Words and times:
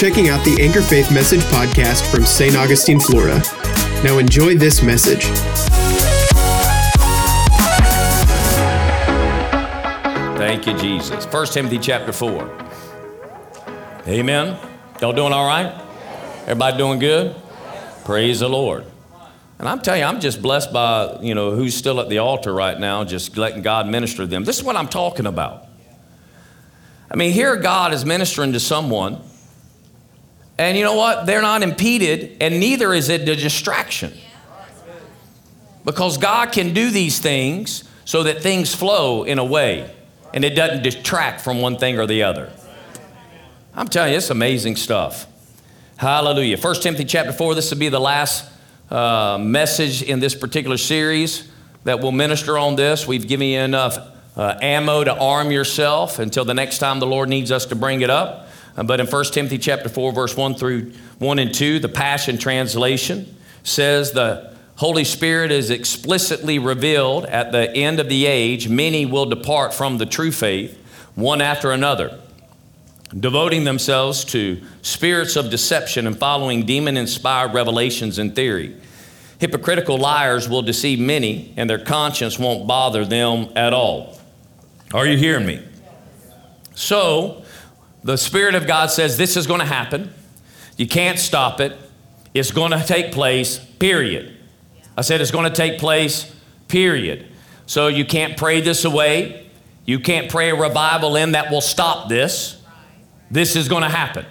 checking 0.00 0.30
out 0.30 0.42
the 0.46 0.62
Anchor 0.62 0.80
Faith 0.80 1.12
Message 1.12 1.42
podcast 1.42 2.10
from 2.10 2.24
St. 2.24 2.56
Augustine, 2.56 2.98
Florida. 2.98 3.38
Now 4.02 4.16
enjoy 4.16 4.54
this 4.54 4.82
message. 4.82 5.24
Thank 10.38 10.66
you, 10.66 10.78
Jesus. 10.78 11.26
1 11.26 11.46
Timothy 11.48 11.76
chapter 11.76 12.12
4. 12.12 12.70
Amen. 14.08 14.58
Y'all 15.02 15.12
doing 15.12 15.34
all 15.34 15.46
right? 15.46 15.70
Everybody 16.44 16.78
doing 16.78 16.98
good? 16.98 17.36
Praise 18.06 18.40
the 18.40 18.48
Lord. 18.48 18.86
And 19.58 19.68
I'm 19.68 19.82
telling 19.82 20.00
you, 20.00 20.06
I'm 20.06 20.20
just 20.20 20.40
blessed 20.40 20.72
by, 20.72 21.18
you 21.20 21.34
know, 21.34 21.50
who's 21.50 21.76
still 21.76 22.00
at 22.00 22.08
the 22.08 22.20
altar 22.20 22.54
right 22.54 22.80
now, 22.80 23.04
just 23.04 23.36
letting 23.36 23.60
God 23.60 23.86
minister 23.86 24.22
to 24.22 24.26
them. 24.26 24.44
This 24.44 24.56
is 24.56 24.64
what 24.64 24.76
I'm 24.76 24.88
talking 24.88 25.26
about. 25.26 25.66
I 27.10 27.16
mean, 27.16 27.32
here 27.32 27.54
God 27.56 27.92
is 27.92 28.06
ministering 28.06 28.54
to 28.54 28.60
someone, 28.60 29.20
and 30.60 30.76
you 30.76 30.84
know 30.84 30.94
what? 30.94 31.24
They're 31.24 31.40
not 31.40 31.62
impeded, 31.62 32.36
and 32.38 32.60
neither 32.60 32.92
is 32.92 33.08
it 33.08 33.22
a 33.22 33.34
distraction. 33.34 34.12
Because 35.86 36.18
God 36.18 36.52
can 36.52 36.74
do 36.74 36.90
these 36.90 37.18
things 37.18 37.84
so 38.04 38.24
that 38.24 38.42
things 38.42 38.74
flow 38.74 39.24
in 39.24 39.38
a 39.38 39.44
way, 39.44 39.90
and 40.34 40.44
it 40.44 40.50
doesn't 40.50 40.82
detract 40.82 41.40
from 41.40 41.62
one 41.62 41.78
thing 41.78 41.98
or 41.98 42.06
the 42.06 42.24
other. 42.24 42.52
I'm 43.74 43.88
telling 43.88 44.12
you, 44.12 44.18
it's 44.18 44.28
amazing 44.28 44.76
stuff. 44.76 45.26
Hallelujah. 45.96 46.58
1 46.58 46.74
Timothy 46.82 47.06
chapter 47.06 47.32
4, 47.32 47.54
this 47.54 47.70
will 47.70 47.78
be 47.78 47.88
the 47.88 47.98
last 47.98 48.44
uh, 48.90 49.38
message 49.40 50.02
in 50.02 50.20
this 50.20 50.34
particular 50.34 50.76
series 50.76 51.50
that 51.84 52.00
will 52.00 52.12
minister 52.12 52.58
on 52.58 52.76
this. 52.76 53.06
We've 53.06 53.26
given 53.26 53.46
you 53.46 53.60
enough 53.60 53.96
uh, 54.36 54.58
ammo 54.60 55.04
to 55.04 55.18
arm 55.18 55.50
yourself 55.50 56.18
until 56.18 56.44
the 56.44 56.52
next 56.52 56.80
time 56.80 57.00
the 57.00 57.06
Lord 57.06 57.30
needs 57.30 57.50
us 57.50 57.64
to 57.66 57.74
bring 57.76 58.02
it 58.02 58.10
up. 58.10 58.48
Uh, 58.76 58.82
but 58.82 59.00
in 59.00 59.06
1 59.06 59.24
Timothy 59.26 59.58
chapter 59.58 59.88
4, 59.88 60.12
verse 60.12 60.36
1 60.36 60.54
through 60.54 60.92
1 61.18 61.38
and 61.38 61.54
2, 61.54 61.78
the 61.78 61.88
Passion 61.88 62.38
Translation 62.38 63.36
says 63.62 64.12
the 64.12 64.54
Holy 64.76 65.04
Spirit 65.04 65.50
is 65.52 65.70
explicitly 65.70 66.58
revealed 66.58 67.26
at 67.26 67.52
the 67.52 67.70
end 67.74 68.00
of 68.00 68.08
the 68.08 68.26
age, 68.26 68.68
many 68.68 69.04
will 69.04 69.26
depart 69.26 69.74
from 69.74 69.98
the 69.98 70.06
true 70.06 70.32
faith, 70.32 70.76
one 71.14 71.40
after 71.40 71.70
another 71.70 72.18
devoting 73.18 73.64
themselves 73.64 74.24
to 74.24 74.62
spirits 74.82 75.36
of 75.36 75.50
deception 75.50 76.06
and 76.06 76.16
following 76.16 76.64
demon 76.64 76.96
inspired 76.96 77.52
revelations 77.52 78.18
and 78.18 78.34
theory. 78.36 78.76
Hypocritical 79.38 79.98
liars 79.98 80.48
will 80.48 80.62
deceive 80.62 81.00
many, 81.00 81.52
and 81.56 81.68
their 81.68 81.78
conscience 81.78 82.38
won't 82.38 82.66
bother 82.66 83.04
them 83.04 83.48
at 83.56 83.72
all. 83.72 84.20
Are 84.92 85.06
you 85.06 85.16
hearing 85.16 85.46
me? 85.46 85.66
So, 86.74 87.42
the 88.02 88.16
Spirit 88.16 88.54
of 88.54 88.66
God 88.66 88.90
says 88.90 89.16
this 89.16 89.36
is 89.36 89.46
going 89.46 89.60
to 89.60 89.66
happen. 89.66 90.12
You 90.76 90.86
can't 90.86 91.18
stop 91.18 91.60
it. 91.60 91.76
It's 92.32 92.50
going 92.50 92.70
to 92.70 92.82
take 92.84 93.12
place, 93.12 93.58
period. 93.58 94.36
I 94.96 95.02
said 95.02 95.20
it's 95.20 95.30
going 95.30 95.50
to 95.50 95.54
take 95.54 95.78
place, 95.78 96.34
period. 96.68 97.26
So, 97.66 97.88
you 97.88 98.04
can't 98.04 98.36
pray 98.36 98.60
this 98.60 98.84
away. 98.84 99.50
You 99.84 100.00
can't 100.00 100.30
pray 100.30 100.50
a 100.50 100.54
revival 100.54 101.16
in 101.16 101.32
that 101.32 101.50
will 101.50 101.60
stop 101.60 102.08
this. 102.08 102.60
This 103.30 103.56
is 103.56 103.68
going 103.68 103.82
to 103.82 103.88
happen. 103.88 104.26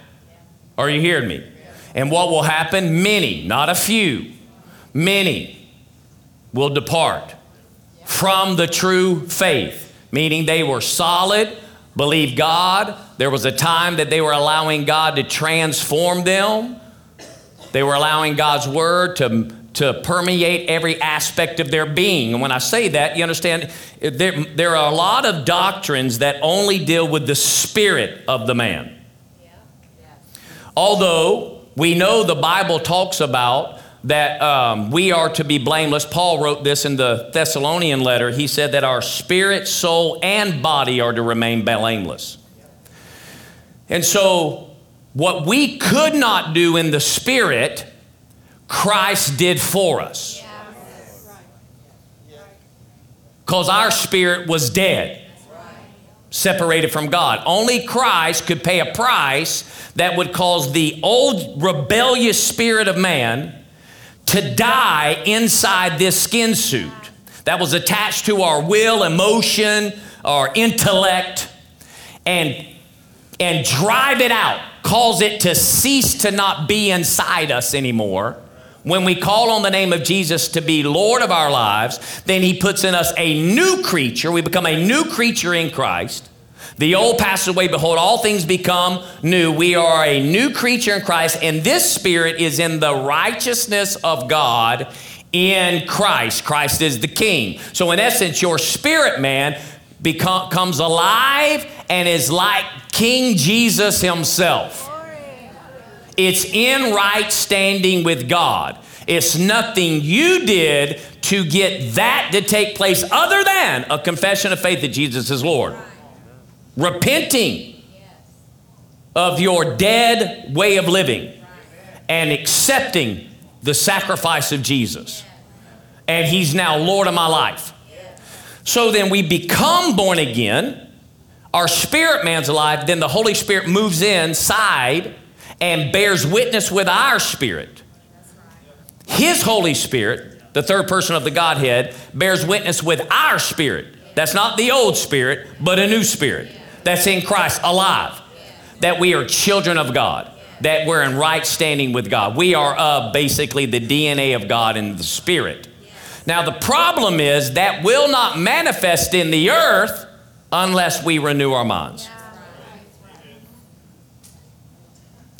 Are 0.77 0.89
you 0.89 1.01
hearing 1.01 1.27
me? 1.27 1.45
And 1.95 2.11
what 2.11 2.29
will 2.29 2.43
happen? 2.43 3.01
Many, 3.03 3.45
not 3.47 3.69
a 3.69 3.75
few, 3.75 4.31
many 4.93 5.69
will 6.53 6.69
depart 6.69 7.35
from 8.05 8.55
the 8.55 8.67
true 8.67 9.27
faith, 9.27 9.93
meaning 10.11 10.45
they 10.45 10.63
were 10.63 10.81
solid, 10.81 11.55
believed 11.95 12.37
God. 12.37 12.97
There 13.19 13.29
was 13.29 13.43
a 13.43 13.51
time 13.51 13.97
that 13.97 14.09
they 14.09 14.21
were 14.21 14.31
allowing 14.31 14.85
God 14.85 15.17
to 15.17 15.23
transform 15.23 16.23
them. 16.23 16.79
They 17.73 17.83
were 17.83 17.93
allowing 17.93 18.37
God's 18.37 18.65
word 18.65 19.17
to, 19.17 19.53
to 19.73 19.99
permeate 20.05 20.69
every 20.69 21.01
aspect 21.01 21.59
of 21.59 21.69
their 21.69 21.85
being. 21.85 22.31
And 22.31 22.41
when 22.41 22.53
I 22.53 22.59
say 22.59 22.87
that, 22.87 23.17
you 23.17 23.23
understand, 23.23 23.69
there, 23.99 24.45
there 24.55 24.73
are 24.73 24.89
a 24.89 24.95
lot 24.95 25.25
of 25.25 25.43
doctrines 25.43 26.19
that 26.19 26.37
only 26.41 26.85
deal 26.85 27.05
with 27.09 27.27
the 27.27 27.35
spirit 27.35 28.23
of 28.25 28.47
the 28.47 28.55
man. 28.55 28.97
Although 30.77 31.67
we 31.75 31.95
know 31.95 32.23
the 32.23 32.35
Bible 32.35 32.79
talks 32.79 33.19
about 33.19 33.81
that 34.05 34.41
um, 34.41 34.91
we 34.91 35.11
are 35.11 35.27
to 35.33 35.43
be 35.43 35.57
blameless. 35.57 36.05
Paul 36.05 36.41
wrote 36.41 36.63
this 36.63 36.85
in 36.85 36.95
the 36.95 37.31
Thessalonian 37.33 37.99
letter. 37.99 38.31
He 38.31 38.47
said 38.47 38.71
that 38.71 38.85
our 38.85 39.01
spirit, 39.01 39.67
soul, 39.67 40.21
and 40.23 40.63
body 40.63 41.01
are 41.01 41.11
to 41.11 41.21
remain 41.21 41.65
blameless. 41.65 42.37
And 43.89 44.05
so, 44.05 44.69
what 45.13 45.45
we 45.45 45.77
could 45.77 46.13
not 46.13 46.53
do 46.53 46.77
in 46.77 46.91
the 46.91 46.99
spirit, 46.99 47.85
Christ 48.67 49.37
did 49.37 49.59
for 49.59 49.99
us. 49.99 50.43
Because 53.45 53.67
our 53.67 53.89
spirit 53.89 54.47
was 54.47 54.69
dead, 54.69 55.25
separated 56.29 56.91
from 56.91 57.07
God. 57.07 57.41
Only 57.47 57.83
Christ 57.83 58.45
could 58.45 58.63
pay 58.63 58.79
a 58.79 58.93
price 58.93 59.63
that 59.95 60.15
would 60.15 60.33
cause 60.33 60.71
the 60.71 60.99
old 61.01 61.61
rebellious 61.61 62.41
spirit 62.41 62.87
of 62.87 62.95
man 62.95 63.55
to 64.27 64.53
die 64.53 65.23
inside 65.25 65.97
this 65.97 66.21
skin 66.21 66.53
suit 66.53 66.91
that 67.45 67.59
was 67.59 67.73
attached 67.73 68.27
to 68.27 68.43
our 68.43 68.61
will, 68.61 69.03
emotion, 69.03 69.93
our 70.23 70.51
intellect, 70.53 71.49
and, 72.27 72.67
and 73.39 73.65
drive 73.65 74.21
it 74.21 74.31
out, 74.31 74.61
cause 74.83 75.21
it 75.21 75.41
to 75.41 75.55
cease 75.55 76.13
to 76.19 76.31
not 76.31 76.67
be 76.67 76.91
inside 76.91 77.51
us 77.51 77.73
anymore. 77.73 78.37
When 78.83 79.03
we 79.03 79.15
call 79.15 79.51
on 79.51 79.61
the 79.61 79.69
name 79.69 79.91
of 79.93 80.03
Jesus 80.03 80.47
to 80.49 80.61
be 80.61 80.83
Lord 80.83 81.21
of 81.21 81.31
our 81.31 81.51
lives, 81.51 82.21
then 82.25 82.41
He 82.41 82.59
puts 82.59 82.83
in 82.83 82.95
us 82.95 83.13
a 83.17 83.41
new 83.53 83.83
creature. 83.83 84.31
We 84.31 84.41
become 84.41 84.65
a 84.65 84.85
new 84.85 85.05
creature 85.05 85.53
in 85.53 85.71
Christ. 85.71 86.29
The 86.77 86.95
old 86.95 87.17
passed 87.17 87.47
away, 87.47 87.67
behold, 87.67 87.97
all 87.97 88.19
things 88.19 88.45
become 88.45 89.03
new. 89.21 89.51
We 89.51 89.75
are 89.75 90.05
a 90.05 90.23
new 90.23 90.53
creature 90.53 90.95
in 90.95 91.01
Christ, 91.01 91.39
and 91.41 91.61
this 91.61 91.89
spirit 91.89 92.39
is 92.39 92.59
in 92.59 92.79
the 92.79 92.95
righteousness 92.95 93.97
of 93.97 94.29
God 94.29 94.87
in 95.33 95.85
Christ. 95.85 96.45
Christ 96.45 96.81
is 96.81 97.01
the 97.01 97.07
king. 97.07 97.59
So, 97.73 97.91
in 97.91 97.99
essence, 97.99 98.41
your 98.41 98.57
spirit 98.57 99.19
man 99.19 99.61
becomes 100.01 100.79
alive 100.79 101.65
and 101.89 102.07
is 102.07 102.31
like 102.31 102.65
King 102.91 103.35
Jesus 103.35 104.01
himself. 104.01 104.89
It's 106.17 106.45
in 106.45 106.93
right 106.93 107.31
standing 107.31 108.03
with 108.03 108.29
God. 108.29 108.77
It's 109.07 109.37
nothing 109.37 110.01
you 110.01 110.45
did 110.45 110.99
to 111.23 111.43
get 111.45 111.95
that 111.95 112.29
to 112.33 112.41
take 112.41 112.75
place 112.75 113.03
other 113.11 113.43
than 113.43 113.85
a 113.89 113.99
confession 113.99 114.53
of 114.53 114.59
faith 114.59 114.81
that 114.81 114.89
Jesus 114.89 115.29
is 115.31 115.43
Lord 115.43 115.75
repenting 116.79 117.75
of 119.15 119.39
your 119.39 119.75
dead 119.75 120.55
way 120.55 120.77
of 120.77 120.87
living 120.87 121.33
and 122.07 122.31
accepting 122.31 123.27
the 123.61 123.73
sacrifice 123.73 124.51
of 124.51 124.61
Jesus. 124.61 125.23
And 126.07 126.25
He's 126.25 126.55
now 126.55 126.77
Lord 126.77 127.07
of 127.07 127.13
my 127.13 127.27
life. 127.27 127.73
So 128.63 128.91
then 128.91 129.09
we 129.09 129.21
become 129.21 129.95
born 129.95 130.19
again, 130.19 130.88
our 131.53 131.67
spirit 131.67 132.23
man's 132.23 132.47
alive, 132.47 132.85
then 132.87 132.99
the 132.99 133.07
Holy 133.07 133.33
Spirit 133.33 133.67
moves 133.67 134.01
inside 134.01 135.15
and 135.59 135.91
bears 135.91 136.25
witness 136.25 136.71
with 136.71 136.87
our 136.87 137.19
spirit. 137.19 137.83
His 139.07 139.41
Holy 139.41 139.73
Spirit, 139.73 140.53
the 140.53 140.61
third 140.61 140.87
person 140.87 141.15
of 141.15 141.23
the 141.23 141.31
Godhead, 141.31 141.95
bears 142.13 142.45
witness 142.45 142.83
with 142.83 143.01
our 143.11 143.39
spirit. 143.39 143.87
That's 144.15 144.33
not 144.33 144.57
the 144.57 144.71
old 144.71 144.97
spirit, 144.97 145.47
but 145.59 145.79
a 145.79 145.87
new 145.87 146.03
spirit 146.03 146.51
that's 146.83 147.07
in 147.07 147.21
Christ 147.23 147.61
alive, 147.63 148.21
that 148.81 148.99
we 148.99 149.13
are 149.13 149.25
children 149.25 149.77
of 149.77 149.93
God, 149.93 150.31
that 150.61 150.87
we're 150.87 151.03
in 151.03 151.15
right 151.15 151.45
standing 151.45 151.93
with 151.93 152.09
God. 152.09 152.35
We 152.35 152.53
are 152.53 152.75
of 152.75 153.13
basically 153.13 153.65
the 153.65 153.79
DNA 153.79 154.35
of 154.35 154.47
God 154.47 154.77
in 154.77 154.95
the 154.95 155.03
Spirit. 155.03 155.67
Now, 156.25 156.43
the 156.43 156.51
problem 156.51 157.19
is 157.19 157.53
that 157.53 157.83
will 157.83 158.09
not 158.09 158.37
manifest 158.37 159.13
in 159.13 159.31
the 159.31 159.51
earth 159.51 160.05
unless 160.51 161.03
we 161.03 161.19
renew 161.19 161.51
our 161.51 161.65
minds. 161.65 162.09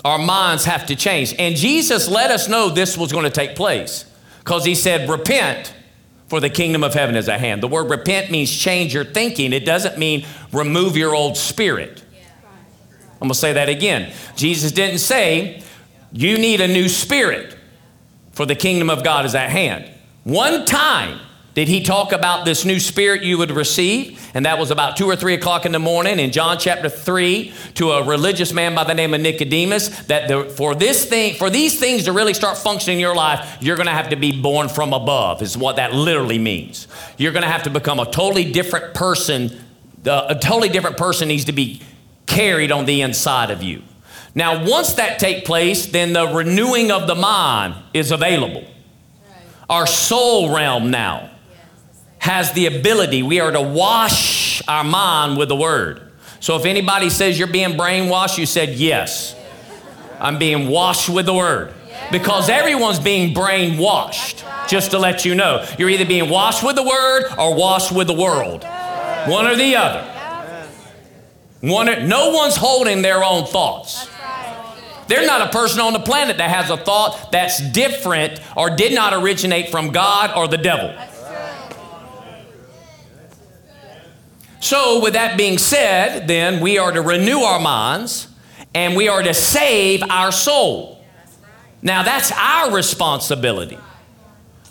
Our 0.06 0.20
minds 0.20 0.66
have 0.66 0.86
to 0.88 0.96
change. 0.96 1.36
And 1.38 1.56
Jesus 1.56 2.08
let 2.08 2.32
us 2.32 2.48
know 2.48 2.70
this 2.70 2.98
was 2.98 3.12
going 3.12 3.26
to 3.26 3.30
take 3.30 3.56
place 3.56 4.06
because 4.40 4.64
he 4.64 4.76
said, 4.76 5.10
Repent 5.10 5.74
for 6.30 6.40
the 6.40 6.50
kingdom 6.50 6.84
of 6.84 6.94
heaven 6.94 7.16
is 7.16 7.28
at 7.28 7.40
hand. 7.40 7.62
The 7.62 7.68
word 7.68 7.90
repent 7.90 8.30
means 8.30 8.56
change 8.56 8.94
your 8.94 9.04
thinking, 9.04 9.52
it 9.52 9.66
doesn't 9.66 9.98
mean 9.98 10.26
remove 10.54 10.96
your 10.96 11.16
old 11.16 11.36
spirit. 11.36 12.04
I'm 13.14 13.28
going 13.28 13.30
to 13.32 13.36
say 13.36 13.54
that 13.54 13.68
again. 13.68 14.14
Jesus 14.38 14.72
didn't 14.72 15.00
say, 15.00 15.62
you 16.14 16.38
need 16.38 16.62
a 16.62 16.68
new 16.68 16.88
spirit, 16.88 17.58
for 18.32 18.46
the 18.46 18.56
kingdom 18.56 18.90
of 18.90 19.04
God 19.04 19.26
is 19.26 19.36
at 19.36 19.50
hand. 19.50 19.90
One 20.24 20.66
time, 20.66 21.20
did 21.56 21.68
he 21.68 21.82
talk 21.82 22.12
about 22.12 22.46
this 22.46 22.64
new 22.64 22.80
spirit 22.80 23.24
you 23.24 23.38
would 23.38 23.52
receive? 23.52 24.20
And 24.34 24.46
that 24.46 24.60
was 24.60 24.70
about 24.70 24.96
two 24.96 25.08
or 25.08 25.16
three 25.16 25.34
o'clock 25.34 25.66
in 25.66 25.72
the 25.72 25.80
morning 25.80 26.20
in 26.20 26.32
John 26.32 26.58
chapter 26.60 26.90
three 26.90 27.52
to 27.74 27.92
a 27.92 28.04
religious 28.06 28.54
man 28.54 28.76
by 28.76 28.84
the 28.84 28.94
name 28.94 29.14
of 29.14 29.22
Nicodemus. 29.22 29.88
That 30.06 30.28
the, 30.28 30.46
for 30.46 30.76
this 30.76 31.06
thing, 31.06 31.36
for 31.36 31.50
these 31.50 31.80
things 31.80 32.06
to 32.06 32.12
really 32.12 32.36
start 32.36 32.58
functioning 32.58 32.98
in 32.98 33.02
your 33.02 33.16
life, 33.16 33.58
you're 33.62 33.76
going 33.76 33.88
to 33.88 33.94
have 33.94 34.10
to 34.10 34.16
be 34.16 34.40
born 34.40 34.70
from 34.70 34.94
above. 34.94 35.42
Is 35.42 35.58
what 35.58 35.78
that 35.78 35.94
literally 35.94 36.38
means. 36.38 36.88
You're 37.18 37.34
going 37.34 37.44
to 37.44 37.50
have 37.50 37.64
to 37.64 37.70
become 37.72 38.00
a 38.00 38.06
totally 38.06 38.52
different 38.52 38.94
person. 38.94 39.60
The, 40.04 40.28
a 40.32 40.40
totally 40.40 40.70
different 40.70 40.98
person 40.98 41.28
needs 41.28 41.46
to 41.46 41.52
be 41.52 41.82
carried 42.28 42.72
on 42.72 42.86
the 42.86 43.02
inside 43.02 43.50
of 43.50 43.64
you. 43.64 43.82
Now, 44.36 44.64
once 44.66 44.94
that 44.94 45.18
take 45.18 45.44
place, 45.44 45.88
then 45.88 46.14
the 46.14 46.28
renewing 46.28 46.92
of 46.92 47.08
the 47.08 47.16
mind 47.16 47.76
is 47.94 48.12
available. 48.12 48.64
Our 49.68 49.88
soul 49.88 50.56
realm 50.56 50.92
now 50.92 51.32
has 52.20 52.52
the 52.54 52.68
ability, 52.68 53.24
we 53.24 53.40
are 53.40 53.52
to 53.52 53.62
wash 53.62 54.62
our 54.68 54.84
mind 54.84 55.38
with 55.38 55.50
the 55.50 55.56
word. 55.56 56.02
So 56.40 56.56
if 56.56 56.66
anybody 56.66 57.10
says 57.10 57.38
you're 57.38 57.48
being 57.48 57.72
brainwashed, 57.72 58.38
you 58.38 58.46
said, 58.46 58.70
Yes, 58.70 59.36
I'm 60.20 60.38
being 60.38 60.68
washed 60.68 61.10
with 61.10 61.26
the 61.26 61.34
word. 61.34 61.74
Because 62.12 62.50
everyone's 62.50 63.00
being 63.00 63.36
brainwashed, 63.36 64.44
just 64.68 64.92
to 64.92 65.00
let 65.00 65.26
you 65.26 65.36
know. 65.36 65.66
You're 65.78 65.90
either 65.90 66.06
being 66.06 66.30
washed 66.30 66.64
with 66.64 66.76
the 66.76 66.84
word 66.84 67.26
or 67.38 67.56
washed 67.56 67.92
with 67.92 68.08
the 68.08 68.14
world. 68.14 68.64
One 69.28 69.46
or 69.46 69.56
the 69.56 69.76
other. 69.76 70.16
One, 71.62 72.08
no 72.08 72.32
one's 72.32 72.56
holding 72.56 73.02
their 73.02 73.24
own 73.24 73.46
thoughts. 73.46 74.10
There's 75.08 75.28
not 75.28 75.42
a 75.42 75.50
person 75.52 75.82
on 75.82 75.94
the 75.94 76.00
planet 76.00 76.38
that 76.38 76.50
has 76.50 76.70
a 76.70 76.78
thought 76.78 77.32
that's 77.32 77.60
different 77.72 78.40
or 78.56 78.70
did 78.70 78.94
not 78.94 79.14
originate 79.14 79.70
from 79.70 79.92
God 79.92 80.38
or 80.38 80.48
the 80.48 80.58
devil. 80.58 80.96
So, 84.60 85.02
with 85.02 85.14
that 85.14 85.38
being 85.38 85.58
said, 85.58 86.28
then 86.28 86.60
we 86.60 86.78
are 86.78 86.92
to 86.92 87.02
renew 87.02 87.40
our 87.40 87.60
minds 87.60 88.28
and 88.76 88.96
we 88.96 89.08
are 89.08 89.24
to 89.24 89.34
save 89.34 90.04
our 90.10 90.32
soul. 90.32 91.04
Now, 91.82 92.04
that's 92.04 92.32
our 92.34 92.72
responsibility. 92.72 93.78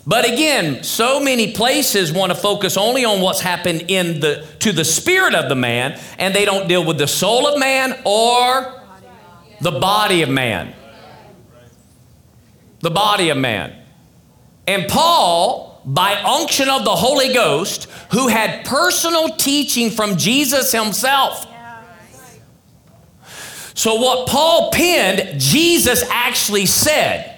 But 0.05 0.25
again, 0.25 0.83
so 0.83 1.19
many 1.19 1.53
places 1.53 2.11
want 2.11 2.31
to 2.31 2.37
focus 2.37 2.77
only 2.77 3.05
on 3.05 3.21
what's 3.21 3.41
happened 3.41 3.85
in 3.89 4.19
the 4.19 4.45
to 4.59 4.71
the 4.71 4.85
spirit 4.85 5.35
of 5.35 5.49
the 5.49 5.55
man, 5.55 5.99
and 6.17 6.33
they 6.33 6.45
don't 6.45 6.67
deal 6.67 6.83
with 6.83 6.97
the 6.97 7.07
soul 7.07 7.47
of 7.47 7.59
man 7.59 7.99
or 8.05 8.81
the 9.61 9.71
body 9.71 10.21
of 10.23 10.29
man. 10.29 10.73
The 12.79 12.89
body 12.89 13.29
of 13.29 13.37
man. 13.37 13.75
And 14.65 14.87
Paul 14.87 15.68
by 15.85 16.15
unction 16.21 16.69
of 16.69 16.83
the 16.83 16.95
Holy 16.95 17.33
Ghost, 17.33 17.89
who 18.11 18.27
had 18.27 18.65
personal 18.65 19.29
teaching 19.29 19.89
from 19.89 20.17
Jesus 20.17 20.71
himself. 20.71 21.45
So, 23.73 23.95
what 23.95 24.27
Paul 24.27 24.71
penned, 24.71 25.39
Jesus 25.39 26.03
actually 26.09 26.65
said. 26.65 27.37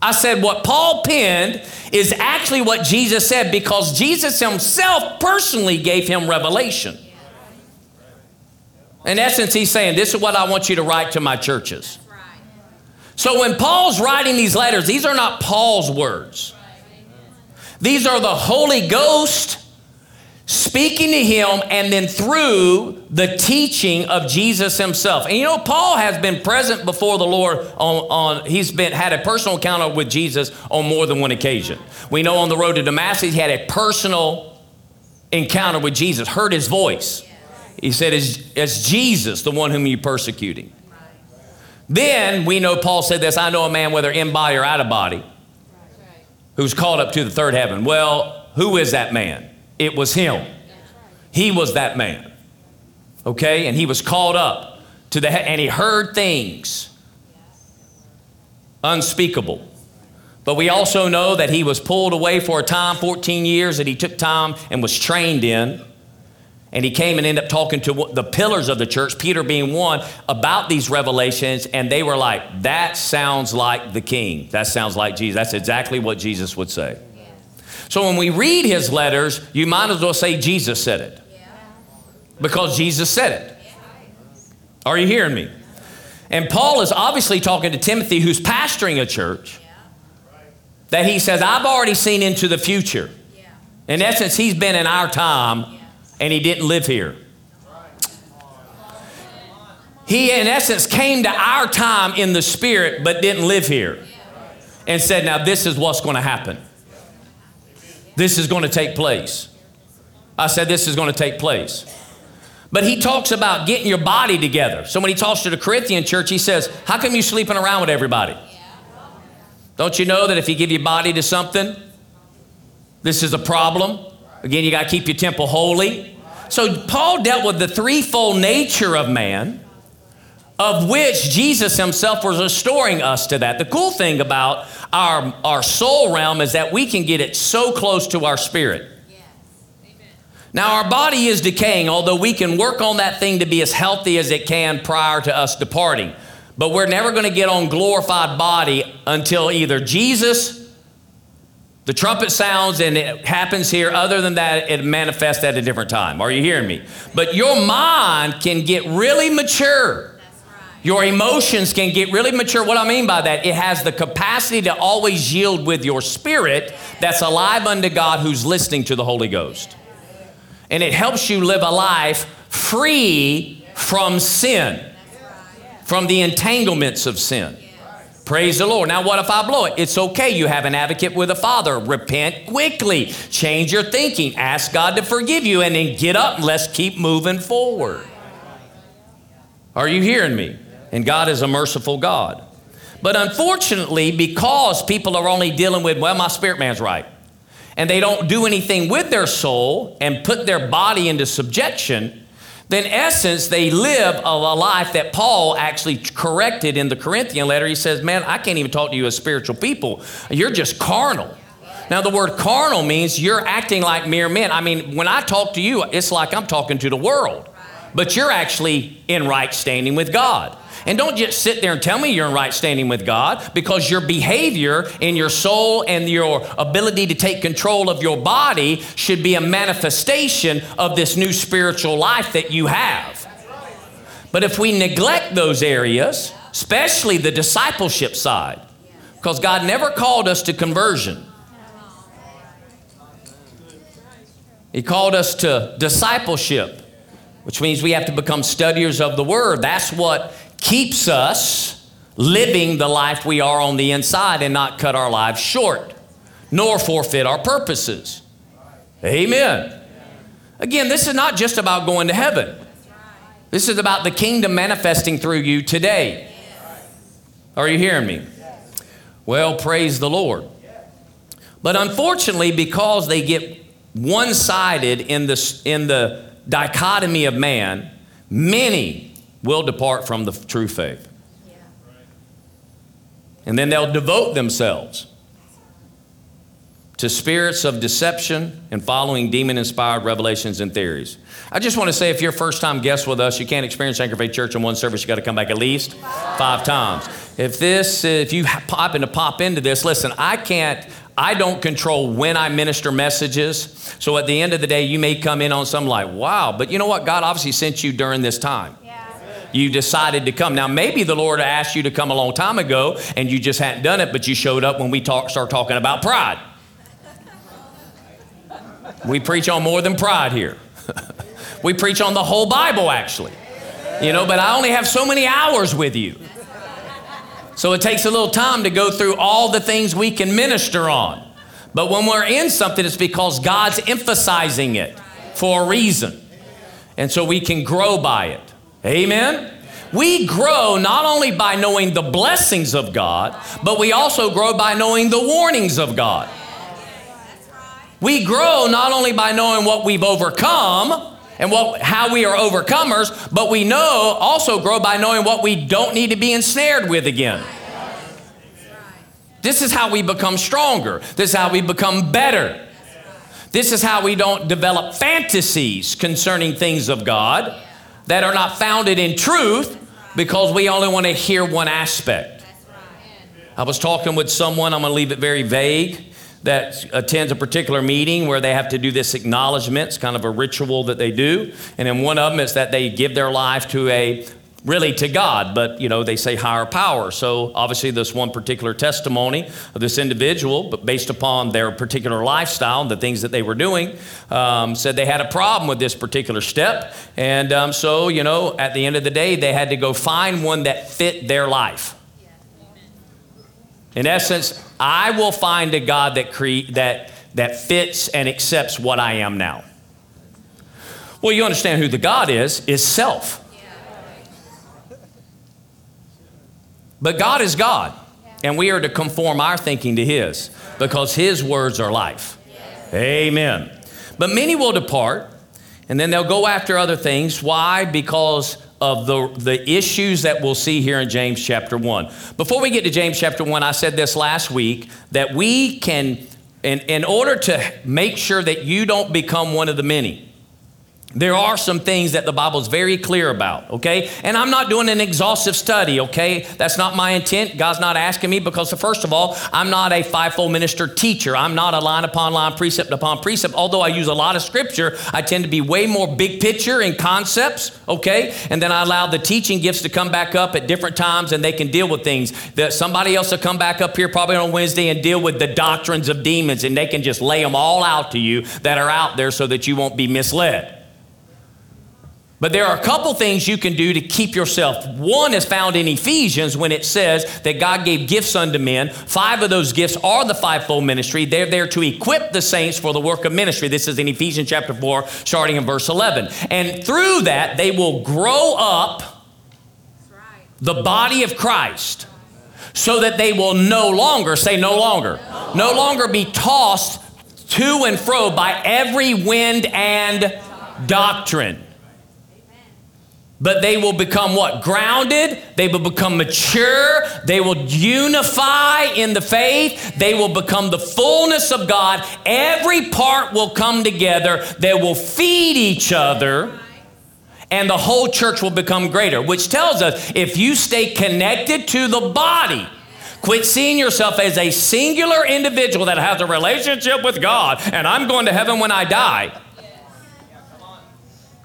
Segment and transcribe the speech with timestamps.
[0.00, 1.60] I said, what Paul penned
[1.92, 6.96] is actually what Jesus said because Jesus himself personally gave him revelation.
[9.04, 11.98] In essence, he's saying, This is what I want you to write to my churches.
[13.18, 16.54] So when Paul's writing these letters, these are not Paul's words.
[17.80, 19.58] These are the Holy Ghost
[20.46, 25.26] speaking to him and then through the teaching of Jesus himself.
[25.26, 29.12] And you know, Paul has been present before the Lord on, on he's been had
[29.12, 31.80] a personal encounter with Jesus on more than one occasion.
[32.12, 34.62] We know on the road to Damascus, he had a personal
[35.32, 37.24] encounter with Jesus, heard his voice.
[37.82, 40.72] He said, Is, is Jesus the one whom you're persecuting?
[41.88, 44.80] Then we know Paul said this I know a man, whether in body or out
[44.80, 45.24] of body,
[46.56, 47.84] who's called up to the third heaven.
[47.84, 49.48] Well, who is that man?
[49.78, 50.46] It was him.
[51.30, 52.32] He was that man.
[53.24, 53.66] Okay?
[53.66, 54.80] And he was called up
[55.10, 56.90] to the and he heard things
[58.82, 59.66] unspeakable.
[60.44, 63.86] But we also know that he was pulled away for a time, 14 years, that
[63.86, 65.84] he took time and was trained in.
[66.70, 69.72] And he came and ended up talking to the pillars of the church, Peter being
[69.72, 71.64] one, about these revelations.
[71.66, 74.48] And they were like, that sounds like the king.
[74.50, 75.34] That sounds like Jesus.
[75.34, 76.98] That's exactly what Jesus would say.
[77.88, 81.20] So when we read his letters, you might as well say Jesus said it.
[82.38, 83.56] Because Jesus said it.
[84.84, 85.50] Are you hearing me?
[86.30, 89.58] And Paul is obviously talking to Timothy, who's pastoring a church,
[90.90, 93.10] that he says, I've already seen into the future.
[93.88, 95.77] In essence, he's been in our time
[96.20, 97.16] and he didn't live here.
[100.06, 104.02] He, in essence, came to our time in the spirit, but didn't live here.
[104.86, 106.56] And said, Now, this is what's going to happen.
[108.16, 109.48] This is going to take place.
[110.38, 111.84] I said, This is going to take place.
[112.72, 114.86] But he talks about getting your body together.
[114.86, 117.82] So when he talks to the Corinthian church, he says, How come you sleeping around
[117.82, 118.36] with everybody?
[119.76, 121.76] Don't you know that if you give your body to something,
[123.02, 124.06] this is a problem?
[124.42, 126.16] Again, you got to keep your temple holy.
[126.48, 129.62] So Paul dealt with the threefold nature of man,
[130.58, 133.58] of which Jesus himself was restoring us to that.
[133.58, 137.72] The cool thing about our, our soul realm is that we can get it so
[137.72, 138.90] close to our spirit.
[140.54, 143.70] Now, our body is decaying, although we can work on that thing to be as
[143.70, 146.14] healthy as it can prior to us departing.
[146.56, 150.57] But we're never going to get on glorified body until either Jesus
[151.88, 153.90] the trumpet sounds and it happens here.
[153.90, 156.20] Other than that, it manifests at a different time.
[156.20, 156.84] Are you hearing me?
[157.14, 160.14] But your mind can get really mature.
[160.82, 162.62] Your emotions can get really mature.
[162.62, 166.74] What I mean by that, it has the capacity to always yield with your spirit
[167.00, 169.74] that's alive unto God who's listening to the Holy Ghost.
[170.68, 174.84] And it helps you live a life free from sin,
[175.86, 177.56] from the entanglements of sin.
[178.28, 178.88] Praise the Lord.
[178.90, 179.72] Now, what if I blow it?
[179.78, 180.28] It's okay.
[180.28, 181.78] You have an advocate with a father.
[181.78, 183.06] Repent quickly.
[183.06, 184.36] Change your thinking.
[184.36, 188.06] Ask God to forgive you and then get up and let's keep moving forward.
[189.74, 190.58] Are you hearing me?
[190.92, 192.44] And God is a merciful God.
[193.00, 197.06] But unfortunately, because people are only dealing with, well, my spirit man's right.
[197.78, 202.26] and they don't do anything with their soul and put their body into subjection,
[202.68, 207.66] then essence, they live a life that Paul actually corrected in the Corinthian letter.
[207.66, 210.02] He says, Man, I can't even talk to you as spiritual people.
[210.30, 211.34] You're just carnal.
[211.90, 214.52] Now, the word carnal means you're acting like mere men.
[214.52, 217.48] I mean, when I talk to you, it's like I'm talking to the world,
[217.94, 220.57] but you're actually in right standing with God.
[220.86, 223.90] And don't just sit there and tell me you're in right standing with God because
[223.90, 229.22] your behavior in your soul and your ability to take control of your body should
[229.22, 233.26] be a manifestation of this new spiritual life that you have.
[234.30, 238.60] But if we neglect those areas, especially the discipleship side,
[239.16, 241.24] because God never called us to conversion.
[244.72, 246.82] He called us to discipleship,
[247.44, 249.62] which means we have to become studiers of the Word.
[249.62, 254.94] That's what keeps us living the life we are on the inside and not cut
[254.94, 255.94] our lives short,
[256.50, 258.22] nor forfeit our purposes.
[259.04, 259.80] Amen.
[260.58, 262.56] Again, this is not just about going to heaven.
[263.50, 266.30] This is about the kingdom manifesting through you today.
[267.56, 268.26] Are you hearing me?
[269.24, 270.44] Well, praise the Lord.
[271.62, 277.90] But unfortunately, because they get one sided in the, in the dichotomy of man,
[278.30, 279.07] many
[279.42, 281.08] will depart from the true faith.
[283.46, 285.06] And then they'll devote themselves
[286.98, 291.16] to spirits of deception and following demon inspired revelations and theories.
[291.50, 294.00] I just want to say if you're first time guest with us, you can't experience
[294.00, 297.08] Anchor Faith Church in one service, you got to come back at least five times.
[297.38, 300.84] If this, if you happen to pop into this, listen, I can't,
[301.16, 303.96] I don't control when I minister messages.
[304.00, 306.52] So at the end of the day, you may come in on some like, wow,
[306.56, 307.06] but you know what?
[307.06, 308.76] God obviously sent you during this time
[309.52, 310.54] you decided to come.
[310.54, 313.58] Now, maybe the Lord asked you to come a long time ago and you just
[313.58, 316.38] hadn't done it, but you showed up when we talk, start talking about pride.
[319.06, 320.56] We preach on more than pride here.
[321.62, 323.32] we preach on the whole Bible, actually.
[324.02, 326.16] You know, but I only have so many hours with you.
[327.56, 330.88] So it takes a little time to go through all the things we can minister
[330.88, 331.26] on.
[331.74, 334.98] But when we're in something, it's because God's emphasizing it
[335.34, 336.20] for a reason.
[336.96, 338.47] And so we can grow by it.
[338.88, 339.52] Amen?
[339.92, 344.74] We grow not only by knowing the blessings of God, but we also grow by
[344.74, 346.28] knowing the warnings of God.
[348.00, 353.32] We grow not only by knowing what we've overcome and what, how we are overcomers,
[353.32, 357.06] but we know also grow by knowing what we don't need to be ensnared with
[357.06, 357.42] again.
[359.42, 361.00] This is how we become stronger.
[361.16, 362.66] This is how we become better.
[363.52, 367.62] This is how we don't develop fantasies concerning things of God
[368.08, 369.78] that are not founded in truth
[370.16, 372.44] because we only want to hear one aspect.
[373.56, 376.04] I was talking with someone, I'm going to leave it very vague,
[376.44, 379.88] that attends a particular meeting where they have to do this acknowledgement.
[379.88, 381.52] It's kind of a ritual that they do.
[381.76, 384.26] And then one of them is that they give their life to a
[384.68, 387.10] really to God, but you know, they say higher power.
[387.10, 392.82] So obviously, this one particular testimony of this individual, but based upon their particular lifestyle
[392.82, 393.96] and the things that they were doing,
[394.30, 396.94] um, said they had a problem with this particular step.
[397.16, 399.92] And um, so, you know, at the end of the day, they had to go
[399.92, 401.94] find one that fit their life.
[403.96, 409.00] In essence, I will find a God that, cre- that, that fits and accepts what
[409.00, 409.64] I am now.
[411.20, 413.44] Well, you understand who the God is, is self.
[417.00, 417.94] But God is God,
[418.42, 422.36] and we are to conform our thinking to His because His words are life.
[422.92, 423.70] Amen.
[424.18, 425.30] But many will depart,
[425.88, 427.42] and then they'll go after other things.
[427.42, 427.84] Why?
[427.84, 432.06] Because of the, the issues that we'll see here in James chapter 1.
[432.36, 436.26] Before we get to James chapter 1, I said this last week that we can,
[436.62, 440.27] in, in order to make sure that you don't become one of the many,
[441.14, 444.10] there are some things that the Bible is very clear about, okay?
[444.22, 446.42] And I'm not doing an exhaustive study, okay?
[446.58, 447.56] That's not my intent.
[447.56, 451.34] God's not asking me because, first of all, I'm not a fivefold minister teacher.
[451.34, 453.54] I'm not a line upon line, precept upon precept.
[453.54, 456.82] Although I use a lot of scripture, I tend to be way more big picture
[456.82, 458.36] in concepts, okay?
[458.50, 461.42] And then I allow the teaching gifts to come back up at different times and
[461.42, 462.32] they can deal with things.
[462.52, 465.46] That somebody else will come back up here probably on Wednesday and deal with the
[465.46, 468.90] doctrines of demons and they can just lay them all out to you that are
[468.90, 470.77] out there so that you won't be misled.
[472.40, 474.86] But there are a couple things you can do to keep yourself.
[474.96, 478.90] One is found in Ephesians when it says that God gave gifts unto men.
[478.90, 481.24] Five of those gifts are the fivefold ministry.
[481.24, 483.66] They're there to equip the saints for the work of ministry.
[483.66, 486.28] This is in Ephesians chapter 4, starting in verse 11.
[486.50, 489.26] And through that, they will grow up
[490.60, 492.06] the body of Christ
[492.72, 495.18] so that they will no longer, say no longer,
[495.56, 497.02] no longer be tossed
[497.50, 500.40] to and fro by every wind and
[500.86, 501.64] doctrine.
[503.40, 504.62] But they will become what?
[504.62, 505.38] Grounded.
[505.56, 507.04] They will become mature.
[507.24, 509.94] They will unify in the faith.
[509.96, 512.04] They will become the fullness of God.
[512.26, 514.44] Every part will come together.
[514.58, 516.58] They will feed each other.
[517.50, 521.86] And the whole church will become greater, which tells us if you stay connected to
[521.86, 522.68] the body,
[523.20, 528.06] Quit seeing yourself as a singular individual that has a relationship with God and I'm
[528.06, 529.32] going to heaven when I die.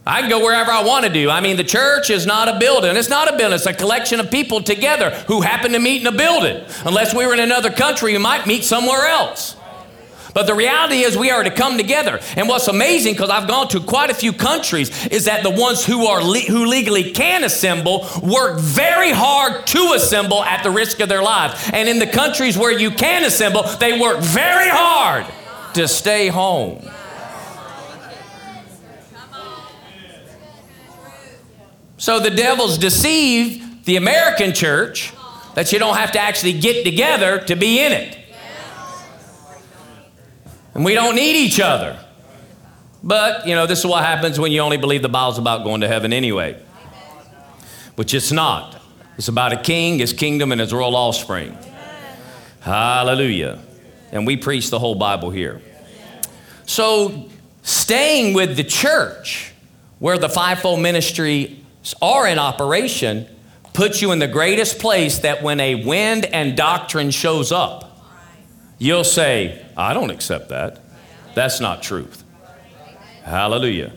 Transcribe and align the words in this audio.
I 0.06 0.20
can 0.20 0.30
go 0.30 0.40
wherever 0.40 0.70
I 0.70 0.84
want 0.84 1.06
to 1.06 1.12
do. 1.12 1.30
I 1.30 1.40
mean, 1.40 1.56
the 1.56 1.64
church 1.64 2.10
is 2.10 2.26
not 2.26 2.50
a 2.50 2.60
building. 2.60 2.98
It's 2.98 3.10
not 3.10 3.34
a 3.34 3.38
building. 3.38 3.56
It's 3.56 3.66
a 3.66 3.74
collection 3.74 4.20
of 4.20 4.30
people 4.30 4.62
together 4.62 5.12
who 5.28 5.42
happen 5.42 5.72
to 5.72 5.80
meet 5.80 6.02
in 6.02 6.08
a 6.08 6.12
building. 6.12 6.64
Unless 6.86 7.16
we 7.16 7.26
were 7.26 7.34
in 7.34 7.40
another 7.40 7.72
country, 7.72 8.12
we 8.12 8.20
might 8.20 8.46
meet 8.46 8.66
somewhere 8.66 9.08
else. 9.08 9.56
But 10.34 10.48
the 10.48 10.56
reality 10.56 11.04
is, 11.04 11.16
we 11.16 11.30
are 11.30 11.44
to 11.44 11.52
come 11.52 11.78
together. 11.78 12.20
And 12.36 12.50
what's 12.50 12.68
amazing, 12.68 13.14
because 13.14 13.30
I've 13.30 13.48
gone 13.48 13.68
to 13.70 13.80
quite 13.80 14.10
a 14.10 14.16
few 14.16 14.34
countries, 14.34 15.08
is 15.08 15.26
that 15.26 15.44
the 15.44 15.52
ones 15.52 15.86
who 15.86 16.08
are 16.08 16.24
le- 16.24 16.40
who 16.40 16.66
legally 16.66 17.12
can 17.12 17.44
assemble 17.44 18.08
work 18.22 18.60
very 18.60 19.12
hard 19.12 19.68
to 19.68 19.94
assemble 19.96 20.44
at 20.44 20.64
the 20.64 20.72
risk 20.72 21.00
of 21.02 21.08
their 21.08 21.22
lives. 21.22 21.70
And 21.72 21.88
in 21.88 22.00
the 22.00 22.08
countries 22.08 22.58
where 22.58 22.72
you 22.72 22.90
can 22.92 23.24
assemble, 23.24 23.64
they 23.78 24.00
work 24.00 24.20
very 24.20 24.70
hard 24.70 25.28
to 25.76 25.88
stay 25.88 26.28
home. 26.28 26.82
So 32.04 32.20
the 32.20 32.32
devil's 32.32 32.78
deceived 32.78 33.86
the 33.86 33.96
American 33.96 34.52
church 34.52 35.14
that 35.54 35.72
you 35.72 35.80
don't 35.80 35.96
have 35.96 36.12
to 36.12 36.20
actually 36.20 36.52
get 36.52 36.84
together 36.84 37.40
to 37.46 37.56
be 37.56 37.80
in 37.80 37.94
it. 37.94 38.18
And 40.74 40.84
we 40.84 40.96
don't 40.96 41.16
need 41.16 41.38
each 41.38 41.62
other. 41.62 41.98
But, 43.02 43.48
you 43.48 43.56
know, 43.56 43.66
this 43.68 43.80
is 43.80 43.86
what 43.86 44.04
happens 44.04 44.38
when 44.38 44.52
you 44.52 44.60
only 44.60 44.76
believe 44.76 45.02
the 45.02 45.08
Bible's 45.08 45.38
about 45.38 45.64
going 45.64 45.80
to 45.80 45.88
heaven 45.88 46.12
anyway, 46.12 46.62
which 47.96 48.14
it's 48.14 48.34
not. 48.34 48.82
It's 49.18 49.30
about 49.30 49.54
a 49.54 49.62
king, 49.62 50.00
his 50.00 50.12
kingdom, 50.12 50.52
and 50.52 50.60
his 50.60 50.74
royal 50.74 50.98
offspring. 50.98 51.58
Hallelujah. 52.60 53.60
And 54.12 54.28
we 54.28 54.36
preach 54.36 54.70
the 54.72 54.80
whole 54.80 54.96
Bible 54.96 55.30
here. 55.30 55.62
So, 56.66 57.30
staying 57.62 58.34
with 58.34 58.58
the 58.58 58.66
church 58.66 59.54
where 60.00 60.18
the 60.18 60.28
fivefold 60.28 60.82
ministry 60.82 61.63
are 62.02 62.28
in 62.28 62.40
operation 62.40 63.28
puts 63.74 64.02
you 64.02 64.12
in 64.12 64.20
the 64.20 64.28
greatest 64.28 64.80
place 64.80 65.20
that 65.20 65.42
when 65.44 65.60
a 65.60 65.76
wind 65.84 66.26
and 66.26 66.56
doctrine 66.56 67.12
shows 67.12 67.52
up, 67.52 68.00
you'll 68.78 69.04
say, 69.04 69.66
I 69.76 69.94
don't 69.94 70.12
accept 70.12 70.50
that. 70.50 70.80
That's 71.34 71.60
not 71.60 71.82
truth. 71.82 72.24
Hallelujah. 73.24 73.94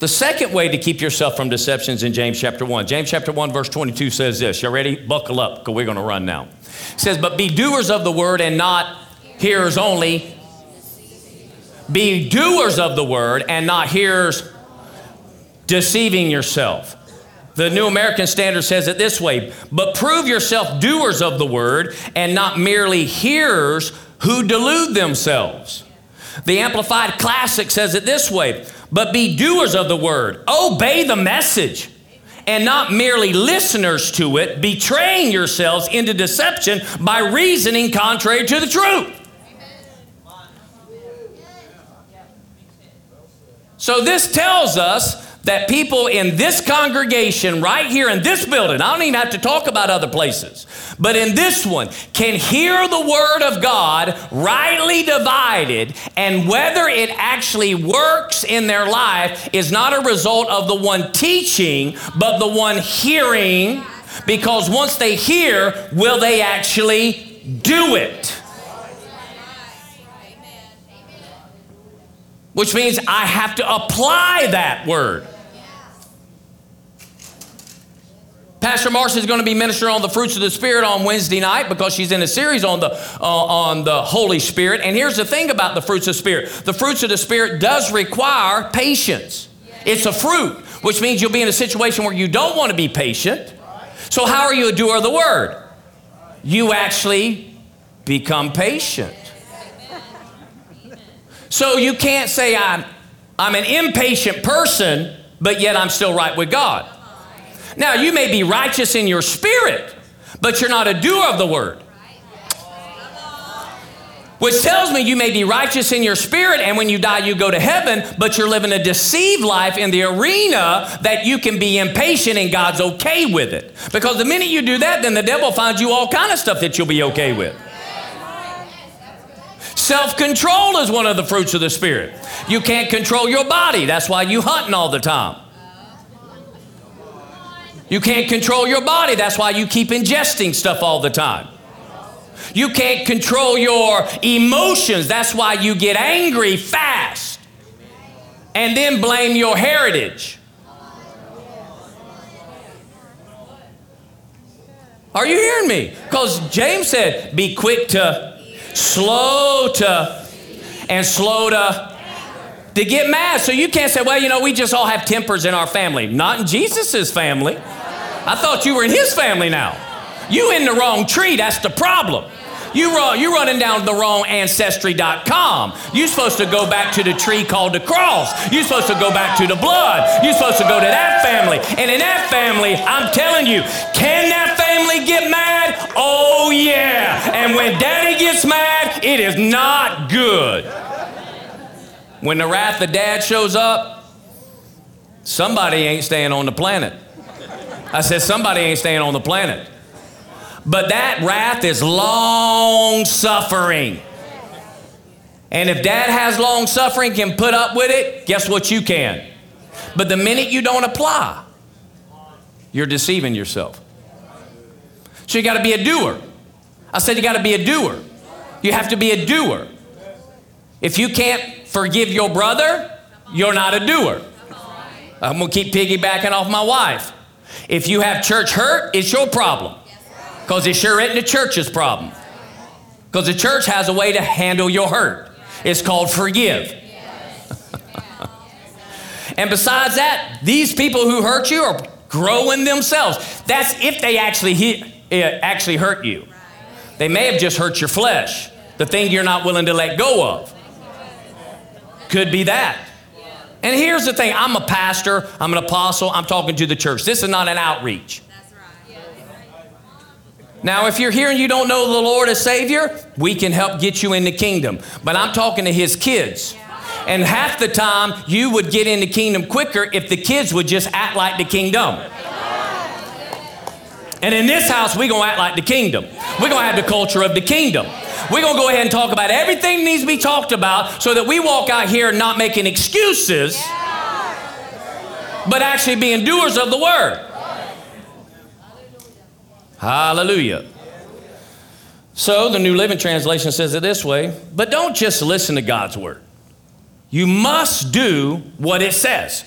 The 0.00 0.08
second 0.08 0.52
way 0.52 0.68
to 0.68 0.76
keep 0.76 1.00
yourself 1.00 1.36
from 1.36 1.48
deceptions 1.48 2.02
in 2.02 2.12
James 2.12 2.38
chapter 2.38 2.64
1. 2.64 2.86
James 2.86 3.08
chapter 3.08 3.32
1, 3.32 3.52
verse 3.52 3.68
22 3.68 4.10
says 4.10 4.40
this. 4.40 4.62
You 4.62 4.68
ready? 4.68 4.96
Buckle 4.96 5.38
up, 5.38 5.60
because 5.60 5.74
we're 5.74 5.84
going 5.84 5.96
to 5.96 6.02
run 6.02 6.24
now. 6.24 6.48
It 6.92 7.00
says, 7.00 7.16
But 7.16 7.38
be 7.38 7.48
doers 7.48 7.90
of 7.90 8.02
the 8.02 8.10
word 8.10 8.40
and 8.40 8.58
not 8.58 8.98
hearers 9.38 9.78
only. 9.78 10.36
Be 11.90 12.28
doers 12.28 12.78
of 12.78 12.96
the 12.96 13.04
word 13.04 13.44
and 13.48 13.66
not 13.66 13.88
hearers, 13.88 14.50
deceiving 15.66 16.30
yourself. 16.30 16.96
The 17.54 17.70
New 17.70 17.86
American 17.86 18.26
Standard 18.26 18.62
says 18.62 18.88
it 18.88 18.98
this 18.98 19.20
way 19.20 19.52
But 19.70 19.94
prove 19.94 20.26
yourself 20.26 20.80
doers 20.80 21.22
of 21.22 21.38
the 21.38 21.46
word 21.46 21.94
and 22.14 22.34
not 22.34 22.58
merely 22.58 23.04
hearers 23.04 23.92
who 24.20 24.46
delude 24.46 24.94
themselves. 24.94 25.84
The 26.44 26.58
Amplified 26.58 27.18
Classic 27.18 27.70
says 27.70 27.94
it 27.94 28.04
this 28.04 28.30
way 28.30 28.66
But 28.90 29.12
be 29.12 29.36
doers 29.36 29.74
of 29.74 29.88
the 29.88 29.96
word, 29.96 30.42
obey 30.48 31.06
the 31.06 31.16
message, 31.16 31.90
and 32.46 32.64
not 32.64 32.92
merely 32.92 33.32
listeners 33.32 34.10
to 34.12 34.36
it, 34.38 34.60
betraying 34.60 35.32
yourselves 35.32 35.88
into 35.88 36.12
deception 36.12 36.80
by 37.00 37.20
reasoning 37.20 37.92
contrary 37.92 38.44
to 38.46 38.60
the 38.60 38.66
truth. 38.66 39.20
So, 43.76 44.02
this 44.02 44.32
tells 44.32 44.78
us 44.78 45.33
that 45.44 45.68
people 45.68 46.06
in 46.06 46.36
this 46.36 46.60
congregation, 46.66 47.62
right 47.62 47.86
here 47.86 48.08
in 48.08 48.22
this 48.22 48.44
building, 48.46 48.80
I 48.80 48.92
don't 48.92 49.02
even 49.02 49.20
have 49.20 49.30
to 49.30 49.38
talk 49.38 49.66
about 49.66 49.90
other 49.90 50.08
places, 50.08 50.66
but 50.98 51.16
in 51.16 51.34
this 51.34 51.64
one, 51.64 51.88
can 52.12 52.38
hear 52.38 52.88
the 52.88 53.00
Word 53.00 53.42
of 53.42 53.62
God 53.62 54.18
rightly 54.30 55.02
divided, 55.02 55.94
and 56.16 56.48
whether 56.48 56.88
it 56.88 57.10
actually 57.16 57.74
works 57.74 58.44
in 58.44 58.66
their 58.66 58.88
life 58.88 59.48
is 59.52 59.70
not 59.70 59.92
a 59.92 60.08
result 60.08 60.48
of 60.48 60.66
the 60.66 60.74
one 60.74 61.12
teaching, 61.12 61.96
but 62.18 62.38
the 62.38 62.48
one 62.48 62.78
hearing, 62.78 63.82
because 64.26 64.70
once 64.70 64.96
they 64.96 65.16
hear, 65.16 65.88
will 65.92 66.18
they 66.18 66.40
actually 66.40 67.42
do 67.62 67.96
it? 67.96 68.40
Which 72.54 72.72
means 72.72 73.00
I 73.08 73.26
have 73.26 73.56
to 73.56 73.74
apply 73.74 74.46
that 74.52 74.86
word. 74.86 75.26
Pastor 78.64 78.90
Marcia 78.90 79.18
is 79.18 79.26
going 79.26 79.40
to 79.40 79.44
be 79.44 79.52
ministering 79.52 79.94
on 79.94 80.00
the 80.00 80.08
fruits 80.08 80.36
of 80.36 80.40
the 80.40 80.50
Spirit 80.50 80.84
on 80.84 81.04
Wednesday 81.04 81.38
night 81.38 81.68
because 81.68 81.92
she's 81.92 82.10
in 82.12 82.22
a 82.22 82.26
series 82.26 82.64
on 82.64 82.80
the 82.80 82.90
uh, 82.90 83.22
on 83.22 83.84
the 83.84 84.00
Holy 84.00 84.38
Spirit. 84.38 84.80
And 84.80 84.96
here's 84.96 85.16
the 85.16 85.24
thing 85.26 85.50
about 85.50 85.74
the 85.74 85.82
fruits 85.82 86.06
of 86.06 86.14
the 86.14 86.18
Spirit: 86.18 86.48
the 86.64 86.72
fruits 86.72 87.02
of 87.02 87.10
the 87.10 87.18
Spirit 87.18 87.60
does 87.60 87.92
require 87.92 88.70
patience. 88.70 89.50
It's 89.84 90.06
a 90.06 90.14
fruit, 90.14 90.56
which 90.82 91.02
means 91.02 91.20
you'll 91.20 91.30
be 91.30 91.42
in 91.42 91.48
a 91.48 91.52
situation 91.52 92.06
where 92.06 92.14
you 92.14 92.26
don't 92.26 92.56
want 92.56 92.70
to 92.70 92.76
be 92.76 92.88
patient. 92.88 93.52
So 94.08 94.24
how 94.24 94.44
are 94.44 94.54
you 94.54 94.70
a 94.70 94.72
doer 94.72 94.96
of 94.96 95.02
the 95.02 95.12
word? 95.12 95.62
You 96.42 96.72
actually 96.72 97.54
become 98.06 98.50
patient. 98.50 99.14
So 101.50 101.76
you 101.76 101.92
can't 101.92 102.30
say 102.30 102.56
I'm 102.56 102.86
I'm 103.38 103.56
an 103.56 103.64
impatient 103.64 104.42
person, 104.42 105.22
but 105.38 105.60
yet 105.60 105.76
I'm 105.76 105.90
still 105.90 106.14
right 106.14 106.34
with 106.34 106.50
God. 106.50 106.93
Now, 107.76 107.94
you 107.94 108.12
may 108.12 108.30
be 108.30 108.42
righteous 108.42 108.94
in 108.94 109.06
your 109.06 109.22
spirit, 109.22 109.94
but 110.40 110.60
you're 110.60 110.70
not 110.70 110.86
a 110.86 110.94
doer 110.94 111.26
of 111.26 111.38
the 111.38 111.46
word. 111.46 111.80
Which 114.38 114.60
tells 114.62 114.92
me 114.92 115.00
you 115.00 115.16
may 115.16 115.30
be 115.30 115.44
righteous 115.44 115.92
in 115.92 116.02
your 116.02 116.16
spirit, 116.16 116.60
and 116.60 116.76
when 116.76 116.88
you 116.88 116.98
die, 116.98 117.18
you 117.18 117.34
go 117.34 117.50
to 117.50 117.58
heaven, 117.58 118.04
but 118.18 118.36
you're 118.36 118.48
living 118.48 118.72
a 118.72 118.82
deceived 118.82 119.42
life 119.42 119.78
in 119.78 119.90
the 119.90 120.02
arena 120.02 120.98
that 121.02 121.24
you 121.24 121.38
can 121.38 121.58
be 121.58 121.78
impatient 121.78 122.36
and 122.36 122.52
God's 122.52 122.80
okay 122.80 123.24
with 123.26 123.54
it. 123.54 123.74
Because 123.92 124.18
the 124.18 124.24
minute 124.24 124.48
you 124.48 124.60
do 124.60 124.78
that, 124.78 125.02
then 125.02 125.14
the 125.14 125.22
devil 125.22 125.50
finds 125.52 125.80
you 125.80 125.90
all 125.90 126.08
kind 126.08 126.30
of 126.32 126.38
stuff 126.38 126.60
that 126.60 126.76
you'll 126.76 126.86
be 126.86 127.02
okay 127.04 127.32
with. 127.32 127.56
Self 129.76 130.16
control 130.16 130.78
is 130.78 130.90
one 130.90 131.06
of 131.06 131.16
the 131.16 131.24
fruits 131.24 131.54
of 131.54 131.60
the 131.60 131.70
Spirit. 131.70 132.14
You 132.48 132.60
can't 132.60 132.90
control 132.90 133.28
your 133.28 133.44
body. 133.44 133.86
That's 133.86 134.08
why 134.08 134.22
you 134.22 134.40
hunting 134.42 134.74
all 134.74 134.90
the 134.90 135.00
time. 135.00 135.43
You 137.88 138.00
can't 138.00 138.28
control 138.28 138.66
your 138.66 138.84
body. 138.84 139.14
That's 139.14 139.38
why 139.38 139.50
you 139.50 139.66
keep 139.66 139.88
ingesting 139.88 140.54
stuff 140.54 140.82
all 140.82 141.00
the 141.00 141.10
time. 141.10 141.48
You 142.54 142.68
can't 142.70 143.06
control 143.06 143.56
your 143.56 144.06
emotions. 144.22 145.08
That's 145.08 145.34
why 145.34 145.54
you 145.54 145.74
get 145.74 145.96
angry 145.96 146.56
fast 146.56 147.40
and 148.54 148.76
then 148.76 149.00
blame 149.00 149.36
your 149.36 149.56
heritage. 149.56 150.38
Are 155.14 155.26
you 155.26 155.36
hearing 155.36 155.68
me? 155.68 155.96
Because 156.04 156.48
James 156.50 156.88
said, 156.88 157.36
be 157.36 157.54
quick 157.54 157.88
to, 157.88 158.42
slow 158.74 159.68
to, 159.74 160.28
and 160.88 161.06
slow 161.06 161.50
to, 161.50 161.93
to 162.74 162.84
get 162.84 163.08
mad. 163.10 163.40
So 163.40 163.52
you 163.52 163.68
can't 163.68 163.90
say, 163.90 164.02
well, 164.02 164.20
you 164.20 164.28
know, 164.28 164.40
we 164.40 164.52
just 164.52 164.74
all 164.74 164.86
have 164.86 165.04
tempers 165.04 165.44
in 165.44 165.54
our 165.54 165.66
family. 165.66 166.06
Not 166.06 166.40
in 166.40 166.46
Jesus's 166.46 167.10
family. 167.10 167.56
I 167.56 168.36
thought 168.36 168.64
you 168.64 168.74
were 168.74 168.84
in 168.84 168.90
his 168.90 169.12
family 169.12 169.48
now. 169.48 169.76
You 170.30 170.52
in 170.52 170.64
the 170.64 170.72
wrong 170.72 171.06
tree, 171.06 171.36
that's 171.36 171.58
the 171.58 171.70
problem. 171.70 172.30
You 172.74 172.96
run, 172.96 173.20
you're 173.20 173.32
running 173.32 173.60
down 173.60 173.84
the 173.84 173.94
wrong 173.94 174.26
ancestry.com. 174.26 175.74
You're 175.92 176.08
supposed 176.08 176.38
to 176.38 176.46
go 176.46 176.68
back 176.68 176.92
to 176.94 177.04
the 177.04 177.12
tree 177.12 177.44
called 177.44 177.72
the 177.72 177.80
cross. 177.80 178.32
You're 178.50 178.64
supposed 178.64 178.88
to 178.88 178.94
go 178.94 179.10
back 179.10 179.38
to 179.38 179.46
the 179.46 179.54
blood. 179.54 180.24
You're 180.24 180.32
supposed 180.32 180.58
to 180.58 180.64
go 180.64 180.80
to 180.80 180.86
that 180.86 181.22
family. 181.22 181.58
And 181.80 181.88
in 181.88 182.00
that 182.00 182.26
family, 182.30 182.74
I'm 182.74 183.12
telling 183.12 183.46
you, 183.46 183.62
can 183.94 184.28
that 184.28 184.58
family 184.58 185.06
get 185.06 185.30
mad? 185.30 185.92
Oh, 185.94 186.50
yeah. 186.50 187.30
And 187.32 187.54
when 187.54 187.78
daddy 187.78 188.18
gets 188.18 188.44
mad, 188.44 189.04
it 189.04 189.20
is 189.20 189.36
not 189.36 190.10
good. 190.10 190.64
When 192.24 192.38
the 192.38 192.46
wrath 192.46 192.80
of 192.80 192.90
dad 192.90 193.22
shows 193.22 193.54
up, 193.54 194.02
somebody 195.24 195.76
ain't 195.76 196.04
staying 196.04 196.32
on 196.32 196.46
the 196.46 196.52
planet. 196.52 196.94
I 197.92 198.00
said, 198.00 198.22
somebody 198.22 198.60
ain't 198.60 198.78
staying 198.78 199.02
on 199.02 199.12
the 199.12 199.20
planet. 199.20 199.68
But 200.64 200.88
that 200.88 201.20
wrath 201.22 201.64
is 201.64 201.82
long 201.82 203.04
suffering. 203.04 204.00
And 205.50 205.68
if 205.68 205.82
dad 205.82 206.08
has 206.08 206.38
long 206.38 206.66
suffering, 206.66 207.12
can 207.12 207.36
put 207.36 207.52
up 207.52 207.76
with 207.76 207.90
it, 207.90 208.24
guess 208.24 208.48
what 208.48 208.70
you 208.70 208.80
can? 208.80 209.30
But 209.94 210.08
the 210.08 210.16
minute 210.16 210.48
you 210.48 210.62
don't 210.62 210.84
apply, 210.84 211.44
you're 212.72 212.86
deceiving 212.86 213.34
yourself. 213.34 213.82
So 215.26 215.36
you 215.36 215.44
got 215.44 215.58
to 215.58 215.62
be 215.62 215.74
a 215.74 215.84
doer. 215.84 216.22
I 216.90 217.00
said 217.00 217.18
you 217.18 217.22
got 217.22 217.36
to 217.36 217.42
be 217.42 217.52
a 217.52 217.62
doer. 217.62 218.00
You 218.62 218.72
have 218.72 218.88
to 218.88 218.96
be 218.96 219.10
a 219.10 219.26
doer. 219.26 219.68
If 220.80 220.98
you 220.98 221.10
can't 221.10 221.53
forgive 221.74 222.08
your 222.08 222.30
brother, 222.30 222.96
you're 223.32 223.52
not 223.52 223.74
a 223.74 223.84
doer. 223.84 224.22
I'm 225.20 225.40
to 225.40 225.48
keep 225.48 225.74
piggybacking 225.74 226.30
off 226.30 226.48
my 226.48 226.62
wife. 226.62 227.12
If 227.68 227.88
you 227.88 228.00
have 228.00 228.24
church 228.24 228.52
hurt, 228.52 228.94
it's 228.94 229.12
your 229.12 229.26
problem. 229.26 229.74
Because 230.42 230.66
it 230.66 230.76
sure 230.76 231.00
isn't 231.00 231.16
the 231.16 231.22
church's 231.22 231.68
problem. 231.68 232.12
Because 233.10 233.26
the 233.26 233.34
church 233.34 233.66
has 233.66 233.88
a 233.88 233.92
way 233.92 234.12
to 234.12 234.20
handle 234.20 234.70
your 234.70 234.88
hurt. 234.88 235.30
It's 235.64 235.82
called 235.82 236.10
forgive. 236.10 236.72
and 239.36 239.50
besides 239.50 239.96
that, 239.96 240.38
these 240.42 240.74
people 240.74 241.10
who 241.10 241.22
hurt 241.22 241.50
you 241.50 241.62
are 241.62 241.84
growing 242.08 242.64
themselves. 242.64 243.42
That's 243.46 243.74
if 243.82 244.00
they 244.00 244.18
actually 244.18 244.54
hit, 244.54 244.82
uh, 245.10 245.40
actually 245.42 245.76
hurt 245.76 246.04
you. 246.04 246.26
They 246.98 247.08
may 247.08 247.32
have 247.32 247.40
just 247.40 247.56
hurt 247.56 247.80
your 247.80 247.88
flesh, 247.88 248.50
the 248.78 248.86
thing 248.86 249.10
you're 249.10 249.24
not 249.24 249.44
willing 249.44 249.66
to 249.66 249.74
let 249.74 249.98
go 249.98 250.28
of. 250.28 250.53
Could 252.14 252.30
be 252.30 252.44
that. 252.44 252.78
And 253.64 253.74
here's 253.74 254.04
the 254.04 254.12
thing 254.12 254.32
I'm 254.36 254.54
a 254.54 254.64
pastor, 254.64 255.28
I'm 255.40 255.52
an 255.52 255.58
apostle, 255.58 256.10
I'm 256.10 256.24
talking 256.24 256.54
to 256.54 256.64
the 256.64 256.76
church. 256.76 257.04
This 257.04 257.24
is 257.24 257.28
not 257.28 257.48
an 257.48 257.58
outreach. 257.58 258.22
Now, 260.62 260.86
if 260.86 261.00
you're 261.00 261.10
here 261.10 261.28
and 261.28 261.40
you 261.40 261.48
don't 261.48 261.66
know 261.66 261.92
the 261.92 262.00
Lord 262.00 262.28
as 262.28 262.40
Savior, 262.40 262.96
we 263.16 263.34
can 263.34 263.50
help 263.50 263.80
get 263.80 264.00
you 264.00 264.12
in 264.12 264.22
the 264.22 264.30
kingdom. 264.30 264.78
But 265.02 265.16
I'm 265.16 265.34
talking 265.34 265.64
to 265.64 265.72
His 265.72 265.96
kids. 265.96 266.54
And 267.08 267.20
half 267.20 267.58
the 267.58 267.66
time, 267.66 268.22
you 268.28 268.50
would 268.50 268.70
get 268.70 268.86
in 268.86 269.00
the 269.00 269.08
kingdom 269.08 269.46
quicker 269.46 269.90
if 269.92 270.08
the 270.08 270.16
kids 270.16 270.54
would 270.54 270.68
just 270.68 270.88
act 270.92 271.16
like 271.16 271.36
the 271.36 271.44
kingdom. 271.44 271.96
And 274.24 274.34
in 274.34 274.46
this 274.46 274.70
house, 274.70 274.96
we're 274.96 275.10
going 275.10 275.20
to 275.20 275.28
act 275.28 275.38
like 275.38 275.54
the 275.54 275.60
kingdom. 275.60 276.04
We're 276.40 276.48
going 276.48 276.62
to 276.62 276.72
have 276.72 276.76
the 276.76 276.90
culture 276.90 277.22
of 277.22 277.34
the 277.34 277.42
kingdom. 277.42 277.84
We're 278.32 278.40
going 278.40 278.54
to 278.54 278.58
go 278.58 278.70
ahead 278.70 278.80
and 278.80 278.90
talk 278.90 279.12
about 279.12 279.30
everything 279.30 279.80
that 279.80 279.84
needs 279.84 280.02
to 280.02 280.06
be 280.06 280.16
talked 280.16 280.50
about 280.50 281.02
so 281.02 281.12
that 281.12 281.26
we 281.26 281.40
walk 281.40 281.68
out 281.68 281.90
here 281.90 282.10
not 282.10 282.38
making 282.38 282.66
excuses, 282.66 283.54
but 285.46 285.60
actually 285.60 285.96
being 285.96 286.24
doers 286.24 286.56
of 286.56 286.70
the 286.70 286.78
word. 286.78 287.22
Hallelujah. 289.76 290.64
So 292.14 292.48
the 292.48 292.58
New 292.58 292.76
Living 292.76 292.96
Translation 292.96 293.52
says 293.52 293.74
it 293.74 293.82
this 293.82 294.06
way 294.06 294.40
but 294.54 294.70
don't 294.70 294.96
just 294.96 295.20
listen 295.20 295.56
to 295.56 295.62
God's 295.62 295.98
word, 295.98 296.22
you 297.10 297.26
must 297.26 297.92
do 297.92 298.36
what 298.56 298.80
it 298.80 298.94
says. 298.94 299.44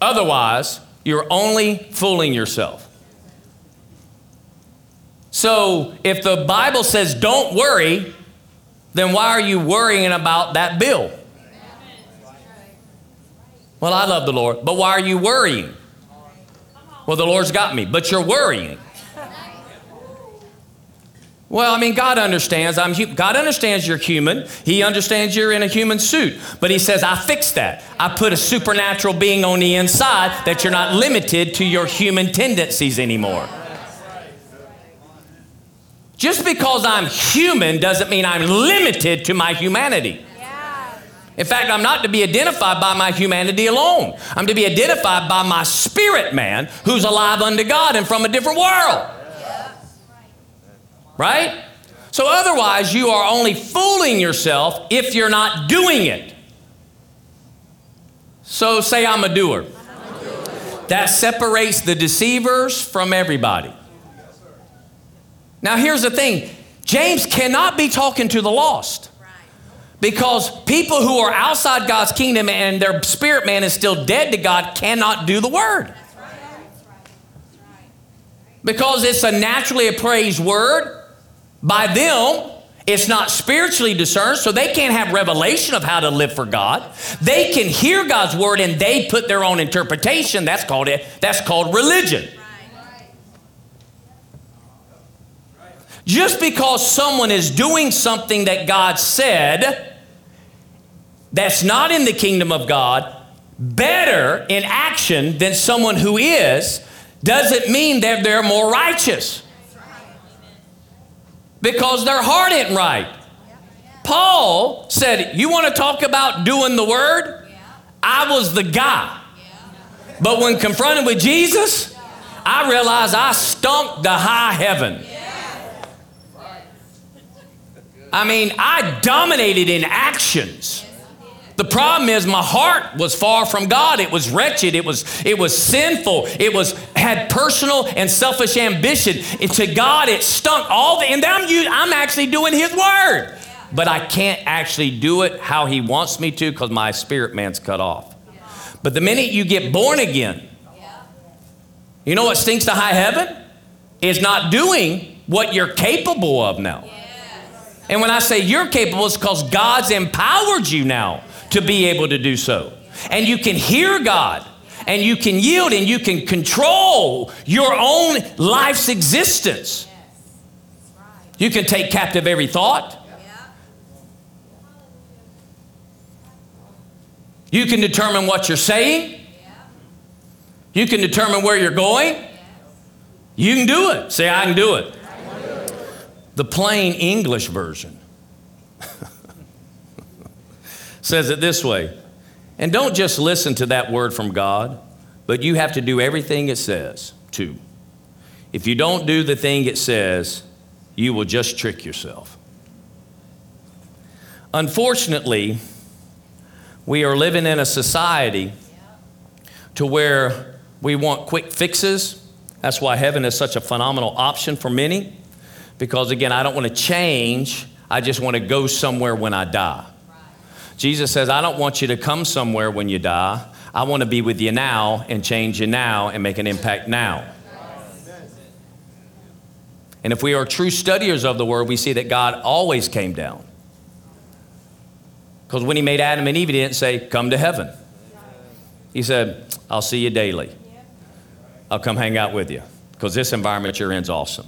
Otherwise, 0.00 0.78
you're 1.04 1.26
only 1.30 1.78
fooling 1.90 2.32
yourself. 2.32 2.85
So 5.36 5.94
if 6.02 6.22
the 6.22 6.46
Bible 6.48 6.82
says 6.82 7.14
don't 7.14 7.54
worry, 7.54 8.14
then 8.94 9.12
why 9.12 9.32
are 9.32 9.40
you 9.40 9.60
worrying 9.60 10.10
about 10.10 10.54
that 10.54 10.80
bill? 10.80 11.10
Well, 13.78 13.92
I 13.92 14.06
love 14.06 14.24
the 14.24 14.32
Lord, 14.32 14.64
but 14.64 14.78
why 14.78 14.92
are 14.92 15.00
you 15.00 15.18
worrying? 15.18 15.74
Well, 17.06 17.18
the 17.18 17.26
Lord's 17.26 17.52
got 17.52 17.74
me, 17.74 17.84
but 17.84 18.10
you're 18.10 18.24
worrying. 18.24 18.78
Well, 21.50 21.74
I 21.74 21.78
mean, 21.78 21.94
God 21.94 22.16
understands. 22.16 22.78
I'm 22.78 22.94
God 23.14 23.36
understands 23.36 23.86
you're 23.86 23.98
human. 23.98 24.48
He 24.64 24.82
understands 24.82 25.36
you're 25.36 25.52
in 25.52 25.62
a 25.62 25.66
human 25.66 25.98
suit. 25.98 26.40
But 26.60 26.70
He 26.70 26.78
says, 26.78 27.02
I 27.02 27.14
fixed 27.14 27.56
that. 27.56 27.84
I 28.00 28.08
put 28.08 28.32
a 28.32 28.38
supernatural 28.38 29.12
being 29.12 29.44
on 29.44 29.60
the 29.60 29.74
inside 29.74 30.46
that 30.46 30.64
you're 30.64 30.72
not 30.72 30.94
limited 30.94 31.52
to 31.56 31.64
your 31.66 31.84
human 31.84 32.32
tendencies 32.32 32.98
anymore. 32.98 33.46
Just 36.16 36.44
because 36.44 36.84
I'm 36.86 37.06
human 37.06 37.78
doesn't 37.78 38.08
mean 38.08 38.24
I'm 38.24 38.42
limited 38.42 39.26
to 39.26 39.34
my 39.34 39.52
humanity. 39.52 40.24
In 41.36 41.44
fact, 41.44 41.70
I'm 41.70 41.82
not 41.82 42.02
to 42.04 42.08
be 42.08 42.22
identified 42.22 42.80
by 42.80 42.94
my 42.94 43.12
humanity 43.12 43.66
alone. 43.66 44.18
I'm 44.34 44.46
to 44.46 44.54
be 44.54 44.64
identified 44.64 45.28
by 45.28 45.42
my 45.42 45.64
spirit 45.64 46.32
man 46.32 46.70
who's 46.86 47.04
alive 47.04 47.42
unto 47.42 47.62
God 47.62 47.94
and 47.94 48.06
from 48.06 48.24
a 48.24 48.28
different 48.28 48.58
world. 48.58 49.10
Right? 51.18 51.62
So 52.10 52.24
otherwise, 52.26 52.94
you 52.94 53.08
are 53.08 53.30
only 53.30 53.52
fooling 53.52 54.18
yourself 54.18 54.86
if 54.88 55.14
you're 55.14 55.28
not 55.28 55.68
doing 55.68 56.06
it. 56.06 56.34
So 58.42 58.80
say, 58.80 59.04
I'm 59.04 59.22
a 59.22 59.34
doer. 59.34 59.66
That 60.88 61.06
separates 61.06 61.82
the 61.82 61.94
deceivers 61.94 62.80
from 62.80 63.12
everybody. 63.12 63.75
Now, 65.62 65.76
here's 65.76 66.02
the 66.02 66.10
thing 66.10 66.50
James 66.84 67.26
cannot 67.26 67.76
be 67.76 67.88
talking 67.88 68.28
to 68.28 68.40
the 68.40 68.50
lost 68.50 69.10
because 70.00 70.50
people 70.64 71.00
who 71.02 71.18
are 71.18 71.32
outside 71.32 71.88
God's 71.88 72.12
kingdom 72.12 72.48
and 72.48 72.80
their 72.80 73.02
spirit 73.02 73.46
man 73.46 73.64
is 73.64 73.72
still 73.72 74.04
dead 74.04 74.32
to 74.32 74.38
God 74.38 74.76
cannot 74.76 75.26
do 75.26 75.40
the 75.40 75.48
word. 75.48 75.94
Because 78.62 79.04
it's 79.04 79.22
a 79.22 79.32
naturally 79.32 79.86
appraised 79.86 80.40
word 80.40 81.04
by 81.62 81.86
them. 81.86 82.50
It's 82.86 83.08
not 83.08 83.30
spiritually 83.30 83.94
discerned, 83.94 84.38
so 84.38 84.52
they 84.52 84.72
can't 84.72 84.92
have 84.92 85.12
revelation 85.12 85.74
of 85.74 85.82
how 85.82 86.00
to 86.00 86.10
live 86.10 86.32
for 86.34 86.44
God. 86.44 86.88
They 87.20 87.52
can 87.52 87.66
hear 87.66 88.06
God's 88.06 88.36
word 88.36 88.60
and 88.60 88.80
they 88.80 89.08
put 89.08 89.26
their 89.26 89.42
own 89.42 89.58
interpretation. 89.58 90.44
That's 90.44 90.62
called 90.64 90.86
it. 90.86 91.04
That's 91.20 91.40
called 91.40 91.74
religion. 91.74 92.28
Just 96.06 96.40
because 96.40 96.88
someone 96.88 97.30
is 97.30 97.50
doing 97.50 97.90
something 97.90 98.44
that 98.44 98.66
God 98.66 98.94
said 98.98 99.94
that's 101.32 101.62
not 101.64 101.90
in 101.90 102.04
the 102.04 102.12
kingdom 102.12 102.52
of 102.52 102.68
God 102.68 103.14
better 103.58 104.46
in 104.48 104.62
action 104.64 105.38
than 105.38 105.54
someone 105.54 105.96
who 105.96 106.16
is 106.16 106.86
doesn't 107.22 107.72
mean 107.72 108.00
that 108.00 108.22
they're 108.22 108.42
more 108.42 108.70
righteous 108.70 109.42
because 111.60 112.04
their 112.04 112.22
heart 112.22 112.52
ain't 112.52 112.76
right. 112.76 113.12
Paul 114.04 114.88
said, 114.88 115.36
You 115.36 115.50
want 115.50 115.66
to 115.66 115.74
talk 115.74 116.02
about 116.02 116.44
doing 116.44 116.76
the 116.76 116.84
word? 116.84 117.48
I 118.00 118.30
was 118.30 118.54
the 118.54 118.62
guy. 118.62 119.20
But 120.20 120.38
when 120.38 120.58
confronted 120.60 121.04
with 121.04 121.18
Jesus, 121.18 121.94
I 122.44 122.70
realized 122.70 123.14
I 123.14 123.32
stunk 123.32 124.04
the 124.04 124.12
high 124.12 124.52
heaven. 124.52 125.04
I 128.16 128.24
mean, 128.24 128.50
I 128.58 128.98
dominated 129.02 129.68
in 129.68 129.84
actions. 129.84 130.86
The 131.56 131.64
problem 131.64 132.08
is 132.08 132.26
my 132.26 132.42
heart 132.42 132.96
was 132.96 133.14
far 133.14 133.44
from 133.44 133.66
God. 133.66 134.00
It 134.00 134.10
was 134.10 134.30
wretched. 134.30 134.74
It 134.74 134.86
was 134.86 135.04
it 135.26 135.38
was 135.38 135.56
sinful. 135.56 136.24
It 136.40 136.54
was 136.54 136.72
had 136.94 137.28
personal 137.28 137.86
and 137.88 138.10
selfish 138.10 138.56
ambition. 138.56 139.22
And 139.38 139.50
to 139.52 139.66
God, 139.66 140.08
it 140.08 140.22
stunk 140.22 140.66
all 140.70 141.00
the. 141.00 141.04
And 141.04 141.22
I'm 141.22 141.44
I'm 141.70 141.92
actually 141.92 142.28
doing 142.28 142.54
His 142.54 142.72
word, 142.72 143.36
but 143.74 143.86
I 143.86 144.06
can't 144.06 144.40
actually 144.46 144.98
do 144.98 145.20
it 145.20 145.38
how 145.38 145.66
He 145.66 145.82
wants 145.82 146.18
me 146.18 146.30
to 146.30 146.50
because 146.50 146.70
my 146.70 146.92
spirit 146.92 147.34
man's 147.34 147.58
cut 147.58 147.80
off. 147.80 148.14
But 148.82 148.94
the 148.94 149.02
minute 149.02 149.30
you 149.30 149.44
get 149.44 149.74
born 149.74 149.98
again, 149.98 150.48
you 152.06 152.14
know 152.14 152.24
what 152.24 152.38
stinks 152.38 152.64
to 152.64 152.70
high 152.70 152.94
heaven 152.94 153.36
is 154.00 154.22
not 154.22 154.50
doing 154.50 155.20
what 155.26 155.52
you're 155.52 155.74
capable 155.74 156.42
of 156.42 156.58
now. 156.58 156.88
And 157.88 158.00
when 158.00 158.10
I 158.10 158.18
say 158.18 158.40
you're 158.40 158.68
capable, 158.68 159.06
it's 159.06 159.16
because 159.16 159.48
God's 159.50 159.90
empowered 159.90 160.68
you 160.68 160.84
now 160.84 161.22
to 161.50 161.60
be 161.60 161.86
able 161.86 162.08
to 162.08 162.18
do 162.18 162.36
so. 162.36 162.72
And 163.10 163.26
you 163.26 163.38
can 163.38 163.54
hear 163.54 164.02
God 164.02 164.46
and 164.86 165.02
you 165.02 165.16
can 165.16 165.36
yield 165.36 165.72
and 165.72 165.86
you 165.86 165.98
can 165.98 166.26
control 166.26 167.30
your 167.44 167.74
own 167.74 168.18
life's 168.36 168.88
existence. 168.88 169.86
You 171.38 171.50
can 171.50 171.64
take 171.64 171.90
captive 171.90 172.26
every 172.26 172.46
thought. 172.46 173.02
You 177.52 177.66
can 177.66 177.80
determine 177.80 178.26
what 178.26 178.48
you're 178.48 178.56
saying. 178.56 179.20
You 180.74 180.86
can 180.86 181.00
determine 181.00 181.42
where 181.42 181.56
you're 181.56 181.70
going. 181.70 182.22
You 183.36 183.54
can 183.54 183.66
do 183.66 183.90
it. 183.92 184.12
Say, 184.12 184.28
I 184.28 184.44
can 184.44 184.56
do 184.56 184.74
it. 184.76 184.94
The 186.36 186.44
plain 186.44 186.92
English 186.92 187.48
version 187.48 187.98
says 191.00 191.30
it 191.30 191.40
this 191.40 191.64
way. 191.64 191.98
And 192.58 192.72
don't 192.72 192.94
just 192.94 193.18
listen 193.18 193.54
to 193.56 193.66
that 193.66 193.90
word 193.90 194.14
from 194.14 194.32
God, 194.32 194.78
but 195.26 195.42
you 195.42 195.54
have 195.54 195.72
to 195.72 195.80
do 195.80 196.00
everything 196.00 196.48
it 196.48 196.56
says 196.56 197.14
too. 197.30 197.56
If 198.52 198.66
you 198.66 198.74
don't 198.74 199.06
do 199.06 199.22
the 199.22 199.34
thing 199.34 199.64
it 199.64 199.76
says, 199.76 200.42
you 200.94 201.12
will 201.12 201.24
just 201.24 201.58
trick 201.58 201.84
yourself. 201.84 202.38
Unfortunately, 204.52 205.58
we 206.86 207.04
are 207.04 207.16
living 207.16 207.46
in 207.46 207.58
a 207.58 207.66
society 207.66 208.52
to 209.74 209.84
where 209.84 210.58
we 210.80 210.96
want 210.96 211.26
quick 211.26 211.50
fixes. 211.52 212.26
That's 212.60 212.80
why 212.80 212.96
heaven 212.96 213.24
is 213.24 213.36
such 213.36 213.56
a 213.56 213.60
phenomenal 213.60 214.14
option 214.16 214.56
for 214.56 214.70
many. 214.70 215.16
Because 215.78 216.10
again, 216.10 216.32
I 216.32 216.42
don't 216.42 216.54
want 216.54 216.66
to 216.66 216.74
change, 216.74 217.66
I 217.90 218.00
just 218.00 218.20
want 218.20 218.34
to 218.34 218.40
go 218.40 218.66
somewhere 218.66 219.14
when 219.14 219.34
I 219.34 219.44
die. 219.44 219.86
Jesus 220.76 221.10
says, 221.10 221.28
I 221.28 221.40
don't 221.40 221.58
want 221.58 221.80
you 221.80 221.88
to 221.88 221.96
come 221.96 222.24
somewhere 222.24 222.70
when 222.70 222.88
you 222.88 222.98
die. 222.98 223.46
I 223.74 223.84
want 223.84 224.02
to 224.02 224.08
be 224.08 224.22
with 224.22 224.40
you 224.40 224.52
now 224.52 225.04
and 225.08 225.24
change 225.24 225.60
you 225.60 225.66
now 225.66 226.08
and 226.08 226.22
make 226.22 226.38
an 226.38 226.46
impact 226.46 226.88
now. 226.88 227.30
And 230.02 230.12
if 230.12 230.22
we 230.22 230.34
are 230.34 230.44
true 230.44 230.70
studiers 230.70 231.24
of 231.24 231.36
the 231.36 231.44
word, 231.44 231.68
we 231.68 231.76
see 231.76 231.94
that 231.94 232.08
God 232.08 232.34
always 232.34 232.88
came 232.88 233.12
down. 233.12 233.44
Because 235.46 235.62
when 235.64 235.76
he 235.76 235.82
made 235.82 236.00
Adam 236.00 236.26
and 236.26 236.36
Eve, 236.36 236.48
he 236.48 236.52
didn't 236.52 236.76
say, 236.76 237.06
Come 237.06 237.30
to 237.30 237.36
heaven. 237.36 237.70
He 238.92 239.02
said, 239.02 239.54
I'll 239.68 239.82
see 239.82 239.98
you 239.98 240.10
daily. 240.10 240.50
I'll 241.70 241.80
come 241.80 241.96
hang 241.96 242.16
out 242.16 242.32
with 242.32 242.50
you. 242.50 242.62
Because 242.92 243.14
this 243.14 243.32
environment 243.32 243.78
you're 243.78 243.92
in 243.92 244.02
is 244.02 244.10
awesome. 244.10 244.46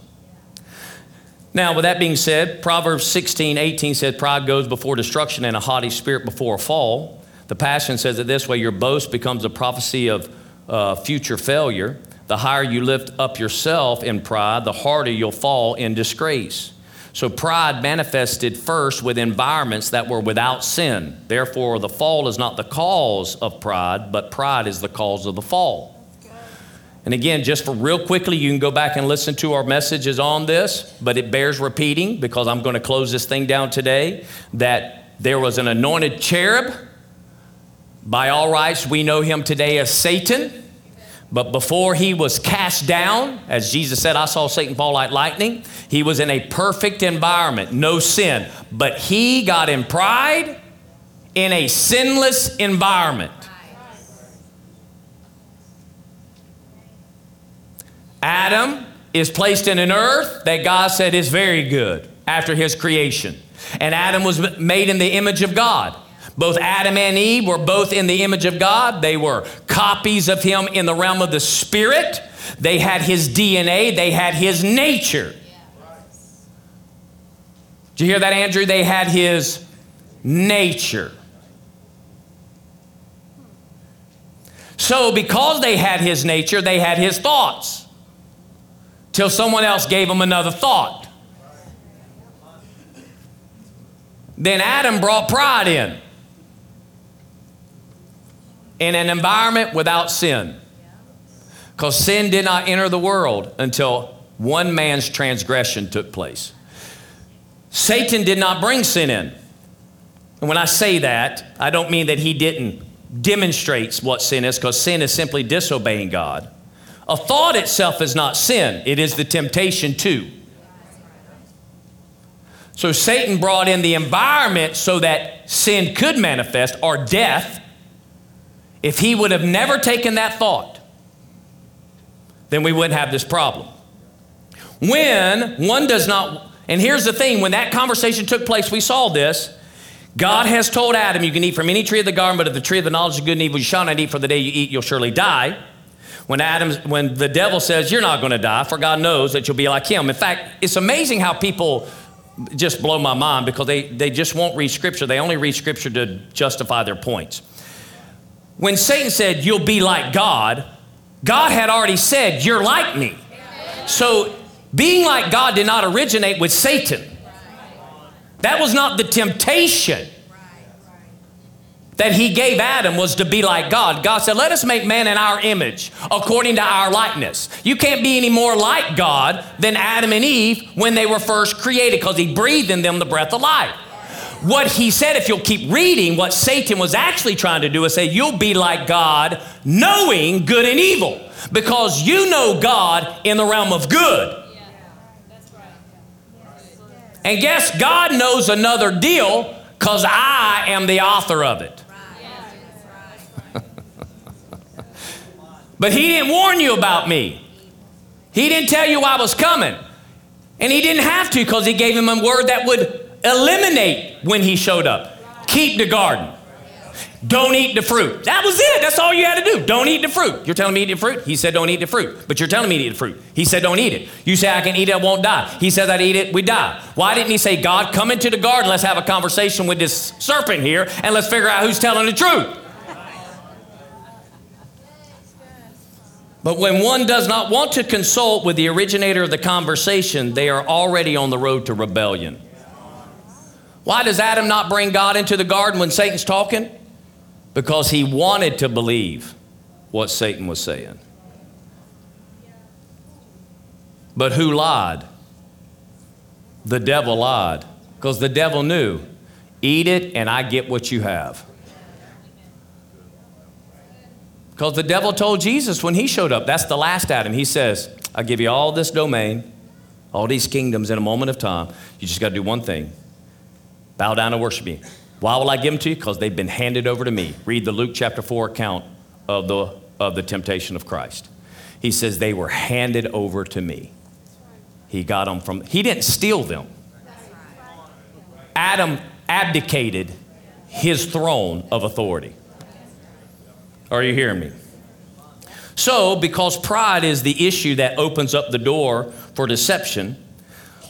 Now, 1.54 1.74
with 1.74 1.84
that 1.84 1.98
being 1.98 2.16
said, 2.16 2.62
Proverbs 2.62 3.06
16, 3.06 3.56
18 3.56 3.94
said, 3.94 4.18
Pride 4.18 4.46
goes 4.46 4.68
before 4.68 4.96
destruction 4.96 5.44
and 5.44 5.56
a 5.56 5.60
haughty 5.60 5.90
spirit 5.90 6.24
before 6.24 6.56
a 6.56 6.58
fall. 6.58 7.22
The 7.48 7.56
Passion 7.56 7.96
says 7.96 8.18
it 8.18 8.26
this 8.26 8.46
way 8.46 8.58
your 8.58 8.72
boast 8.72 9.10
becomes 9.10 9.44
a 9.44 9.50
prophecy 9.50 10.08
of 10.08 10.28
uh, 10.68 10.94
future 10.96 11.38
failure. 11.38 11.98
The 12.26 12.36
higher 12.36 12.62
you 12.62 12.82
lift 12.82 13.12
up 13.18 13.38
yourself 13.38 14.04
in 14.04 14.20
pride, 14.20 14.66
the 14.66 14.72
harder 14.72 15.10
you'll 15.10 15.32
fall 15.32 15.74
in 15.74 15.94
disgrace. 15.94 16.74
So 17.14 17.30
pride 17.30 17.82
manifested 17.82 18.56
first 18.56 19.02
with 19.02 19.16
environments 19.16 19.90
that 19.90 20.08
were 20.08 20.20
without 20.20 20.62
sin. 20.62 21.18
Therefore, 21.26 21.78
the 21.78 21.88
fall 21.88 22.28
is 22.28 22.38
not 22.38 22.58
the 22.58 22.64
cause 22.64 23.34
of 23.36 23.60
pride, 23.60 24.12
but 24.12 24.30
pride 24.30 24.66
is 24.66 24.82
the 24.82 24.88
cause 24.88 25.24
of 25.24 25.34
the 25.34 25.42
fall. 25.42 25.97
And 27.08 27.14
again, 27.14 27.42
just 27.42 27.64
for 27.64 27.72
real 27.72 28.04
quickly, 28.04 28.36
you 28.36 28.50
can 28.50 28.58
go 28.58 28.70
back 28.70 28.96
and 28.98 29.08
listen 29.08 29.34
to 29.36 29.54
our 29.54 29.64
messages 29.64 30.20
on 30.20 30.44
this, 30.44 30.94
but 31.00 31.16
it 31.16 31.30
bears 31.30 31.58
repeating 31.58 32.20
because 32.20 32.46
I'm 32.46 32.60
going 32.60 32.74
to 32.74 32.80
close 32.80 33.10
this 33.10 33.24
thing 33.24 33.46
down 33.46 33.70
today 33.70 34.26
that 34.52 35.04
there 35.18 35.38
was 35.38 35.56
an 35.56 35.68
anointed 35.68 36.20
cherub. 36.20 36.74
By 38.04 38.28
all 38.28 38.52
rights, 38.52 38.86
we 38.86 39.04
know 39.04 39.22
him 39.22 39.42
today 39.42 39.78
as 39.78 39.90
Satan. 39.90 40.52
But 41.32 41.50
before 41.50 41.94
he 41.94 42.12
was 42.12 42.38
cast 42.38 42.86
down, 42.86 43.40
as 43.48 43.72
Jesus 43.72 44.02
said, 44.02 44.14
I 44.14 44.26
saw 44.26 44.46
Satan 44.46 44.74
fall 44.74 44.92
like 44.92 45.10
lightning, 45.10 45.64
he 45.88 46.02
was 46.02 46.20
in 46.20 46.28
a 46.28 46.40
perfect 46.48 47.02
environment, 47.02 47.72
no 47.72 48.00
sin. 48.00 48.50
But 48.70 48.98
he 48.98 49.46
got 49.46 49.70
in 49.70 49.84
pride 49.84 50.60
in 51.34 51.54
a 51.54 51.68
sinless 51.68 52.54
environment. 52.56 53.47
Adam 58.22 58.84
is 59.14 59.30
placed 59.30 59.68
in 59.68 59.78
an 59.78 59.92
earth 59.92 60.44
that 60.44 60.64
God 60.64 60.88
said 60.88 61.14
is 61.14 61.28
very 61.28 61.68
good 61.68 62.08
after 62.26 62.54
his 62.54 62.74
creation. 62.74 63.40
And 63.80 63.94
Adam 63.94 64.24
was 64.24 64.58
made 64.58 64.88
in 64.88 64.98
the 64.98 65.12
image 65.12 65.42
of 65.42 65.54
God. 65.54 65.96
Both 66.36 66.56
Adam 66.58 66.96
and 66.96 67.18
Eve 67.18 67.46
were 67.48 67.58
both 67.58 67.92
in 67.92 68.06
the 68.06 68.22
image 68.22 68.44
of 68.44 68.60
God. 68.60 69.02
They 69.02 69.16
were 69.16 69.44
copies 69.66 70.28
of 70.28 70.42
him 70.42 70.68
in 70.68 70.86
the 70.86 70.94
realm 70.94 71.20
of 71.20 71.32
the 71.32 71.40
spirit. 71.40 72.22
They 72.60 72.78
had 72.78 73.02
his 73.02 73.28
DNA, 73.28 73.94
they 73.94 74.12
had 74.12 74.34
his 74.34 74.62
nature. 74.62 75.34
Did 77.96 78.04
you 78.04 78.10
hear 78.12 78.20
that, 78.20 78.32
Andrew? 78.32 78.64
They 78.64 78.84
had 78.84 79.08
his 79.08 79.64
nature. 80.22 81.10
So, 84.76 85.12
because 85.12 85.60
they 85.60 85.76
had 85.76 86.00
his 86.00 86.24
nature, 86.24 86.62
they 86.62 86.78
had 86.78 86.98
his 86.98 87.18
thoughts. 87.18 87.87
Till 89.18 89.28
someone 89.28 89.64
else 89.64 89.84
gave 89.84 90.08
him 90.08 90.20
another 90.20 90.52
thought. 90.52 91.08
Then 94.36 94.60
Adam 94.60 95.00
brought 95.00 95.28
pride 95.28 95.66
in 95.66 95.98
in 98.78 98.94
an 98.94 99.10
environment 99.10 99.74
without 99.74 100.12
sin. 100.12 100.60
Because 101.74 101.98
sin 101.98 102.30
did 102.30 102.44
not 102.44 102.68
enter 102.68 102.88
the 102.88 102.98
world 103.00 103.52
until 103.58 104.14
one 104.36 104.72
man's 104.72 105.08
transgression 105.08 105.90
took 105.90 106.12
place. 106.12 106.52
Satan 107.70 108.22
did 108.22 108.38
not 108.38 108.60
bring 108.60 108.84
sin 108.84 109.10
in. 109.10 109.34
And 110.40 110.48
when 110.48 110.56
I 110.56 110.66
say 110.66 111.00
that, 111.00 111.56
I 111.58 111.70
don't 111.70 111.90
mean 111.90 112.06
that 112.06 112.20
he 112.20 112.34
didn't 112.34 112.84
demonstrate 113.20 113.96
what 113.96 114.22
sin 114.22 114.44
is, 114.44 114.60
because 114.60 114.80
sin 114.80 115.02
is 115.02 115.12
simply 115.12 115.42
disobeying 115.42 116.08
God. 116.08 116.54
A 117.08 117.16
thought 117.16 117.56
itself 117.56 118.00
is 118.02 118.14
not 118.14 118.36
sin, 118.36 118.82
it 118.86 118.98
is 118.98 119.14
the 119.14 119.24
temptation 119.24 119.94
to. 119.94 120.30
So 122.72 122.92
Satan 122.92 123.40
brought 123.40 123.66
in 123.66 123.82
the 123.82 123.94
environment 123.94 124.76
so 124.76 125.00
that 125.00 125.50
sin 125.50 125.94
could 125.96 126.16
manifest 126.16 126.76
or 126.80 127.04
death 127.04 127.60
if 128.82 128.98
he 129.00 129.14
would 129.14 129.32
have 129.32 129.42
never 129.42 129.78
taken 129.78 130.14
that 130.14 130.38
thought, 130.38 130.78
then 132.50 132.62
we 132.62 132.72
wouldn't 132.72 132.94
have 132.94 133.10
this 133.10 133.24
problem. 133.24 133.66
When 134.80 135.66
one 135.66 135.86
does 135.86 136.06
not, 136.06 136.52
and 136.68 136.80
here's 136.80 137.04
the 137.04 137.12
thing 137.12 137.40
when 137.40 137.50
that 137.52 137.72
conversation 137.72 138.26
took 138.26 138.46
place, 138.46 138.70
we 138.70 138.80
saw 138.80 139.08
this. 139.08 139.52
God 140.16 140.46
has 140.46 140.70
told 140.70 140.94
Adam, 140.94 141.24
You 141.24 141.32
can 141.32 141.44
eat 141.44 141.54
from 141.54 141.68
any 141.68 141.82
tree 141.82 141.98
of 141.98 142.04
the 142.04 142.12
garden, 142.12 142.38
but 142.38 142.46
of 142.46 142.54
the 142.54 142.60
tree 142.60 142.78
of 142.78 142.84
the 142.84 142.90
knowledge 142.90 143.18
of 143.18 143.24
good 143.24 143.32
and 143.32 143.42
evil, 143.42 143.58
you 143.58 143.64
shall 143.64 143.84
not 143.84 143.98
eat, 143.98 144.10
for 144.10 144.18
the 144.18 144.28
day 144.28 144.38
you 144.38 144.52
eat, 144.54 144.70
you'll 144.70 144.82
surely 144.82 145.10
die. 145.10 145.58
When 146.28 146.42
Adam, 146.42 146.72
when 146.90 147.14
the 147.14 147.26
devil 147.26 147.58
says, 147.58 147.90
You're 147.90 148.02
not 148.02 148.20
going 148.20 148.32
to 148.32 148.38
die, 148.38 148.62
for 148.64 148.76
God 148.76 149.00
knows 149.00 149.32
that 149.32 149.48
you'll 149.48 149.56
be 149.56 149.68
like 149.68 149.86
him. 149.86 150.10
In 150.10 150.14
fact, 150.14 150.62
it's 150.62 150.76
amazing 150.76 151.20
how 151.20 151.32
people 151.32 151.88
just 152.54 152.82
blow 152.82 152.98
my 152.98 153.14
mind 153.14 153.46
because 153.46 153.66
they, 153.66 153.88
they 153.88 154.10
just 154.10 154.34
won't 154.34 154.54
read 154.54 154.68
scripture. 154.68 155.06
They 155.06 155.18
only 155.18 155.38
read 155.38 155.52
scripture 155.52 155.88
to 155.88 156.18
justify 156.34 156.84
their 156.84 156.96
points. 156.96 157.40
When 158.58 158.76
Satan 158.76 159.10
said, 159.10 159.42
You'll 159.42 159.64
be 159.64 159.80
like 159.80 160.12
God, 160.12 160.66
God 161.24 161.50
had 161.50 161.70
already 161.70 161.96
said, 161.96 162.44
You're 162.44 162.62
like 162.62 162.94
me. 162.94 163.16
So 163.86 164.36
being 164.74 165.06
like 165.06 165.32
God 165.32 165.54
did 165.54 165.66
not 165.66 165.82
originate 165.84 166.38
with 166.38 166.52
Satan. 166.52 167.02
That 168.40 168.60
was 168.60 168.74
not 168.74 168.98
the 168.98 169.04
temptation 169.04 170.08
that 171.98 172.12
he 172.12 172.32
gave 172.32 172.60
Adam 172.60 172.96
was 172.96 173.16
to 173.16 173.24
be 173.24 173.42
like 173.42 173.70
God. 173.70 174.02
God 174.02 174.18
said, 174.18 174.36
Let 174.36 174.52
us 174.52 174.64
make 174.64 174.86
man 174.86 175.06
in 175.06 175.18
our 175.18 175.40
image, 175.40 175.92
according 176.04 176.56
to 176.56 176.62
our 176.62 176.90
likeness. 176.90 177.48
You 177.64 177.76
can't 177.76 178.02
be 178.02 178.16
any 178.16 178.30
more 178.30 178.56
like 178.56 178.96
God 178.96 179.44
than 179.58 179.76
Adam 179.76 180.12
and 180.12 180.24
Eve 180.24 180.70
when 180.74 180.94
they 180.94 181.06
were 181.06 181.18
first 181.18 181.58
created 181.58 182.00
because 182.00 182.16
he 182.16 182.32
breathed 182.32 182.70
in 182.70 182.82
them 182.82 182.98
the 182.98 183.04
breath 183.04 183.34
of 183.34 183.42
life. 183.42 183.74
What 184.42 184.70
he 184.70 184.92
said, 184.92 185.16
if 185.16 185.28
you'll 185.28 185.40
keep 185.40 185.72
reading, 185.72 186.16
what 186.16 186.32
Satan 186.32 186.78
was 186.78 186.94
actually 186.94 187.34
trying 187.34 187.62
to 187.62 187.68
do 187.68 187.84
is 187.84 187.94
say, 187.94 188.04
You'll 188.04 188.38
be 188.38 188.54
like 188.54 188.86
God, 188.86 189.42
knowing 189.64 190.46
good 190.46 190.64
and 190.64 190.78
evil, 190.78 191.20
because 191.50 192.02
you 192.02 192.30
know 192.30 192.60
God 192.62 193.20
in 193.24 193.36
the 193.36 193.44
realm 193.44 193.72
of 193.72 193.88
good. 193.88 194.44
And 197.24 197.40
guess 197.40 197.76
God 197.78 198.12
knows 198.12 198.48
another 198.48 198.96
deal 199.00 199.56
because 199.76 200.04
I 200.08 200.66
am 200.68 200.86
the 200.86 201.00
author 201.00 201.44
of 201.44 201.60
it. 201.60 201.84
But 205.78 205.92
He 205.92 206.08
didn't 206.08 206.30
warn 206.30 206.60
you 206.60 206.74
about 206.74 207.08
me, 207.08 207.44
He 208.32 208.48
didn't 208.48 208.68
tell 208.68 208.86
you 208.86 209.00
I 209.00 209.18
was 209.18 209.34
coming. 209.34 209.76
And 210.60 210.72
He 210.72 210.80
didn't 210.80 211.04
have 211.04 211.30
to 211.30 211.44
because 211.44 211.66
He 211.66 211.72
gave 211.72 211.96
him 211.96 212.08
a 212.08 212.22
word 212.22 212.48
that 212.48 212.66
would 212.66 213.08
eliminate 213.24 214.24
when 214.24 214.42
he 214.42 214.56
showed 214.56 214.86
up. 214.86 215.46
Keep 215.46 215.78
the 215.78 215.86
garden. 215.86 216.34
Don't 217.26 217.54
eat 217.56 217.74
the 217.74 217.82
fruit. 217.82 218.24
That 218.24 218.44
was 218.44 218.60
it. 218.60 218.80
That's 218.80 218.98
all 218.98 219.12
you 219.12 219.24
had 219.24 219.42
to 219.42 219.44
do. 219.44 219.66
Don't 219.66 219.88
eat 219.88 220.02
the 220.02 220.08
fruit. 220.08 220.46
You're 220.46 220.54
telling 220.54 220.74
me 220.74 220.86
to 220.86 220.92
eat 220.92 220.94
the 220.94 221.00
fruit? 221.00 221.24
He 221.24 221.34
said, 221.34 221.52
don't 221.52 221.68
eat 221.68 221.80
the 221.80 221.86
fruit. 221.86 222.16
But 222.28 222.38
you're 222.38 222.48
telling 222.48 222.68
me 222.68 222.78
to 222.78 222.84
eat 222.84 222.88
the 222.90 222.94
fruit. 222.94 223.20
He 223.34 223.44
said, 223.44 223.62
don't 223.62 223.80
eat 223.80 223.92
it. 223.92 224.08
You 224.24 224.36
say, 224.36 224.48
I 224.48 224.60
can 224.60 224.76
eat 224.76 224.88
it, 224.88 224.94
I 224.94 224.98
won't 224.98 225.24
die. 225.24 225.48
He 225.58 225.70
says, 225.70 225.90
I'd 225.90 226.00
eat 226.00 226.14
it, 226.14 226.32
we 226.32 226.42
die. 226.42 226.80
Why 226.94 227.16
didn't 227.16 227.30
he 227.30 227.38
say, 227.38 227.60
God, 227.60 227.92
come 227.92 228.12
into 228.12 228.30
the 228.30 228.36
garden, 228.36 228.70
let's 228.70 228.84
have 228.84 228.98
a 228.98 229.02
conversation 229.02 229.66
with 229.66 229.80
this 229.80 230.12
serpent 230.20 230.62
here, 230.62 230.88
and 231.02 231.12
let's 231.12 231.28
figure 231.28 231.48
out 231.48 231.66
who's 231.66 231.80
telling 231.80 232.06
the 232.06 232.12
truth? 232.12 232.56
But 236.48 236.56
when 236.56 236.82
one 236.82 237.04
does 237.04 237.28
not 237.28 237.50
want 237.50 237.72
to 237.72 237.84
consult 237.84 238.46
with 238.46 238.56
the 238.56 238.68
originator 238.68 239.22
of 239.22 239.28
the 239.28 239.36
conversation, 239.36 240.32
they 240.32 240.48
are 240.48 240.66
already 240.66 241.14
on 241.14 241.28
the 241.28 241.36
road 241.36 241.66
to 241.66 241.74
rebellion. 241.74 242.40
Why 243.84 244.02
does 244.02 244.18
Adam 244.18 244.48
not 244.48 244.70
bring 244.70 244.90
God 244.90 245.18
into 245.18 245.36
the 245.36 245.44
garden 245.44 245.78
when 245.78 245.90
Satan's 245.90 246.24
talking? 246.24 246.70
Because 247.52 247.90
he 247.90 248.02
wanted 248.02 248.56
to 248.60 248.70
believe 248.70 249.34
what 249.90 250.08
Satan 250.08 250.46
was 250.46 250.58
saying. 250.58 250.98
But 254.16 254.32
who 254.32 254.54
lied? 254.54 255.04
The 256.64 256.80
devil 256.80 257.16
lied. 257.16 257.66
Because 257.96 258.20
the 258.20 258.28
devil 258.30 258.62
knew 258.62 259.02
eat 259.60 259.86
it 259.86 260.14
and 260.14 260.30
I 260.30 260.44
get 260.44 260.66
what 260.66 260.90
you 260.90 261.02
have. 261.02 261.44
Because 264.58 264.72
the 264.72 264.82
devil 264.82 265.12
told 265.12 265.40
Jesus 265.40 265.84
when 265.84 265.94
he 265.94 266.08
showed 266.08 266.32
up, 266.32 266.44
that's 266.44 266.64
the 266.64 266.76
last 266.76 267.12
Adam. 267.12 267.32
He 267.32 267.44
says, 267.44 267.96
I'll 268.12 268.24
give 268.24 268.40
you 268.40 268.50
all 268.50 268.72
this 268.72 268.90
domain, 268.90 269.52
all 270.12 270.26
these 270.26 270.48
kingdoms 270.48 270.90
in 270.90 270.98
a 270.98 271.00
moment 271.00 271.30
of 271.30 271.38
time. 271.38 271.68
You 272.00 272.08
just 272.08 272.18
got 272.18 272.30
to 272.30 272.34
do 272.34 272.42
one 272.42 272.62
thing 272.62 272.92
bow 273.98 274.14
down 274.14 274.32
and 274.32 274.42
worship 274.42 274.66
me. 274.66 274.80
Why 275.20 275.36
will 275.36 275.48
I 275.48 275.58
give 275.58 275.72
them 275.72 275.78
to 275.78 275.90
you? 275.90 275.94
Because 275.94 276.18
they've 276.18 276.34
been 276.34 276.48
handed 276.48 276.88
over 276.88 277.04
to 277.04 277.10
me. 277.12 277.36
Read 277.44 277.64
the 277.64 277.70
Luke 277.70 277.92
chapter 277.94 278.20
4 278.20 278.48
account 278.48 278.84
of 279.28 279.46
the, 279.46 279.76
of 280.00 280.16
the 280.16 280.24
temptation 280.24 280.74
of 280.74 280.84
Christ. 280.84 281.28
He 281.80 281.92
says, 281.92 282.18
They 282.18 282.32
were 282.32 282.48
handed 282.48 283.06
over 283.06 283.44
to 283.44 283.60
me. 283.60 283.92
He 284.88 285.04
got 285.04 285.26
them 285.26 285.38
from, 285.38 285.60
he 285.60 285.84
didn't 285.84 286.02
steal 286.02 286.42
them. 286.42 286.66
Adam 288.56 288.98
abdicated 289.28 290.12
his 290.66 291.06
throne 291.06 291.68
of 291.70 291.84
authority. 291.84 292.34
Are 293.90 294.02
you 294.02 294.14
hearing 294.14 294.40
me? 294.40 294.52
So, 295.74 296.16
because 296.16 296.56
pride 296.56 297.04
is 297.04 297.22
the 297.22 297.46
issue 297.46 297.76
that 297.76 297.98
opens 297.98 298.34
up 298.34 298.50
the 298.50 298.58
door 298.58 299.12
for 299.34 299.46
deception, 299.46 300.22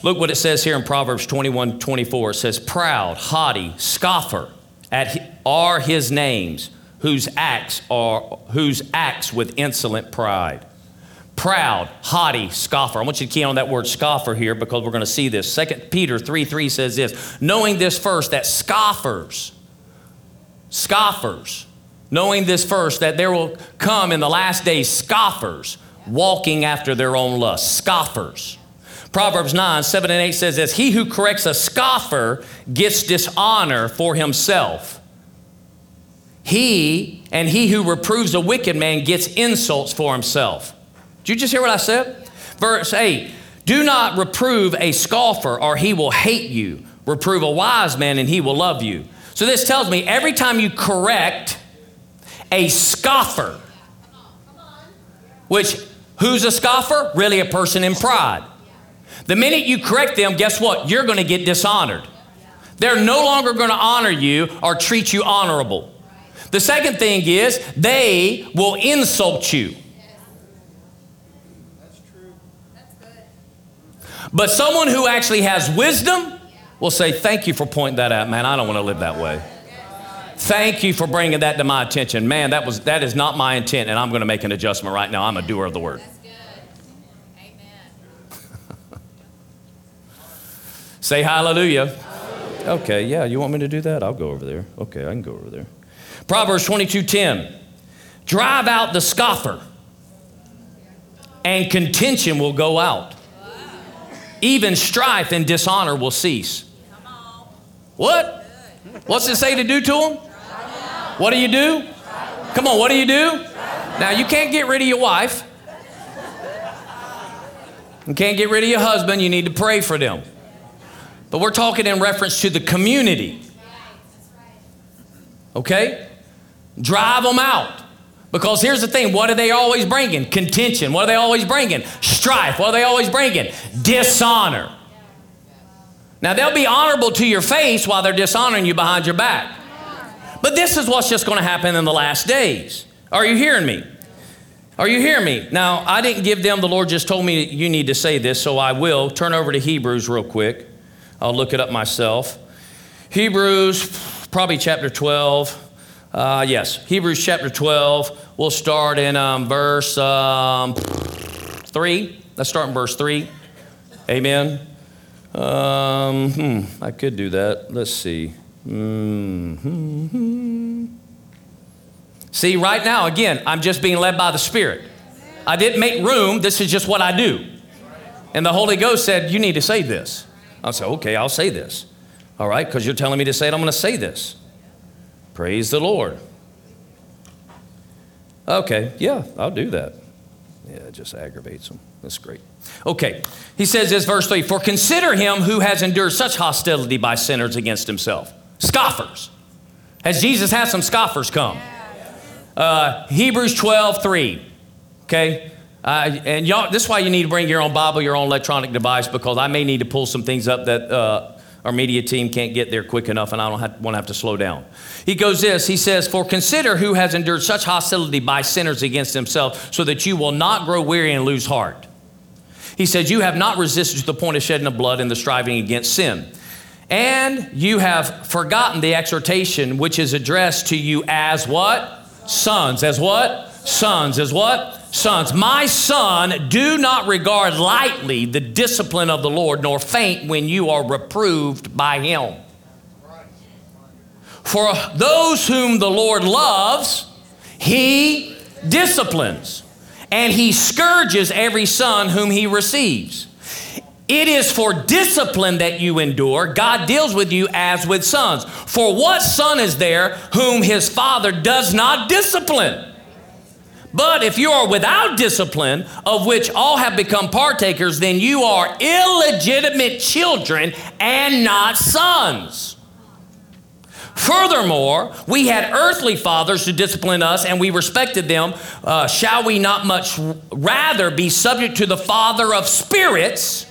look 0.03 0.19
what 0.19 0.31
it 0.31 0.37
says 0.37 0.65
here 0.65 0.77
in 0.77 0.83
Proverbs 0.83 1.27
21 1.27 1.79
24. 1.79 2.31
It 2.31 2.35
says, 2.35 2.59
Proud, 2.59 3.19
haughty, 3.19 3.75
scoffer 3.77 4.51
at, 4.91 5.41
are 5.45 5.81
his 5.81 6.11
names, 6.11 6.71
whose 7.01 7.29
acts 7.37 7.83
are 7.91 8.39
whose 8.51 8.83
acts 8.93 9.33
with 9.33 9.55
insolent 9.59 10.11
pride. 10.11 10.67
Proud, 11.37 11.89
haughty, 12.03 12.49
scoffer. 12.51 12.99
I 12.99 13.03
want 13.03 13.21
you 13.21 13.29
to 13.29 13.33
key 13.33 13.45
on 13.45 13.55
that 13.55 13.69
word 13.69 13.87
scoffer 13.87 14.35
here 14.35 14.57
because 14.57 14.83
we're 14.83 14.91
going 14.91 15.03
to 15.03 15.07
see 15.07 15.29
this. 15.29 15.55
2 15.55 15.67
Peter 15.91 16.19
3 16.19 16.45
3 16.45 16.69
says 16.69 16.97
this 16.97 17.41
knowing 17.41 17.79
this 17.79 17.97
first, 17.97 18.33
that 18.33 18.45
scoffers, 18.45 19.53
scoffers, 20.71 21.68
knowing 22.11 22.45
this 22.45 22.65
first, 22.65 23.01
that 23.01 23.17
there 23.17 23.31
will 23.31 23.57
come 23.79 24.13
in 24.13 24.21
the 24.21 24.29
last 24.29 24.65
days 24.65 24.89
scoffers 24.89 25.79
walking 26.07 26.65
after 26.65 26.95
their 26.95 27.17
own 27.17 27.39
lust. 27.39 27.77
Scoffers. 27.77 28.59
Proverbs 29.13 29.55
9, 29.55 29.83
7 29.83 30.11
and 30.11 30.21
8 30.21 30.33
says 30.33 30.57
this 30.57 30.77
He 30.77 30.91
who 30.91 31.07
corrects 31.07 31.47
a 31.47 31.55
scoffer 31.55 32.45
gets 32.73 33.03
dishonor 33.03 33.89
for 33.89 34.15
himself. 34.15 35.01
He 36.43 37.25
and 37.31 37.49
he 37.49 37.69
who 37.69 37.89
reproves 37.89 38.35
a 38.35 38.41
wicked 38.41 38.77
man 38.77 39.05
gets 39.05 39.27
insults 39.27 39.93
for 39.93 40.13
himself. 40.13 40.75
Did 41.25 41.35
you 41.35 41.41
just 41.41 41.53
hear 41.53 41.61
what 41.61 41.71
I 41.71 41.77
said? 41.77 42.29
Verse 42.59 42.93
8 42.93 43.31
Do 43.65 43.85
not 43.85 44.19
reprove 44.19 44.75
a 44.79 44.93
scoffer, 44.93 45.61
or 45.61 45.77
he 45.77 45.95
will 45.95 46.11
hate 46.11 46.51
you. 46.51 46.85
Reprove 47.07 47.43
a 47.43 47.51
wise 47.51 47.97
man, 47.97 48.19
and 48.19 48.29
he 48.29 48.41
will 48.41 48.57
love 48.57 48.83
you. 48.83 49.05
So 49.35 49.47
this 49.47 49.67
tells 49.67 49.91
me 49.91 50.05
every 50.05 50.33
time 50.33 50.61
you 50.61 50.69
correct 50.69 51.59
a 52.51 52.69
scoffer. 52.69 53.61
Which, 55.49 55.77
who's 56.21 56.45
a 56.45 56.51
scoffer? 56.51 57.11
Really 57.15 57.41
a 57.41 57.45
person 57.45 57.85
in 57.85 57.95
pride. 57.95 58.45
The 59.27 59.37
minute 59.37 59.67
you 59.67 59.79
correct 59.79 60.17
them, 60.17 60.37
guess 60.37 60.61
what? 60.61 60.89
You're 60.89 61.05
going 61.05 61.19
to 61.19 61.25
get 61.25 61.45
dishonored. 61.45 62.07
They're 62.77 63.03
no 63.03 63.25
longer 63.25 63.53
going 63.53 63.71
to 63.71 63.75
honor 63.75 64.11
you 64.11 64.49
or 64.63 64.75
treat 64.75 65.13
you 65.13 65.23
honorable. 65.23 65.93
The 66.51 66.61
second 66.61 66.99
thing 66.99 67.27
is 67.27 67.61
they 67.77 68.49
will 68.55 68.75
insult 68.77 69.53
you. 69.53 69.75
But 74.33 74.51
someone 74.51 74.89
who 74.89 75.07
actually 75.07 75.43
has 75.43 75.71
wisdom 75.75 76.39
will 76.81 76.91
say, 76.91 77.13
Thank 77.13 77.47
you 77.47 77.55
for 77.55 77.67
pointing 77.67 77.97
that 77.97 78.13
out, 78.13 78.29
man. 78.29 78.47
I 78.47 78.57
don't 78.57 78.67
want 78.67 78.77
to 78.77 78.83
live 78.83 79.01
that 79.01 79.17
way. 79.17 79.43
Thank 80.39 80.85
you 80.85 80.95
for 80.95 81.07
bringing 81.09 81.41
that 81.41 81.59
to 81.59 81.65
my 81.65 81.83
attention. 81.83 82.29
Man, 82.29 82.51
that, 82.51 82.65
was, 82.65 82.81
that 82.81 83.03
is 83.03 83.15
not 83.15 83.37
my 83.37 83.57
intent, 83.57 83.91
and 83.91 83.99
I'm 83.99 84.11
going 84.11 84.21
to 84.21 84.27
make 84.27 84.45
an 84.45 84.53
adjustment 84.53 84.95
right 84.95 85.11
now. 85.11 85.25
I'm 85.25 85.37
a 85.37 85.43
doer 85.43 85.67
of 85.67 85.73
the 85.73 85.81
word. 85.81 86.01
Say 91.01 91.23
hallelujah. 91.23 91.87
hallelujah. 91.87 92.71
Okay, 92.71 93.07
yeah, 93.07 93.25
you 93.25 93.41
want 93.41 93.53
me 93.53 93.59
to 93.59 93.69
do 93.69 93.81
that? 93.81 94.03
I'll 94.03 94.15
go 94.15 94.31
over 94.31 94.45
there. 94.45 94.65
Okay, 94.79 95.07
I 95.07 95.11
can 95.11 95.23
go 95.23 95.33
over 95.33 95.51
there. 95.51 95.67
Proverbs 96.27 96.67
22:10. 96.69 97.55
Drive 98.25 98.69
out 98.69 98.93
the 98.93 99.01
scoffer, 99.01 99.61
and 101.45 101.71
contention 101.71 102.39
will 102.39 102.53
go 102.53 102.79
out. 102.79 103.15
Even 104.41 104.77
strife 104.77 105.33
and 105.33 105.47
dishonor 105.47 105.97
will 105.97 106.11
cease. 106.11 106.65
What? 107.97 108.45
What's 109.07 109.29
it 109.29 109.37
say 109.37 109.55
to 109.57 109.65
do 109.65 109.81
to 109.81 109.93
them? 109.93 110.28
What 111.19 111.31
do 111.31 111.39
you 111.39 111.49
do? 111.49 111.85
Come 112.55 112.67
on, 112.67 112.79
what 112.79 112.91
do 112.91 112.97
you 112.97 113.07
do? 113.07 113.45
Now, 114.01 114.11
you 114.11 114.25
can't 114.25 114.53
get 114.53 114.67
rid 114.69 114.81
of 114.81 114.89
your 114.89 115.01
wife. 115.01 115.45
You 118.07 118.15
can't 118.15 118.37
get 118.37 118.49
rid 118.49 118.65
of 118.65 118.71
your 118.71 118.81
husband. 118.81 119.21
You 119.21 119.29
need 119.29 119.45
to 119.45 119.51
pray 119.51 119.81
for 119.81 119.99
them. 119.99 120.23
But 121.31 121.41
we're 121.41 121.51
talking 121.51 121.87
in 121.87 122.01
reference 122.01 122.41
to 122.41 122.51
the 122.51 122.61
community. 122.61 123.43
Okay? 125.55 126.09
Drive 126.81 127.25
them 127.25 127.39
out. 127.39 127.83
Because 128.31 128.63
here's 128.63 128.81
the 128.81 128.89
thing 128.89 129.13
what 129.13 129.31
are 129.31 129.35
they 129.35 129.51
always 129.51 129.85
bringing? 129.85 130.25
Contention. 130.31 130.93
What 130.93 131.05
are 131.05 131.07
they 131.07 131.15
always 131.17 131.45
bringing? 131.45 131.83
Strife. 132.01 132.59
What 132.59 132.69
are 132.69 132.73
they 132.73 132.85
always 132.85 133.11
bringing? 133.11 133.53
Dishonor. 133.83 134.73
Now, 136.23 136.35
they'll 136.35 136.55
be 136.55 136.67
honorable 136.67 137.11
to 137.13 137.27
your 137.27 137.43
face 137.43 137.87
while 137.87 138.03
they're 138.03 138.13
dishonoring 138.13 138.67
you 138.67 138.75
behind 138.75 139.07
your 139.07 139.15
back. 139.15 139.55
But 140.43 140.55
this 140.55 140.77
is 140.77 140.89
what's 140.89 141.09
just 141.09 141.27
going 141.27 141.39
to 141.39 141.45
happen 141.45 141.75
in 141.75 141.85
the 141.85 141.93
last 141.93 142.27
days. 142.27 142.87
Are 143.11 143.25
you 143.25 143.37
hearing 143.37 143.67
me? 143.67 143.85
Are 144.79 144.87
you 144.87 145.01
hearing 145.01 145.25
me? 145.25 145.49
Now, 145.51 145.83
I 145.87 146.01
didn't 146.01 146.23
give 146.23 146.43
them, 146.43 146.61
the 146.61 146.69
Lord 146.69 146.89
just 146.89 147.09
told 147.09 147.27
me 147.27 147.45
you 147.45 147.69
need 147.69 147.89
to 147.89 147.95
say 147.95 148.19
this, 148.19 148.41
so 148.41 148.59
I 148.59 148.73
will. 148.73 149.11
Turn 149.11 149.33
over 149.33 149.51
to 149.51 149.59
Hebrews 149.59 150.09
real 150.09 150.23
quick. 150.23 150.69
I'll 151.21 151.35
look 151.35 151.53
it 151.53 151.59
up 151.59 151.73
myself. 151.73 152.39
Hebrews, 153.11 154.29
probably 154.31 154.57
chapter 154.57 154.89
12. 154.89 155.71
Uh, 156.13 156.47
yes, 156.47 156.85
Hebrews 156.87 157.25
chapter 157.25 157.51
12. 157.51 158.35
We'll 158.37 158.51
start 158.51 159.01
in 159.01 159.17
um, 159.17 159.49
verse 159.49 159.99
um, 159.99 160.75
3. 160.75 162.25
Let's 162.37 162.49
start 162.49 162.69
in 162.69 162.75
verse 162.75 162.95
3. 162.95 163.29
Amen. 164.09 164.61
Um, 165.35 166.31
hmm, 166.31 166.61
I 166.81 166.93
could 166.93 167.17
do 167.17 167.31
that. 167.31 167.73
Let's 167.73 167.91
see. 167.91 168.33
Mm-hmm. 168.67 170.19
See, 172.31 172.57
right 172.57 172.85
now, 172.85 173.07
again, 173.07 173.43
I'm 173.47 173.61
just 173.61 173.83
being 173.83 173.99
led 173.99 174.17
by 174.17 174.31
the 174.31 174.39
Spirit. 174.39 174.83
I 175.47 175.57
didn't 175.57 175.81
make 175.81 176.05
room. 176.05 176.41
This 176.41 176.61
is 176.61 176.71
just 176.71 176.87
what 176.87 177.01
I 177.01 177.17
do. 177.17 177.47
And 178.35 178.45
the 178.45 178.53
Holy 178.53 178.77
Ghost 178.77 179.05
said, 179.05 179.31
You 179.33 179.39
need 179.39 179.55
to 179.55 179.63
say 179.63 179.83
this. 179.83 180.27
I 180.63 180.71
said, 180.73 180.87
Okay, 180.87 181.17
I'll 181.17 181.29
say 181.29 181.49
this. 181.49 181.87
All 182.39 182.49
right, 182.49 182.67
because 182.67 182.87
you're 182.87 182.95
telling 182.95 183.19
me 183.19 183.25
to 183.25 183.33
say 183.33 183.49
it, 183.49 183.55
I'm 183.55 183.61
going 183.61 183.67
to 183.67 183.73
say 183.73 183.97
this. 183.97 184.37
Praise 185.35 185.71
the 185.71 185.81
Lord. 185.81 186.19
Okay, 188.47 188.93
yeah, 188.99 189.25
I'll 189.37 189.51
do 189.51 189.71
that. 189.71 189.95
Yeah, 190.69 190.77
it 190.77 190.93
just 190.93 191.15
aggravates 191.15 191.69
them. 191.69 191.81
That's 192.03 192.19
great. 192.19 192.41
Okay, 192.87 193.25
he 193.57 193.67
says 193.67 193.91
this, 193.91 194.05
verse 194.05 194.29
3 194.29 194.43
For 194.43 194.61
consider 194.61 195.15
him 195.15 195.39
who 195.39 195.61
has 195.61 195.83
endured 195.83 196.13
such 196.13 196.37
hostility 196.37 196.99
by 196.99 197.15
sinners 197.15 197.57
against 197.57 197.87
himself 197.87 198.33
Scoffers. 198.59 199.31
Has 200.05 200.21
Jesus 200.21 200.51
had 200.51 200.69
some 200.69 200.83
scoffers 200.83 201.31
come? 201.31 201.59
Uh, 202.57 203.07
Hebrews 203.09 203.55
12, 203.55 204.03
3. 204.03 204.47
Okay? 205.05 205.53
Uh, 205.85 206.21
and 206.25 206.47
y'all, 206.47 206.71
this 206.71 206.85
is 206.85 206.89
why 206.89 206.99
you 206.99 207.11
need 207.11 207.23
to 207.23 207.29
bring 207.29 207.49
your 207.49 207.63
own 207.63 207.73
Bible, 207.73 208.03
your 208.03 208.17
own 208.17 208.27
electronic 208.27 208.73
device, 208.73 209.09
because 209.09 209.39
I 209.39 209.47
may 209.47 209.65
need 209.65 209.79
to 209.79 209.85
pull 209.85 210.07
some 210.07 210.23
things 210.23 210.49
up 210.49 210.67
that 210.67 210.91
uh, 210.91 211.39
our 211.65 211.73
media 211.73 212.03
team 212.03 212.31
can't 212.31 212.53
get 212.55 212.71
there 212.71 212.83
quick 212.83 213.09
enough, 213.09 213.33
and 213.33 213.41
I 213.41 213.49
don't 213.49 213.61
want 213.81 213.95
to 213.95 213.97
have 213.97 214.07
to 214.07 214.15
slow 214.15 214.37
down. 214.37 214.65
He 215.07 215.15
goes 215.15 215.41
this, 215.41 215.67
he 215.67 215.77
says, 215.77 216.09
For 216.09 216.25
consider 216.25 216.77
who 216.77 216.95
has 216.95 217.15
endured 217.15 217.43
such 217.43 217.65
hostility 217.65 218.21
by 218.21 218.43
sinners 218.43 218.83
against 218.83 219.15
himself, 219.15 219.73
so 219.73 219.85
that 219.85 220.05
you 220.05 220.17
will 220.17 220.33
not 220.33 220.67
grow 220.67 220.83
weary 220.83 221.13
and 221.13 221.25
lose 221.25 221.47
heart. 221.47 221.87
He 222.77 222.87
says, 222.87 223.11
You 223.11 223.21
have 223.21 223.37
not 223.37 223.59
resisted 223.59 224.01
to 224.01 224.07
the 224.07 224.15
point 224.15 224.37
of 224.37 224.43
shedding 224.43 224.67
of 224.67 224.77
blood 224.77 225.01
in 225.01 225.09
the 225.09 225.17
striving 225.17 225.59
against 225.59 225.95
sin. 225.95 226.33
And 226.91 227.51
you 227.53 227.79
have 227.79 228.27
forgotten 228.29 228.81
the 228.81 228.95
exhortation 228.95 229.77
which 229.77 229.99
is 229.99 230.15
addressed 230.15 230.69
to 230.69 230.77
you 230.77 231.05
as 231.07 231.47
what? 231.47 232.07
Sons. 232.27 232.83
As 232.83 232.99
what? 232.99 233.53
Sons. 233.53 234.19
As 234.19 234.33
what? 234.33 234.75
Sons. 234.95 235.35
My 235.35 235.67
son, 235.67 236.49
do 236.49 236.79
not 236.79 237.07
regard 237.07 237.55
lightly 237.55 238.25
the 238.25 238.41
discipline 238.41 239.11
of 239.11 239.23
the 239.23 239.31
Lord, 239.31 239.63
nor 239.63 239.79
faint 239.79 240.29
when 240.29 240.49
you 240.49 240.71
are 240.71 240.87
reproved 240.87 241.77
by 241.77 242.01
him. 242.01 242.35
For 244.45 244.73
those 244.95 245.47
whom 245.47 245.79
the 245.79 245.91
Lord 245.91 246.25
loves, 246.25 247.07
he 247.59 248.35
disciplines, 248.67 249.63
and 250.11 250.33
he 250.33 250.53
scourges 250.53 251.31
every 251.31 251.67
son 251.67 252.09
whom 252.09 252.31
he 252.31 252.47
receives. 252.47 253.27
It 254.09 254.27
is 254.27 254.51
for 254.51 254.73
discipline 254.73 255.59
that 255.59 255.81
you 255.81 255.99
endure. 255.99 256.55
God 256.55 256.89
deals 256.89 257.15
with 257.15 257.31
you 257.31 257.47
as 257.53 257.87
with 257.87 258.05
sons. 258.05 258.45
For 258.45 258.95
what 258.95 259.21
son 259.21 259.61
is 259.61 259.77
there 259.77 260.17
whom 260.33 260.63
his 260.63 260.89
father 260.89 261.31
does 261.31 261.75
not 261.75 262.09
discipline? 262.09 262.87
But 263.93 264.23
if 264.23 264.39
you 264.39 264.51
are 264.51 264.69
without 264.69 265.19
discipline, 265.19 265.87
of 266.07 266.27
which 266.27 266.51
all 266.51 266.79
have 266.79 266.97
become 266.97 267.31
partakers, 267.31 268.01
then 268.01 268.19
you 268.19 268.43
are 268.43 268.77
illegitimate 268.81 270.01
children 270.01 270.73
and 271.01 271.45
not 271.45 271.77
sons. 271.77 272.77
Furthermore, 274.15 275.15
we 275.27 275.47
had 275.47 275.73
earthly 275.73 276.17
fathers 276.17 276.67
who 276.67 276.73
disciplined 276.73 277.23
us 277.23 277.45
and 277.45 277.61
we 277.61 277.71
respected 277.71 278.27
them. 278.27 278.53
Uh, 278.83 279.07
shall 279.07 279.45
we 279.45 279.59
not 279.59 279.87
much 279.87 280.19
rather 280.51 281.11
be 281.11 281.29
subject 281.31 281.77
to 281.77 281.87
the 281.87 281.97
Father 281.97 282.53
of 282.55 282.67
spirits 282.67 283.68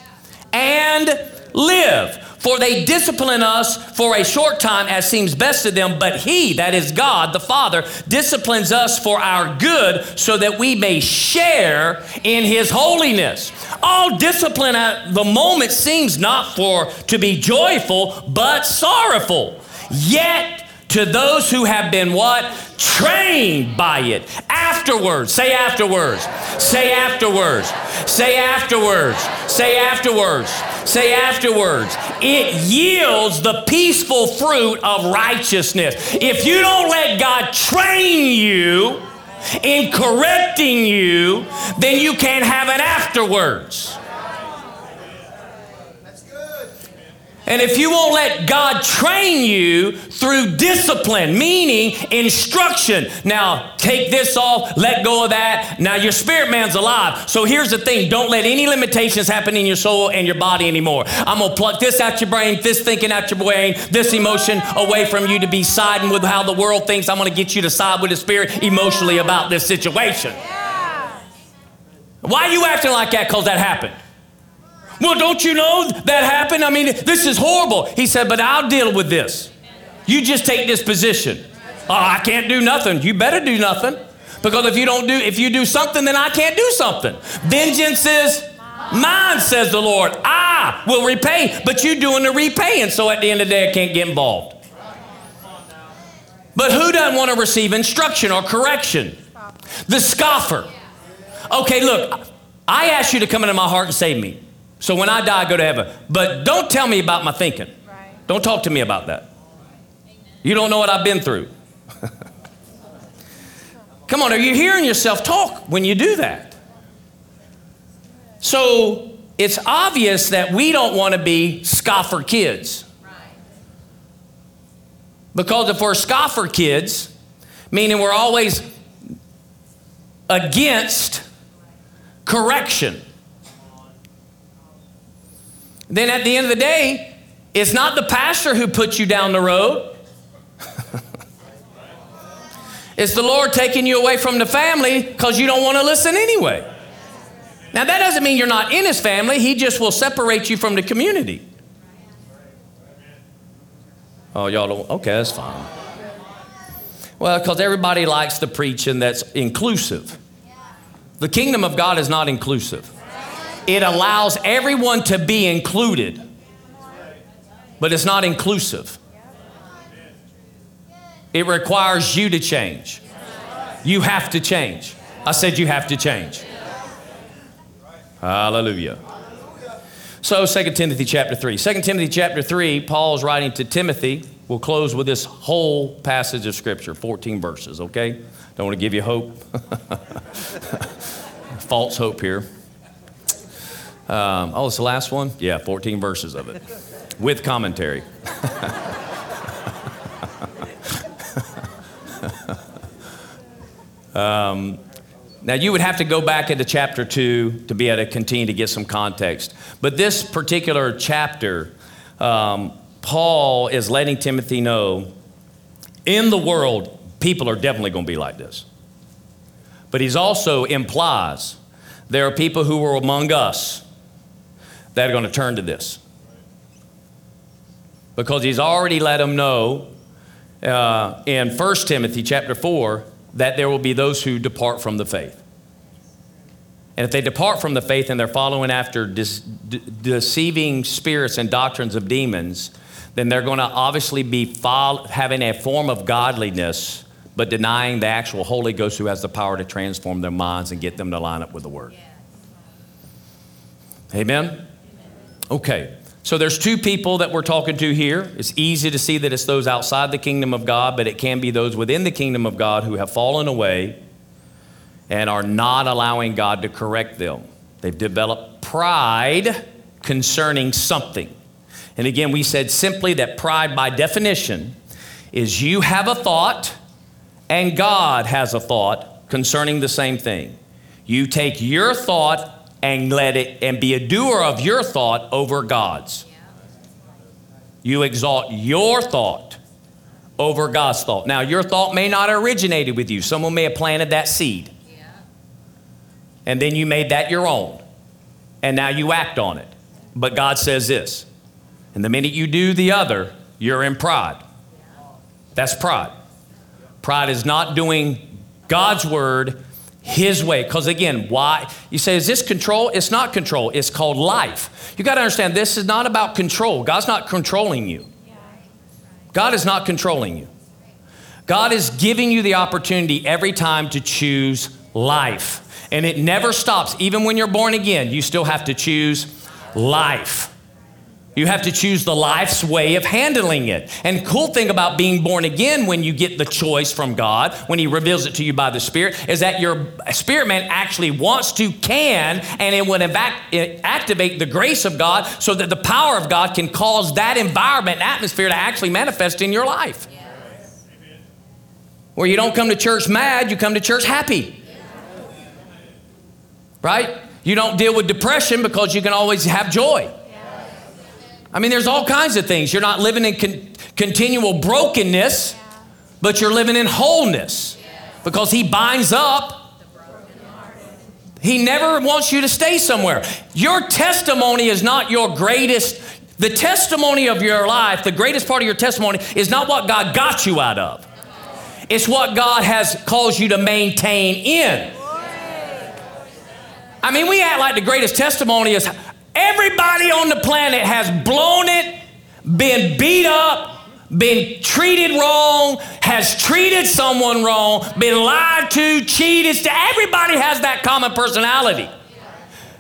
and 0.54 1.08
live? 1.54 2.24
For 2.38 2.60
they 2.60 2.86
discipline 2.86 3.42
us 3.42 3.76
for 3.98 4.16
a 4.16 4.24
short 4.24 4.60
time 4.60 4.88
as 4.88 5.10
seems 5.10 5.34
best 5.34 5.64
to 5.64 5.72
them, 5.72 5.98
but 6.00 6.18
He, 6.18 6.54
that 6.54 6.76
is 6.76 6.92
God, 6.92 7.34
the 7.34 7.40
Father, 7.40 7.84
disciplines 8.08 8.72
us 8.72 9.00
for 9.00 9.20
our 9.20 9.58
good 9.58 10.06
so 10.18 10.38
that 10.38 10.60
we 10.60 10.76
may 10.76 11.00
share 11.00 12.04
in 12.24 12.44
His 12.46 12.70
holiness. 12.70 13.52
All 13.82 14.18
discipline 14.18 14.76
at 14.76 15.14
the 15.14 15.24
moment 15.24 15.72
seems 15.72 16.18
not 16.18 16.56
for 16.56 16.92
to 17.08 17.18
be 17.18 17.40
joyful, 17.40 18.24
but 18.28 18.66
sorrowful. 18.66 19.60
Yet 19.90 20.67
to 20.90 21.06
those 21.06 21.52
who 21.52 21.66
have 21.66 21.92
been 21.92 22.14
what? 22.14 22.46
Trained 22.78 23.76
by 23.76 24.00
it. 24.00 24.24
Afterwards, 24.50 25.34
say 25.34 25.54
afterwards, 25.54 26.22
say 26.62 26.94
afterwards, 26.94 27.68
say 28.10 28.38
afterwards, 28.38 29.18
say 29.52 29.78
afterwards, 29.78 30.50
say 30.90 31.14
afterwards. 31.14 31.96
It 32.22 32.56
yields 32.64 33.42
the 33.42 33.64
peaceful 33.68 34.28
fruit 34.28 34.80
of 34.84 35.12
righteousness. 35.12 35.96
If 36.16 36.46
you 36.46 36.62
don't 36.62 36.90
let 36.90 37.20
God 37.20 37.52
train 37.52 38.40
you 38.40 39.02
in 39.64 39.92
correcting 39.92 40.86
you, 40.86 41.46
then 41.80 42.00
you 42.00 42.14
can't 42.14 42.46
have 42.46 42.70
it 42.70 42.82
afterwards. 42.82 43.97
And 47.48 47.62
if 47.62 47.78
you 47.78 47.90
won't 47.90 48.14
let 48.14 48.48
God 48.48 48.84
train 48.84 49.46
you 49.46 49.94
through 49.94 50.58
discipline, 50.58 51.38
meaning 51.38 51.96
instruction, 52.12 53.08
now 53.24 53.74
take 53.78 54.12
this 54.12 54.36
off, 54.36 54.76
let 54.76 55.06
go 55.06 55.24
of 55.24 55.30
that. 55.30 55.78
Now 55.80 55.96
your 55.96 56.12
spirit 56.12 56.52
man's 56.52 56.76
alive. 56.76 57.30
So 57.30 57.46
here's 57.46 57.72
the 57.72 57.78
thing 57.78 58.10
don't 58.10 58.30
let 58.30 58.46
any 58.46 58.68
limitations 58.68 59.30
happen 59.30 59.56
in 59.56 59.66
your 59.66 59.78
soul 59.78 60.12
and 60.12 60.28
your 60.28 60.38
body 60.38 60.68
anymore. 60.68 61.06
I'm 61.08 61.40
going 61.40 61.52
to 61.52 61.56
pluck 61.56 61.80
this 61.80 62.02
out 62.02 62.20
your 62.20 62.30
brain, 62.30 62.62
this 62.62 62.82
thinking 62.82 63.14
out 63.14 63.32
your 63.32 63.40
brain, 63.40 63.76
this 63.92 64.12
emotion 64.12 64.62
away 64.76 65.06
from 65.06 65.28
you 65.28 65.40
to 65.40 65.48
be 65.48 65.64
siding 65.64 66.10
with 66.10 66.24
how 66.24 66.44
the 66.44 66.54
world 66.54 66.86
thinks. 66.86 67.08
I'm 67.08 67.18
going 67.18 67.30
to 67.30 67.36
get 67.36 67.56
you 67.56 67.62
to 67.62 67.70
side 67.70 68.02
with 68.02 68.12
the 68.12 68.18
spirit 68.18 68.62
emotionally 68.62 69.20
about 69.20 69.50
this 69.50 69.66
situation. 69.66 70.34
Why 72.22 72.50
are 72.50 72.52
you 72.52 72.66
acting 72.66 72.92
like 72.92 73.12
that? 73.12 73.30
Because 73.30 73.46
that 73.46 73.58
happened. 73.58 73.94
Well, 75.00 75.18
don't 75.18 75.44
you 75.44 75.54
know 75.54 75.90
that 76.06 76.24
happened? 76.24 76.64
I 76.64 76.70
mean, 76.70 76.86
this 76.86 77.26
is 77.26 77.38
horrible. 77.38 77.86
He 77.86 78.08
said, 78.08 78.28
but 78.28 78.40
I'll 78.40 78.70
deal 78.70 78.94
with 78.94 79.10
this. 79.10 79.52
You 80.06 80.22
just 80.24 80.46
take 80.46 80.68
this 80.68 80.82
position. 80.82 81.44
Oh, 81.90 81.94
I 81.94 82.20
can't 82.24 82.50
do 82.50 82.62
nothing. 82.62 83.02
You 83.02 83.14
better 83.14 83.44
do 83.44 83.58
nothing. 83.58 83.96
Because 84.42 84.66
if 84.66 84.78
you 84.78 84.86
don't 84.86 85.08
do, 85.08 85.14
if 85.14 85.40
you 85.40 85.50
do 85.50 85.66
something, 85.66 86.06
then 86.06 86.16
I 86.16 86.30
can't 86.30 86.56
do 86.56 86.72
something. 86.76 87.16
Vengeance 87.50 88.06
is 88.06 88.44
mine, 88.94 89.40
says 89.40 89.72
the 89.72 89.82
Lord. 89.82 90.14
I 90.24 90.84
will 90.88 91.06
repay, 91.06 91.62
but 91.66 91.84
you 91.84 92.00
doing 92.00 92.24
the 92.24 92.32
repaying. 92.32 92.90
So 92.90 93.10
at 93.10 93.22
the 93.22 93.30
end 93.30 93.42
of 93.42 93.48
the 93.48 93.54
day, 93.54 93.70
I 93.70 93.74
can't 93.74 93.94
get 93.94 94.08
involved. 94.08 94.56
But 96.56 96.72
who 96.72 96.92
doesn't 96.92 97.16
want 97.16 97.32
to 97.32 97.40
receive 97.40 97.74
instruction 97.74 98.32
or 98.32 98.42
correction? 98.42 99.18
The 99.88 100.00
scoffer. 100.00 100.70
Okay, 101.52 101.82
look, 101.82 102.28
I 102.68 102.90
ask 102.90 103.14
you 103.14 103.20
to 103.20 103.28
come 103.28 103.44
into 103.44 103.54
my 103.54 103.68
heart 103.68 103.86
and 103.86 103.96
save 103.96 104.22
me. 104.22 104.44
So 104.80 104.96
when 104.96 105.10
I 105.10 105.26
die, 105.26 105.42
I 105.42 105.50
go 105.50 105.58
to 105.58 105.64
heaven. 105.64 105.94
But 106.10 106.46
don't 106.46 106.70
tell 106.70 106.88
me 106.88 107.00
about 107.00 107.24
my 107.24 107.32
thinking. 107.32 107.68
Right. 107.88 108.12
Don't 108.28 108.44
talk 108.44 108.64
to 108.64 108.70
me 108.70 108.82
about 108.82 109.08
that. 109.08 109.30
Amen. 110.06 110.18
You 110.44 110.54
don't 110.54 110.70
know 110.70 110.80
what 110.80 110.90
I've 110.90 111.04
been 111.04 111.20
through. 111.20 111.50
Come 114.08 114.22
on, 114.22 114.32
are 114.32 114.38
you 114.38 114.54
hearing 114.54 114.86
yourself 114.86 115.24
talk 115.24 115.68
when 115.68 115.84
you 115.84 115.96
do 115.96 116.16
that? 116.18 116.56
So 118.40 119.18
it's 119.38 119.60
obvious 119.66 120.30
that 120.30 120.52
we 120.54 120.72
don't 120.72 120.96
want 120.96 121.14
to 121.14 121.22
be 121.22 121.64
scoffer 121.64 122.24
kids. 122.24 122.86
Because 125.36 125.70
if 125.70 125.80
we're 125.80 125.94
scoffer 125.94 126.48
kids, 126.48 127.16
meaning 127.70 128.00
we're 128.00 128.12
always 128.12 128.62
against 130.30 131.22
correction, 132.26 133.00
then 135.90 136.10
at 136.10 136.24
the 136.24 136.36
end 136.36 136.46
of 136.46 136.50
the 136.50 136.60
day, 136.60 137.16
it's 137.54 137.74
not 137.74 137.96
the 137.96 138.04
pastor 138.04 138.54
who 138.54 138.68
puts 138.68 139.00
you 139.00 139.06
down 139.06 139.32
the 139.32 139.42
road. 139.42 139.96
it's 142.98 143.16
the 143.16 143.24
Lord 143.24 143.54
taking 143.54 143.88
you 143.88 144.02
away 144.02 144.18
from 144.18 144.38
the 144.38 144.46
family 144.46 145.04
because 145.04 145.40
you 145.40 145.48
don't 145.48 145.64
want 145.64 145.78
to 145.78 145.84
listen 145.84 146.16
anyway. 146.16 146.74
Now, 147.74 147.84
that 147.84 148.00
doesn't 148.00 148.24
mean 148.24 148.38
you're 148.38 148.48
not 148.48 148.72
in 148.72 148.86
his 148.86 149.00
family, 149.00 149.40
he 149.40 149.56
just 149.56 149.80
will 149.80 149.92
separate 149.92 150.50
you 150.50 150.58
from 150.58 150.76
the 150.76 150.82
community. 150.84 151.48
Oh, 154.36 154.48
y'all 154.48 154.68
don't, 154.68 154.90
okay, 154.90 155.12
that's 155.12 155.32
fine. 155.32 155.66
Well, 157.20 157.40
because 157.40 157.60
everybody 157.60 158.06
likes 158.06 158.38
the 158.38 158.48
preaching 158.48 159.00
that's 159.00 159.24
inclusive. 159.32 160.18
The 161.20 161.30
kingdom 161.30 161.64
of 161.64 161.76
God 161.76 161.98
is 161.98 162.10
not 162.10 162.30
inclusive. 162.30 162.92
It 163.68 163.84
allows 163.84 164.38
everyone 164.46 165.04
to 165.04 165.20
be 165.20 165.46
included, 165.46 166.22
but 167.82 167.92
it's 167.92 168.06
not 168.06 168.24
inclusive. 168.24 168.98
It 171.34 171.46
requires 171.46 172.16
you 172.16 172.30
to 172.30 172.40
change. 172.40 173.02
You 173.84 174.02
have 174.02 174.30
to 174.32 174.40
change. 174.40 174.96
I 175.26 175.34
said 175.34 175.58
you 175.58 175.68
have 175.68 175.88
to 175.88 175.98
change. 175.98 176.44
Hallelujah. 178.22 178.98
So 180.22 180.46
2 180.46 180.72
Timothy 180.72 181.06
chapter 181.06 181.36
3. 181.36 181.58
2 181.58 181.82
Timothy 181.82 182.08
chapter 182.08 182.42
3, 182.42 182.82
Paul's 182.82 183.24
writing 183.24 183.52
to 183.54 183.66
Timothy. 183.66 184.24
We'll 184.48 184.60
close 184.60 184.96
with 184.96 185.06
this 185.06 185.26
whole 185.26 186.00
passage 186.00 186.46
of 186.46 186.56
scripture, 186.56 186.96
14 186.96 187.42
verses, 187.42 187.82
okay? 187.82 188.22
Don't 188.56 188.66
want 188.66 188.78
to 188.78 188.80
give 188.80 188.94
you 188.94 189.02
hope. 189.02 189.38
False 191.60 191.98
hope 191.98 192.22
here. 192.22 192.46
Um, 194.08 194.54
oh, 194.56 194.68
it's 194.68 194.78
the 194.78 194.84
last 194.84 195.12
one? 195.12 195.32
Yeah, 195.38 195.58
14 195.58 196.00
verses 196.00 196.34
of 196.34 196.48
it 196.48 196.64
with 197.20 197.44
commentary. 197.44 198.04
um, 204.16 204.80
now, 205.42 205.54
you 205.54 205.72
would 205.72 205.82
have 205.82 205.98
to 205.98 206.04
go 206.04 206.22
back 206.22 206.50
into 206.50 206.66
chapter 206.66 207.06
2 207.06 207.66
to 207.68 207.76
be 207.76 207.90
able 207.90 208.06
to 208.06 208.12
continue 208.12 208.46
to 208.46 208.54
get 208.54 208.70
some 208.70 208.86
context. 208.86 209.54
But 209.82 209.98
this 209.98 210.24
particular 210.24 210.98
chapter, 210.98 211.74
um, 212.20 212.74
Paul 213.02 213.68
is 213.68 213.90
letting 213.90 214.20
Timothy 214.20 214.62
know 214.62 215.14
in 216.06 216.30
the 216.30 216.38
world, 216.38 216.98
people 217.20 217.50
are 217.50 217.56
definitely 217.56 217.92
going 217.92 218.06
to 218.06 218.12
be 218.12 218.18
like 218.18 218.38
this. 218.38 218.66
But 219.92 220.02
he's 220.02 220.16
also 220.16 220.64
implies 220.64 221.56
there 222.10 222.28
are 222.28 222.32
people 222.32 222.64
who 222.64 222.84
are 222.86 222.96
among 222.96 223.32
us 223.32 223.87
that 224.98 225.08
are 225.10 225.14
going 225.14 225.26
to 225.26 225.32
turn 225.32 225.56
to 225.56 225.62
this. 225.62 226.00
Because 228.16 228.42
he's 228.42 228.58
already 228.58 229.00
let 229.00 229.18
them 229.18 229.36
know 229.36 229.90
uh, 230.64 231.22
in 231.28 231.56
1 231.56 231.76
Timothy 231.86 232.24
chapter 232.24 232.56
4 232.56 233.04
that 233.36 233.58
there 233.58 233.70
will 233.70 233.78
be 233.78 233.94
those 233.94 234.24
who 234.24 234.40
depart 234.40 234.82
from 234.82 234.98
the 234.98 235.06
faith. 235.06 235.40
And 236.98 237.06
if 237.06 237.12
they 237.12 237.22
depart 237.22 237.62
from 237.62 237.76
the 237.76 237.82
faith 237.82 238.10
and 238.10 238.20
they're 238.20 238.28
following 238.28 238.72
after 238.72 239.06
de- 239.06 239.24
deceiving 240.02 240.84
spirits 240.84 241.38
and 241.38 241.52
doctrines 241.52 241.94
of 241.94 242.08
demons, 242.08 242.72
then 243.14 243.30
they're 243.30 243.44
going 243.44 243.60
to 243.60 243.66
obviously 243.66 244.24
be 244.24 244.52
having 244.64 245.44
a 245.44 245.54
form 245.54 245.92
of 245.92 246.06
godliness, 246.06 247.06
but 247.36 247.52
denying 247.52 248.00
the 248.00 248.08
actual 248.08 248.44
Holy 248.44 248.74
Ghost 248.74 248.98
who 248.98 249.06
has 249.06 249.22
the 249.22 249.30
power 249.30 249.58
to 249.58 249.64
transform 249.64 250.22
their 250.22 250.32
minds 250.32 250.72
and 250.72 250.82
get 250.82 250.98
them 250.98 251.12
to 251.12 251.20
line 251.20 251.44
up 251.44 251.54
with 251.54 251.62
the 251.62 251.70
Word. 251.70 251.94
Amen? 254.16 254.67
Okay, 255.50 255.96
So 256.24 256.38
there's 256.38 256.60
two 256.60 256.78
people 256.78 257.20
that 257.20 257.32
we're 257.32 257.42
talking 257.42 257.78
to 257.78 257.94
here. 257.94 258.30
It's 258.36 258.52
easy 258.58 258.92
to 258.92 259.00
see 259.00 259.18
that 259.20 259.32
it's 259.32 259.46
those 259.46 259.66
outside 259.66 260.12
the 260.12 260.18
kingdom 260.18 260.54
of 260.54 260.66
God, 260.66 260.98
but 260.98 261.08
it 261.08 261.18
can 261.18 261.40
be 261.40 261.52
those 261.52 261.74
within 261.74 262.04
the 262.04 262.12
kingdom 262.12 262.46
of 262.46 262.58
God 262.58 262.84
who 262.84 262.96
have 262.96 263.10
fallen 263.10 263.48
away 263.48 264.04
and 265.10 265.30
are 265.30 265.44
not 265.44 265.88
allowing 265.88 266.36
God 266.36 266.64
to 266.64 266.70
correct 266.70 267.18
them. 267.18 267.44
They've 267.80 267.98
developed 267.98 268.62
pride 268.62 269.66
concerning 270.02 270.74
something. 270.74 271.34
And 271.96 272.06
again, 272.08 272.34
we 272.34 272.44
said 272.44 272.72
simply 272.72 273.14
that 273.14 273.38
pride, 273.38 273.74
by 273.74 273.90
definition, 273.90 274.76
is 275.32 275.62
you 275.62 275.80
have 275.80 276.10
a 276.10 276.16
thought 276.16 276.76
and 277.48 277.78
God 277.78 278.26
has 278.26 278.54
a 278.54 278.60
thought 278.60 279.30
concerning 279.30 279.80
the 279.80 279.88
same 279.88 280.18
thing. 280.18 280.60
You 281.06 281.26
take 281.26 281.62
your 281.62 281.94
thought 281.94 282.57
and 282.82 283.12
let 283.12 283.38
it 283.38 283.64
and 283.64 283.80
be 283.80 283.94
a 283.94 284.08
doer 284.08 284.44
of 284.44 284.62
your 284.62 284.84
thought 284.84 285.32
over 285.32 285.64
God's. 285.64 286.26
You 287.84 288.04
exalt 288.04 288.52
your 288.52 289.02
thought 289.02 289.58
over 290.38 290.68
God's 290.68 291.04
thought. 291.04 291.26
Now, 291.26 291.42
your 291.42 291.64
thought 291.64 291.96
may 291.96 292.10
not 292.10 292.30
have 292.30 292.44
originated 292.44 292.98
with 292.98 293.10
you. 293.10 293.22
Someone 293.22 293.54
may 293.54 293.64
have 293.64 293.76
planted 293.76 294.10
that 294.12 294.28
seed. 294.28 294.70
And 296.46 296.62
then 296.62 296.76
you 296.76 296.86
made 296.86 297.10
that 297.10 297.30
your 297.30 297.48
own. 297.48 297.82
And 298.62 298.76
now 298.76 298.90
you 298.90 299.12
act 299.12 299.38
on 299.40 299.58
it. 299.58 299.68
But 300.16 300.36
God 300.36 300.58
says 300.58 300.88
this. 300.88 301.26
And 301.94 302.04
the 302.06 302.10
minute 302.10 302.32
you 302.32 302.48
do 302.48 302.74
the 302.74 302.92
other, 302.92 303.34
you're 303.60 303.84
in 303.84 303.96
pride. 303.96 304.44
That's 305.56 305.76
pride. 305.76 306.12
Pride 307.02 307.30
is 307.30 307.46
not 307.46 307.76
doing 307.76 308.40
God's 308.68 309.06
word 309.06 309.64
his 310.08 310.44
way. 310.44 310.64
Because 310.64 310.88
again, 310.88 311.28
why? 311.28 311.70
You 311.90 311.98
say, 311.98 312.16
is 312.16 312.26
this 312.26 312.42
control? 312.42 312.90
It's 312.90 313.12
not 313.12 313.34
control, 313.34 313.72
it's 313.72 313.90
called 313.90 314.16
life. 314.16 314.96
You 314.98 315.04
got 315.04 315.16
to 315.16 315.22
understand, 315.22 315.54
this 315.54 315.78
is 315.78 315.86
not 315.86 316.06
about 316.06 316.34
control. 316.34 316.84
God's 316.84 317.08
not 317.08 317.28
controlling 317.28 317.88
you. 317.90 318.06
God 319.34 319.54
is 319.54 319.66
not 319.66 319.86
controlling 319.86 320.38
you. 320.38 320.48
God 321.46 321.72
is 321.74 321.90
giving 321.92 322.32
you 322.32 322.42
the 322.42 322.56
opportunity 322.56 323.26
every 323.28 323.52
time 323.52 323.90
to 323.90 324.02
choose 324.02 324.76
life. 324.94 325.88
And 325.92 326.06
it 326.06 326.18
never 326.18 326.54
stops. 326.54 326.96
Even 327.00 327.24
when 327.24 327.38
you're 327.38 327.48
born 327.48 327.74
again, 327.74 328.10
you 328.10 328.22
still 328.22 328.46
have 328.46 328.66
to 328.66 328.74
choose 328.74 329.48
life. 329.76 330.54
You 331.38 331.46
have 331.46 331.62
to 331.62 331.72
choose 331.72 332.04
the 332.04 332.16
life's 332.16 332.64
way 332.64 332.96
of 332.96 333.06
handling 333.06 333.68
it. 333.68 333.92
And 334.04 334.26
cool 334.26 334.48
thing 334.48 334.72
about 334.72 334.98
being 334.98 335.22
born 335.22 335.46
again 335.46 335.86
when 335.86 336.04
you 336.04 336.12
get 336.12 336.40
the 336.40 336.46
choice 336.46 336.92
from 336.92 337.14
God, 337.14 337.54
when 337.68 337.78
He 337.78 337.86
reveals 337.86 338.26
it 338.26 338.34
to 338.36 338.44
you 338.44 338.54
by 338.54 338.72
the 338.72 338.80
Spirit, 338.80 339.30
is 339.30 339.42
that 339.42 339.60
your 339.60 339.86
spirit 340.12 340.48
man 340.48 340.68
actually 340.68 341.12
wants 341.12 341.52
to, 341.54 341.72
can, 341.72 342.40
and 342.58 342.74
it 342.74 342.88
would 342.88 343.04
activate 343.04 344.40
the 344.40 344.48
grace 344.48 344.84
of 344.84 344.98
God 344.98 345.26
so 345.40 345.54
that 345.54 345.70
the 345.70 345.76
power 345.76 346.18
of 346.18 346.28
God 346.28 346.56
can 346.56 346.70
cause 346.70 347.14
that 347.14 347.38
environment 347.38 348.02
and 348.02 348.10
atmosphere 348.10 348.50
to 348.50 348.56
actually 348.56 348.90
manifest 348.90 349.40
in 349.40 349.54
your 349.54 349.68
life. 349.68 350.08
Where 352.16 352.26
you 352.26 352.36
don't 352.36 352.56
come 352.56 352.70
to 352.70 352.76
church 352.76 353.08
mad, 353.08 353.52
you 353.52 353.58
come 353.58 353.76
to 353.76 353.80
church 353.80 354.06
happy. 354.06 354.64
Right? 356.82 357.16
You 357.44 357.54
don't 357.54 357.78
deal 357.78 357.94
with 357.94 358.08
depression 358.08 358.64
because 358.64 358.96
you 358.96 359.04
can 359.04 359.14
always 359.14 359.46
have 359.46 359.70
joy. 359.70 360.12
I 361.58 361.60
mean, 361.60 361.72
there's 361.72 361.88
all 361.88 362.06
kinds 362.06 362.36
of 362.36 362.46
things. 362.46 362.72
You're 362.72 362.84
not 362.84 363.00
living 363.00 363.26
in 363.26 363.36
con- 363.36 363.70
continual 363.96 364.60
brokenness, 364.60 365.56
but 366.22 366.40
you're 366.40 366.54
living 366.54 366.76
in 366.76 366.86
wholeness 366.86 367.82
because 368.24 368.52
He 368.52 368.62
binds 368.62 369.12
up. 369.12 369.82
He 371.42 371.66
never 371.66 372.00
wants 372.06 372.32
you 372.32 372.42
to 372.42 372.48
stay 372.48 372.78
somewhere. 372.78 373.24
Your 373.56 373.88
testimony 373.88 374.68
is 374.68 374.84
not 374.84 375.10
your 375.10 375.36
greatest. 375.36 376.00
The 376.38 376.52
testimony 376.52 377.28
of 377.28 377.42
your 377.42 377.66
life, 377.66 378.04
the 378.04 378.12
greatest 378.12 378.48
part 378.48 378.62
of 378.62 378.68
your 378.68 378.76
testimony, 378.76 379.18
is 379.36 379.50
not 379.50 379.68
what 379.68 379.88
God 379.88 380.14
got 380.14 380.46
you 380.46 380.60
out 380.60 380.78
of. 380.78 381.08
It's 381.90 382.08
what 382.08 382.36
God 382.36 382.66
has 382.66 383.02
caused 383.08 383.40
you 383.40 383.50
to 383.50 383.58
maintain 383.58 384.46
in. 384.46 384.94
I 387.02 387.12
mean, 387.12 387.28
we 387.28 387.42
act 387.42 387.60
like 387.60 387.74
the 387.74 387.82
greatest 387.82 388.16
testimony 388.16 388.74
is 388.74 388.88
Everybody 389.38 390.10
on 390.10 390.30
the 390.30 390.38
planet 390.38 390.82
has 390.82 391.12
blown 391.24 391.68
it, 391.68 392.02
been 392.58 392.98
beat 392.98 393.28
up, 393.28 393.82
been 394.10 394.62
treated 394.64 395.12
wrong, 395.12 395.78
has 396.02 396.42
treated 396.42 396.88
someone 396.88 397.44
wrong, 397.44 397.86
been 398.00 398.20
lied 398.24 398.72
to, 398.72 399.06
cheated. 399.06 399.56
Everybody 399.68 400.38
has 400.38 400.62
that 400.62 400.82
common 400.82 401.12
personality. 401.12 401.88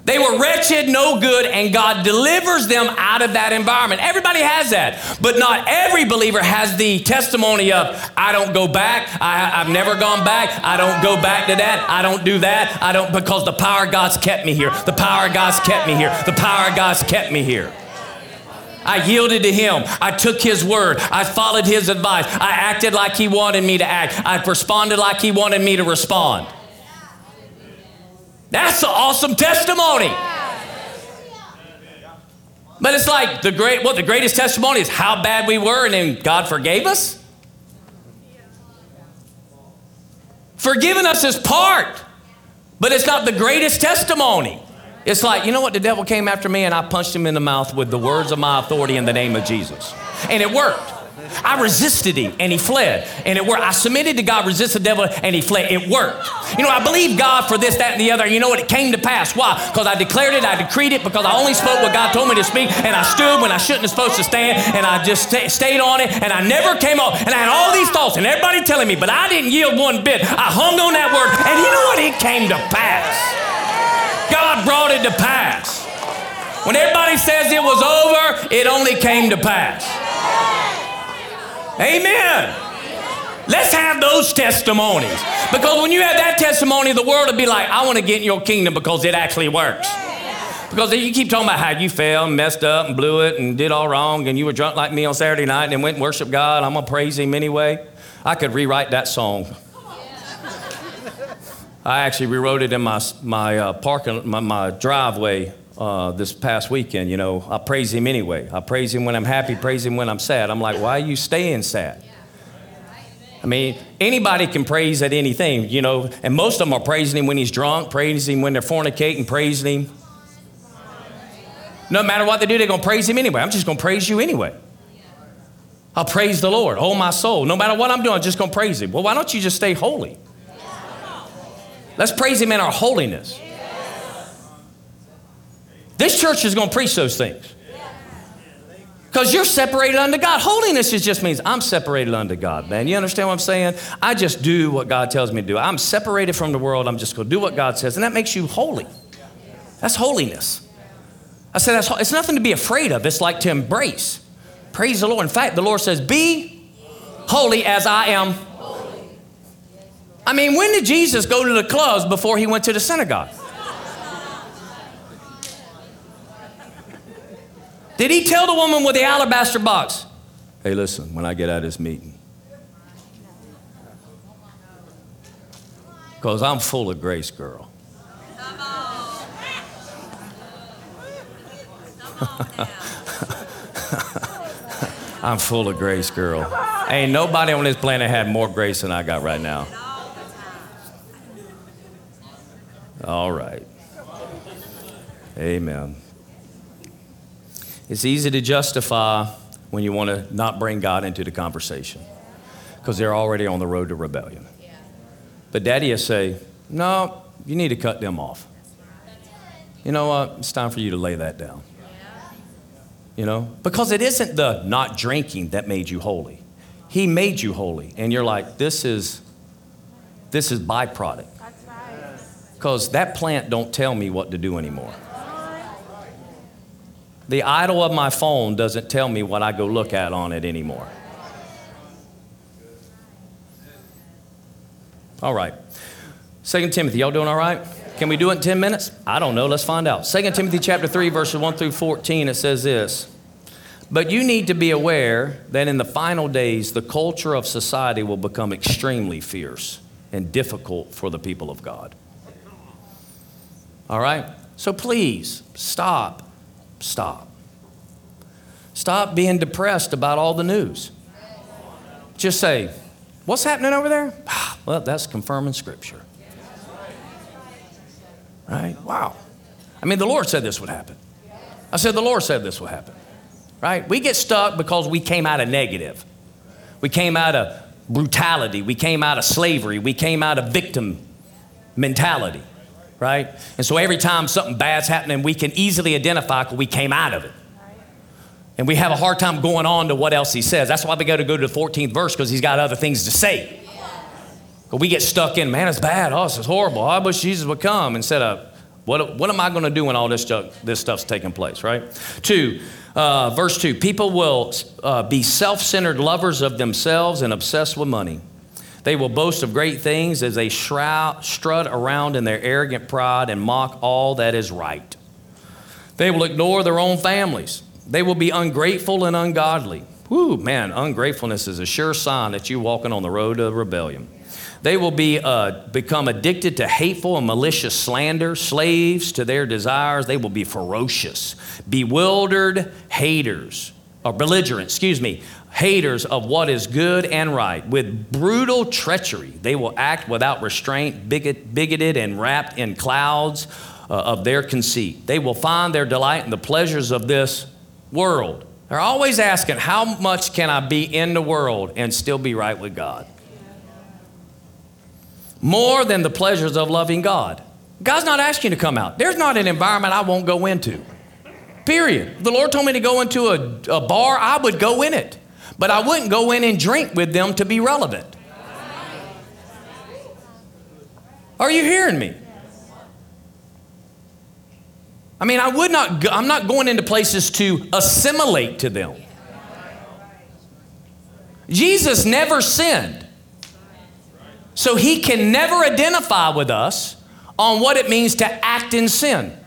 They 0.07 0.17
were 0.19 0.39
wretched, 0.39 0.87
no 0.87 1.19
good, 1.19 1.45
and 1.45 1.73
God 1.73 2.05
delivers 2.05 2.65
them 2.67 2.87
out 2.97 3.21
of 3.21 3.33
that 3.33 3.51
environment. 3.51 4.01
Everybody 4.01 4.39
has 4.39 4.69
that, 4.69 5.17
but 5.21 5.37
not 5.37 5.65
every 5.67 6.05
believer 6.05 6.41
has 6.41 6.77
the 6.77 6.99
testimony 6.99 7.73
of, 7.73 7.93
I 8.15 8.31
don't 8.31 8.53
go 8.53 8.69
back, 8.69 9.09
I, 9.19 9.49
have 9.49 9.67
never 9.67 9.99
gone 9.99 10.23
back, 10.23 10.63
I 10.63 10.77
don't 10.77 11.03
go 11.03 11.21
back 11.21 11.47
to 11.47 11.55
that, 11.57 11.89
I 11.89 12.01
don't 12.01 12.23
do 12.23 12.39
that, 12.39 12.81
I 12.81 12.93
don't, 12.93 13.11
because 13.11 13.43
the 13.43 13.51
power 13.51 13.85
of 13.85 13.91
God's 13.91 14.15
kept 14.15 14.45
me 14.45 14.53
here, 14.53 14.71
the 14.85 14.93
power 14.93 15.27
of 15.27 15.33
God's 15.33 15.59
kept 15.59 15.87
me 15.87 15.95
here, 15.95 16.17
the 16.25 16.31
power 16.31 16.69
of 16.69 16.77
God's 16.77 17.03
kept 17.03 17.33
me 17.33 17.43
here. 17.43 17.73
I 18.85 19.05
yielded 19.05 19.43
to 19.43 19.51
him. 19.51 19.83
I 19.99 20.11
took 20.11 20.39
his 20.41 20.63
word. 20.63 20.99
I 21.11 21.25
followed 21.25 21.65
his 21.65 21.89
advice. 21.89 22.25
I 22.25 22.51
acted 22.51 22.93
like 22.93 23.17
he 23.17 23.27
wanted 23.27 23.65
me 23.65 23.77
to 23.79 23.83
act. 23.83 24.25
I 24.25 24.41
responded 24.41 24.97
like 24.97 25.19
he 25.19 25.31
wanted 25.31 25.61
me 25.61 25.75
to 25.75 25.83
respond. 25.83 26.47
That's 28.49 28.83
an 28.83 28.89
awesome 28.89 29.35
testimony. 29.35 30.13
But 32.79 32.93
it's 32.93 33.07
like 33.07 33.41
the 33.41 33.51
great 33.51 33.83
what 33.83 33.95
the 33.95 34.03
greatest 34.03 34.35
testimony 34.35 34.81
is 34.81 34.87
how 34.87 35.23
bad 35.23 35.47
we 35.47 35.57
were 35.57 35.85
and 35.85 35.93
then 35.93 36.19
God 36.21 36.47
forgave 36.47 36.85
us. 36.85 37.23
Forgiving 40.57 41.05
us 41.05 41.23
is 41.23 41.37
part, 41.37 42.03
but 42.79 42.91
it's 42.91 43.07
not 43.07 43.25
the 43.25 43.31
greatest 43.31 43.79
testimony. 43.81 44.61
It's 45.05 45.23
like, 45.23 45.45
you 45.45 45.53
know 45.53 45.61
what? 45.61 45.73
The 45.73 45.79
devil 45.79 46.03
came 46.03 46.27
after 46.27 46.49
me 46.49 46.65
and 46.65 46.73
I 46.73 46.87
punched 46.87 47.15
him 47.15 47.25
in 47.25 47.33
the 47.33 47.39
mouth 47.39 47.73
with 47.73 47.89
the 47.89 47.97
words 47.97 48.31
of 48.31 48.39
my 48.39 48.59
authority 48.59 48.97
in 48.97 49.05
the 49.05 49.13
name 49.13 49.35
of 49.35 49.45
Jesus. 49.45 49.93
And 50.29 50.43
it 50.43 50.51
worked. 50.51 50.96
I 51.43 51.61
resisted 51.61 52.15
him 52.15 52.33
and 52.39 52.51
he 52.51 52.57
fled. 52.57 53.07
And 53.25 53.37
it 53.37 53.45
worked. 53.45 53.61
I 53.61 53.71
submitted 53.71 54.17
to 54.17 54.23
God, 54.23 54.45
resisted 54.45 54.81
the 54.81 54.85
devil, 54.85 55.07
and 55.23 55.35
he 55.35 55.41
fled. 55.41 55.71
It 55.71 55.89
worked. 55.89 56.27
You 56.57 56.63
know, 56.63 56.69
I 56.69 56.83
believe 56.83 57.17
God 57.17 57.47
for 57.47 57.57
this, 57.57 57.77
that, 57.77 57.93
and 57.93 58.01
the 58.01 58.11
other. 58.11 58.25
You 58.25 58.39
know 58.39 58.49
what? 58.49 58.59
It 58.59 58.69
came 58.69 58.91
to 58.91 58.97
pass. 58.97 59.35
Why? 59.35 59.57
Because 59.71 59.87
I 59.87 59.95
declared 59.95 60.33
it, 60.33 60.43
I 60.43 60.61
decreed 60.61 60.93
it, 60.93 61.03
because 61.03 61.25
I 61.25 61.33
only 61.33 61.53
spoke 61.53 61.81
what 61.81 61.93
God 61.93 62.13
told 62.13 62.29
me 62.29 62.35
to 62.35 62.43
speak, 62.43 62.69
and 62.85 62.95
I 62.95 63.03
stood 63.03 63.41
when 63.41 63.51
I 63.51 63.57
shouldn't 63.57 63.83
have 63.83 63.91
supposed 63.91 64.15
to 64.15 64.23
stand, 64.23 64.57
and 64.75 64.85
I 64.85 65.03
just 65.03 65.29
st- 65.29 65.51
stayed 65.51 65.79
on 65.79 66.01
it, 66.01 66.11
and 66.11 66.31
I 66.31 66.45
never 66.47 66.77
came 66.79 66.99
off. 66.99 67.19
And 67.19 67.29
I 67.29 67.37
had 67.45 67.49
all 67.49 67.73
these 67.73 67.89
thoughts, 67.89 68.17
and 68.17 68.25
everybody 68.25 68.63
telling 68.63 68.87
me, 68.87 68.95
but 68.95 69.09
I 69.09 69.27
didn't 69.29 69.51
yield 69.51 69.77
one 69.77 70.03
bit. 70.03 70.21
I 70.21 70.53
hung 70.53 70.79
on 70.79 70.93
that 70.93 71.09
word, 71.11 71.33
and 71.33 71.55
you 71.59 71.69
know 71.69 71.85
what? 71.89 71.99
It 71.99 72.15
came 72.21 72.47
to 72.49 72.59
pass. 72.69 73.09
God 74.31 74.65
brought 74.65 74.91
it 74.91 75.03
to 75.03 75.11
pass. 75.17 75.85
When 76.65 76.75
everybody 76.75 77.17
says 77.17 77.51
it 77.51 77.63
was 77.63 77.81
over, 77.81 78.53
it 78.53 78.67
only 78.67 78.95
came 78.95 79.29
to 79.29 79.37
pass. 79.37 79.87
Amen. 81.79 82.55
Let's 83.47 83.71
have 83.73 84.01
those 84.01 84.33
testimonies. 84.33 85.19
Because 85.51 85.81
when 85.81 85.91
you 85.91 86.01
have 86.01 86.17
that 86.17 86.37
testimony, 86.37 86.91
the 86.91 87.03
world 87.03 87.29
will 87.29 87.37
be 87.37 87.45
like, 87.45 87.69
I 87.69 87.85
want 87.85 87.97
to 87.97 88.03
get 88.03 88.17
in 88.17 88.23
your 88.23 88.41
kingdom 88.41 88.73
because 88.73 89.05
it 89.05 89.13
actually 89.13 89.47
works. 89.47 89.87
Because 90.69 90.93
you 90.93 91.13
keep 91.13 91.29
talking 91.29 91.45
about 91.45 91.59
how 91.59 91.79
you 91.79 91.89
fell, 91.89 92.27
messed 92.27 92.63
up, 92.63 92.87
and 92.87 92.97
blew 92.97 93.21
it, 93.21 93.39
and 93.39 93.57
did 93.57 93.71
all 93.71 93.87
wrong, 93.87 94.27
and 94.27 94.37
you 94.37 94.45
were 94.45 94.51
drunk 94.51 94.75
like 94.75 94.91
me 94.91 95.05
on 95.05 95.13
Saturday 95.13 95.45
night, 95.45 95.71
and 95.71 95.81
went 95.81 95.95
and 95.95 96.01
worship 96.01 96.29
God. 96.29 96.63
I'm 96.63 96.73
going 96.73 96.83
to 96.83 96.91
praise 96.91 97.17
Him 97.17 97.33
anyway. 97.33 97.87
I 98.25 98.35
could 98.35 98.53
rewrite 98.53 98.91
that 98.91 99.07
song. 99.07 99.47
I 101.85 101.99
actually 101.99 102.27
rewrote 102.27 102.63
it 102.63 102.73
in 102.73 102.81
my, 102.81 102.99
my 103.23 103.57
uh, 103.57 103.73
parking, 103.73 104.27
my, 104.29 104.41
my 104.41 104.71
driveway 104.71 105.53
uh, 105.77 106.11
this 106.11 106.33
past 106.33 106.69
weekend. 106.69 107.09
You 107.09 107.17
know, 107.17 107.45
I 107.49 107.57
praise 107.57 107.93
Him 107.93 108.07
anyway. 108.07 108.49
I 108.51 108.59
praise 108.59 108.93
Him 108.93 109.05
when 109.05 109.15
I'm 109.15 109.25
happy, 109.25 109.55
praise 109.55 109.85
Him 109.85 109.95
when 109.95 110.09
I'm 110.09 110.19
sad. 110.19 110.49
I'm 110.49 110.61
like, 110.61 110.79
why 110.81 110.99
are 110.99 111.05
you 111.05 111.15
staying 111.15 111.63
sad? 111.63 112.03
I 113.43 113.47
mean, 113.47 113.77
anybody 113.99 114.47
can 114.47 114.65
praise 114.65 115.01
at 115.01 115.13
anything, 115.13 115.69
you 115.69 115.81
know, 115.81 116.09
and 116.23 116.33
most 116.33 116.59
of 116.59 116.67
them 116.67 116.73
are 116.73 116.79
praising 116.79 117.19
Him 117.19 117.27
when 117.27 117.37
He's 117.37 117.51
drunk, 117.51 117.91
praising 117.91 118.37
Him 118.37 118.41
when 118.41 118.53
they're 118.53 118.61
fornicating, 118.61 119.27
praising 119.27 119.85
Him. 119.85 119.93
No 121.89 122.03
matter 122.03 122.25
what 122.25 122.39
they 122.39 122.45
do, 122.45 122.57
they're 122.57 122.67
going 122.67 122.81
to 122.81 122.85
praise 122.85 123.07
Him 123.07 123.17
anyway. 123.17 123.41
I'm 123.41 123.51
just 123.51 123.65
going 123.65 123.77
to 123.77 123.81
praise 123.81 124.09
you 124.09 124.19
anyway. 124.19 124.53
I'll 125.95 126.05
praise 126.05 126.41
the 126.41 126.51
Lord, 126.51 126.77
oh 126.79 126.93
my 126.93 127.09
soul. 127.11 127.45
No 127.45 127.55
matter 127.55 127.77
what 127.77 127.89
I'm 127.89 128.03
doing, 128.03 128.15
I'm 128.15 128.21
just 128.21 128.37
going 128.37 128.51
to 128.51 128.53
praise 128.53 128.81
Him. 128.81 128.91
Well, 128.91 129.03
why 129.03 129.13
don't 129.13 129.33
you 129.33 129.39
just 129.39 129.55
stay 129.55 129.73
holy? 129.73 130.17
Let's 131.97 132.11
praise 132.11 132.41
Him 132.41 132.51
in 132.51 132.59
our 132.59 132.71
holiness. 132.71 133.39
This 135.97 136.19
church 136.19 136.45
is 136.45 136.55
going 136.55 136.69
to 136.69 136.73
preach 136.73 136.95
those 136.95 137.17
things. 137.17 137.53
Because 139.07 139.33
you're 139.33 139.45
separated 139.45 139.97
unto 139.97 140.17
God. 140.17 140.41
Holiness 140.41 140.91
just 140.91 141.23
means 141.23 141.41
I'm 141.43 141.61
separated 141.61 142.13
unto 142.13 142.35
God, 142.35 142.69
man. 142.69 142.87
You 142.87 142.97
understand 142.97 143.27
what 143.27 143.33
I'm 143.33 143.39
saying? 143.39 143.75
I 144.01 144.13
just 144.13 144.43
do 144.43 144.69
what 144.69 144.87
God 144.87 145.09
tells 145.09 145.31
me 145.31 145.41
to 145.41 145.47
do. 145.47 145.57
I'm 145.57 145.77
separated 145.77 146.35
from 146.35 146.51
the 146.51 146.59
world. 146.59 146.87
I'm 146.87 146.97
just 146.97 147.15
going 147.15 147.27
to 147.27 147.29
do 147.29 147.39
what 147.39 147.55
God 147.55 147.77
says. 147.79 147.97
And 147.97 148.03
that 148.03 148.13
makes 148.13 148.35
you 148.35 148.45
holy. 148.45 148.85
That's 149.79 149.95
holiness. 149.95 150.67
I 151.53 151.57
said, 151.57 151.73
that's, 151.73 151.89
it's 151.99 152.11
nothing 152.11 152.35
to 152.35 152.41
be 152.41 152.51
afraid 152.51 152.91
of. 152.91 153.05
It's 153.05 153.21
like 153.21 153.39
to 153.39 153.49
embrace. 153.49 154.19
Praise 154.73 154.99
the 154.99 155.07
Lord. 155.07 155.23
In 155.23 155.29
fact, 155.29 155.55
the 155.55 155.63
Lord 155.63 155.81
says, 155.81 155.99
Be 155.99 156.69
holy 157.27 157.65
as 157.65 157.87
I 157.87 158.07
am. 158.07 158.35
I 160.27 160.33
mean, 160.33 160.55
when 160.55 160.73
did 160.73 160.85
Jesus 160.85 161.25
go 161.25 161.43
to 161.43 161.53
the 161.53 161.63
clubs 161.63 162.05
before 162.05 162.37
he 162.37 162.45
went 162.45 162.65
to 162.65 162.73
the 162.73 162.79
synagogue? 162.79 163.29
Did 167.97 168.11
he 168.11 168.23
tell 168.23 168.45
the 168.45 168.53
woman 168.53 168.83
with 168.83 168.95
the 168.95 169.03
alabaster 169.03 169.59
box, 169.59 170.05
hey, 170.63 170.75
listen, 170.75 171.15
when 171.15 171.25
I 171.25 171.33
get 171.33 171.49
out 171.49 171.57
of 171.57 171.63
this 171.63 171.79
meeting, 171.79 172.19
because 176.15 176.43
I'm 176.43 176.59
full 176.59 176.91
of 176.91 177.01
grace, 177.01 177.31
girl. 177.31 177.71
I'm 185.23 185.39
full 185.39 185.67
of 185.67 185.77
grace, 185.77 186.11
girl. 186.11 186.45
Ain't 186.87 187.11
nobody 187.11 187.51
on 187.51 187.63
this 187.63 187.75
planet 187.75 188.09
had 188.09 188.29
more 188.29 188.47
grace 188.47 188.81
than 188.81 188.91
I 188.91 189.03
got 189.03 189.23
right 189.23 189.41
now. 189.41 189.67
All 193.03 193.31
right. 193.31 193.65
Amen. 195.37 195.95
It's 197.89 198.05
easy 198.05 198.29
to 198.31 198.41
justify 198.41 199.25
when 199.69 199.83
you 199.83 199.93
want 199.93 200.09
to 200.09 200.35
not 200.35 200.59
bring 200.59 200.79
God 200.79 201.03
into 201.03 201.23
the 201.23 201.31
conversation 201.31 202.01
because 202.77 202.97
they're 202.97 203.15
already 203.15 203.47
on 203.47 203.59
the 203.59 203.67
road 203.67 203.89
to 203.89 203.95
rebellion. 203.95 204.45
But 205.51 205.63
daddy 205.63 205.91
will 205.91 205.97
say, 205.97 206.37
No, 206.69 207.23
you 207.45 207.55
need 207.55 207.69
to 207.69 207.75
cut 207.75 208.01
them 208.01 208.19
off. 208.19 208.47
You 209.83 209.91
know 209.93 210.09
what? 210.09 210.35
It's 210.39 210.51
time 210.51 210.69
for 210.69 210.81
you 210.81 210.91
to 210.91 210.97
lay 210.97 211.15
that 211.15 211.37
down. 211.37 211.63
You 213.15 213.25
know? 213.25 213.55
Because 213.63 213.91
it 213.91 214.01
isn't 214.01 214.35
the 214.35 214.63
not 214.63 214.97
drinking 214.97 215.49
that 215.49 215.67
made 215.67 215.89
you 215.89 215.99
holy. 215.99 216.41
He 216.89 217.07
made 217.07 217.41
you 217.41 217.53
holy. 217.53 217.93
And 217.97 218.11
you're 218.11 218.23
like, 218.23 218.57
this 218.57 218.85
is 218.85 219.21
this 220.29 220.51
is 220.51 220.59
byproduct. 220.59 221.27
Because 222.55 222.89
that 222.91 223.15
plant 223.15 223.49
don't 223.49 223.73
tell 223.73 223.95
me 223.95 224.09
what 224.09 224.31
to 224.31 224.37
do 224.37 224.57
anymore. 224.57 224.93
The 227.29 227.43
idol 227.43 227.83
of 227.83 227.93
my 227.93 228.09
phone 228.09 228.55
doesn't 228.55 228.89
tell 228.89 229.09
me 229.09 229.21
what 229.23 229.43
I 229.43 229.51
go 229.51 229.65
look 229.65 229.93
at 229.93 230.13
on 230.13 230.31
it 230.31 230.45
anymore. 230.45 230.87
All 235.21 235.33
right. 235.33 235.53
Second 236.43 236.71
Timothy, 236.71 236.99
y'all 236.99 237.11
doing 237.11 237.27
all 237.27 237.35
right? 237.35 237.65
Can 237.97 238.07
we 238.07 238.15
do 238.15 238.29
it 238.29 238.35
in 238.35 238.41
10 238.41 238.59
minutes? 238.59 238.91
I 239.05 239.19
don't 239.19 239.33
know. 239.35 239.47
Let's 239.47 239.63
find 239.63 239.87
out. 239.87 240.05
Second 240.05 240.33
Timothy 240.33 240.59
chapter 240.59 240.87
3, 240.87 241.09
verses 241.09 241.41
1 241.41 241.55
through 241.55 241.71
14, 241.71 242.29
it 242.29 242.35
says 242.35 242.63
this. 242.63 243.11
But 243.89 244.11
you 244.11 244.23
need 244.23 244.47
to 244.47 244.53
be 244.53 244.71
aware 244.71 245.43
that 245.49 245.67
in 245.67 245.77
the 245.77 245.85
final 245.85 246.27
days, 246.27 246.73
the 246.73 246.81
culture 246.81 247.33
of 247.33 247.47
society 247.47 248.03
will 248.03 248.17
become 248.17 248.53
extremely 248.53 249.19
fierce 249.19 249.79
and 250.11 250.31
difficult 250.31 250.93
for 250.93 251.09
the 251.09 251.19
people 251.19 251.49
of 251.49 251.61
God. 251.61 251.95
All 253.89 253.99
right? 253.99 254.25
So 254.55 254.73
please, 254.73 255.41
stop 255.55 256.26
stop. 256.79 257.29
Stop 258.73 259.15
being 259.15 259.39
depressed 259.39 259.93
about 259.93 260.17
all 260.17 260.33
the 260.33 260.43
news. 260.43 260.91
Just 262.17 262.39
say, 262.39 262.71
What's 263.25 263.43
happening 263.43 263.73
over 263.73 263.89
there? 263.89 264.13
Ah, 264.27 264.57
well, 264.65 264.79
that's 264.79 265.05
confirming 265.05 265.53
Scripture. 265.53 266.01
Right? 268.47 268.81
Wow. 268.83 269.15
I 269.81 269.85
mean, 269.85 269.99
the 269.99 270.05
Lord 270.05 270.29
said 270.29 270.43
this 270.43 270.61
would 270.61 270.69
happen. 270.69 270.95
I 271.71 271.77
said, 271.77 271.93
The 271.93 272.01
Lord 272.01 272.23
said 272.23 272.43
this 272.43 272.61
would 272.61 272.69
happen. 272.69 272.93
Right? 273.59 273.87
We 273.89 273.99
get 273.99 274.15
stuck 274.15 274.57
because 274.57 274.87
we 274.87 274.99
came 274.99 275.25
out 275.25 275.41
of 275.41 275.49
negative. 275.49 276.05
We 276.79 276.89
came 276.89 277.17
out 277.17 277.35
of 277.35 277.61
brutality. 277.89 278.61
We 278.61 278.75
came 278.75 279.03
out 279.03 279.17
of 279.17 279.25
slavery. 279.25 279.79
We 279.79 279.93
came 279.93 280.23
out 280.23 280.39
of 280.39 280.53
victim 280.53 280.99
mentality 281.75 282.41
right? 282.99 283.29
And 283.57 283.65
so 283.65 283.77
every 283.77 283.97
time 283.97 284.27
something 284.27 284.57
bad's 284.57 284.87
happening, 284.87 285.23
we 285.23 285.33
can 285.33 285.51
easily 285.51 285.95
identify 285.95 286.43
because 286.43 286.57
we 286.57 286.65
came 286.65 286.93
out 286.93 287.13
of 287.13 287.25
it. 287.25 287.31
And 288.57 288.67
we 288.67 288.75
have 288.75 288.91
a 288.91 288.95
hard 288.95 289.19
time 289.19 289.41
going 289.41 289.67
on 289.67 289.89
to 289.89 289.95
what 289.95 290.13
else 290.13 290.33
he 290.33 290.41
says. 290.41 290.67
That's 290.67 290.83
why 290.83 290.95
we 290.95 291.05
got 291.05 291.17
to 291.17 291.23
go 291.23 291.37
to 291.37 291.47
the 291.47 291.53
14th 291.53 291.93
verse 291.93 292.15
because 292.15 292.29
he's 292.29 292.41
got 292.41 292.57
other 292.57 292.75
things 292.75 293.03
to 293.03 293.11
say. 293.11 293.61
But 294.69 294.77
we 294.77 294.87
get 294.87 295.01
stuck 295.01 295.37
in, 295.37 295.51
man, 295.51 295.67
it's 295.67 295.79
bad. 295.79 296.11
Oh, 296.11 296.23
this 296.23 296.37
is 296.37 296.45
horrible. 296.45 296.81
I 296.81 296.99
wish 296.99 297.21
Jesus 297.21 297.45
would 297.45 297.61
come 297.61 297.95
instead 297.95 298.21
of, 298.21 298.53
what, 298.83 299.17
what 299.17 299.29
am 299.29 299.39
I 299.39 299.49
going 299.49 299.63
to 299.63 299.69
do 299.69 299.85
when 299.85 299.95
all 299.95 300.07
this, 300.07 300.25
this 300.63 300.79
stuff's 300.79 301.03
taking 301.03 301.31
place, 301.31 301.63
right? 301.63 301.83
Two, 302.21 302.61
uh, 302.95 303.29
verse 303.29 303.57
two, 303.61 303.75
people 303.75 304.11
will 304.11 304.53
uh, 304.81 305.03
be 305.03 305.23
self 305.23 305.61
centered 305.61 305.99
lovers 305.99 306.41
of 306.41 306.57
themselves 306.57 307.21
and 307.21 307.31
obsessed 307.31 307.77
with 307.77 307.87
money. 307.87 308.21
They 308.87 308.95
will 308.95 309.09
boast 309.09 309.43
of 309.43 309.51
great 309.51 309.81
things 309.81 310.23
as 310.23 310.35
they 310.35 310.47
shroud, 310.47 311.25
strut 311.25 311.67
around 311.67 312.15
in 312.15 312.23
their 312.23 312.41
arrogant 312.41 312.87
pride 312.87 313.29
and 313.29 313.41
mock 313.41 313.79
all 313.81 314.15
that 314.15 314.33
is 314.33 314.49
right. 314.49 314.95
They 315.97 316.09
will 316.09 316.23
ignore 316.23 316.63
their 316.63 316.79
own 316.79 316.97
families. 316.97 317.63
They 317.85 318.01
will 318.01 318.15
be 318.15 318.29
ungrateful 318.29 319.03
and 319.03 319.13
ungodly. 319.13 319.79
Whew, 320.07 320.37
man, 320.37 320.71
ungratefulness 320.71 321.49
is 321.49 321.59
a 321.59 321.65
sure 321.65 321.93
sign 321.93 322.31
that 322.31 322.49
you're 322.49 322.61
walking 322.61 322.93
on 322.93 323.03
the 323.03 323.09
road 323.09 323.39
to 323.39 323.51
rebellion. 323.51 324.07
They 324.61 324.77
will 324.77 324.91
be, 324.91 325.19
uh, 325.19 325.67
become 325.73 326.07
addicted 326.07 326.55
to 326.55 326.67
hateful 326.69 327.17
and 327.17 327.27
malicious 327.27 327.77
slander, 327.77 328.37
slaves 328.37 329.11
to 329.11 329.25
their 329.25 329.45
desires. 329.45 330.05
They 330.05 330.15
will 330.15 330.29
be 330.29 330.45
ferocious, 330.45 331.35
bewildered 331.69 332.71
haters, 332.87 333.73
or 334.05 334.13
belligerent, 334.13 334.69
excuse 334.69 335.01
me, 335.01 335.23
haters 335.57 336.05
of 336.05 336.27
what 336.27 336.51
is 336.51 336.67
good 336.67 337.03
and 337.03 337.35
right. 337.35 337.67
With 337.67 338.11
brutal 338.11 338.65
treachery, 338.65 339.33
they 339.41 339.55
will 339.55 339.73
act 339.75 340.07
without 340.07 340.43
restraint, 340.43 341.09
bigot, 341.09 341.51
bigoted 341.51 341.97
and 341.97 342.21
wrapped 342.21 342.59
in 342.59 342.75
clouds 342.75 343.47
uh, 343.89 343.95
of 343.95 344.23
their 344.23 344.43
conceit. 344.43 345.07
They 345.07 345.17
will 345.17 345.33
find 345.33 345.73
their 345.73 345.85
delight 345.85 346.25
in 346.25 346.29
the 346.29 346.37
pleasures 346.37 346.91
of 346.91 347.07
this 347.07 347.47
world. 347.91 348.45
They're 348.69 348.79
always 348.79 349.17
asking, 349.17 349.57
How 349.57 349.83
much 349.83 350.33
can 350.33 350.51
I 350.51 350.59
be 350.59 350.83
in 350.83 351.15
the 351.15 351.23
world 351.23 351.73
and 351.75 351.91
still 351.91 352.19
be 352.19 352.35
right 352.35 352.57
with 352.57 352.75
God? 352.75 353.07
More 355.41 355.85
than 355.85 356.03
the 356.03 356.11
pleasures 356.11 356.55
of 356.55 356.69
loving 356.69 357.01
God. 357.01 357.41
God's 357.81 358.05
not 358.05 358.19
asking 358.19 358.51
you 358.51 358.57
to 358.57 358.61
come 358.61 358.77
out. 358.77 358.99
There's 358.99 359.17
not 359.17 359.37
an 359.37 359.47
environment 359.47 359.91
I 359.91 360.01
won't 360.01 360.27
go 360.27 360.45
into. 360.45 360.79
Period. 361.65 362.23
The 362.23 362.31
Lord 362.31 362.51
told 362.51 362.67
me 362.67 362.73
to 362.73 362.79
go 362.79 363.01
into 363.01 363.29
a, 363.29 363.77
a 363.77 363.81
bar, 363.81 364.19
I 364.19 364.37
would 364.37 364.59
go 364.59 364.83
in 364.83 364.93
it. 364.93 365.17
But 365.59 365.71
I 365.71 365.79
wouldn't 365.79 366.09
go 366.09 366.31
in 366.31 366.43
and 366.43 366.59
drink 366.59 366.93
with 366.93 367.13
them 367.13 367.33
to 367.35 367.45
be 367.45 367.59
relevant. 367.59 368.15
Are 371.39 371.51
you 371.51 371.63
hearing 371.63 371.99
me? 371.99 372.15
I 375.19 375.25
mean, 375.25 375.39
I 375.39 375.49
would 375.49 375.71
not, 375.71 376.01
go, 376.01 376.09
I'm 376.09 376.27
not 376.27 376.47
going 376.47 376.67
into 376.67 376.83
places 376.83 377.31
to 377.31 377.67
assimilate 377.73 378.59
to 378.59 378.69
them. 378.69 378.95
Jesus 381.49 382.05
never 382.05 382.41
sinned. 382.41 383.07
So 384.53 384.75
he 384.75 385.01
can 385.01 385.31
never 385.31 385.55
identify 385.55 386.35
with 386.35 386.49
us 386.49 387.01
on 387.37 387.61
what 387.61 387.77
it 387.77 387.89
means 387.89 388.15
to 388.15 388.45
act 388.45 388.73
in 388.73 388.89
sin. 388.89 389.37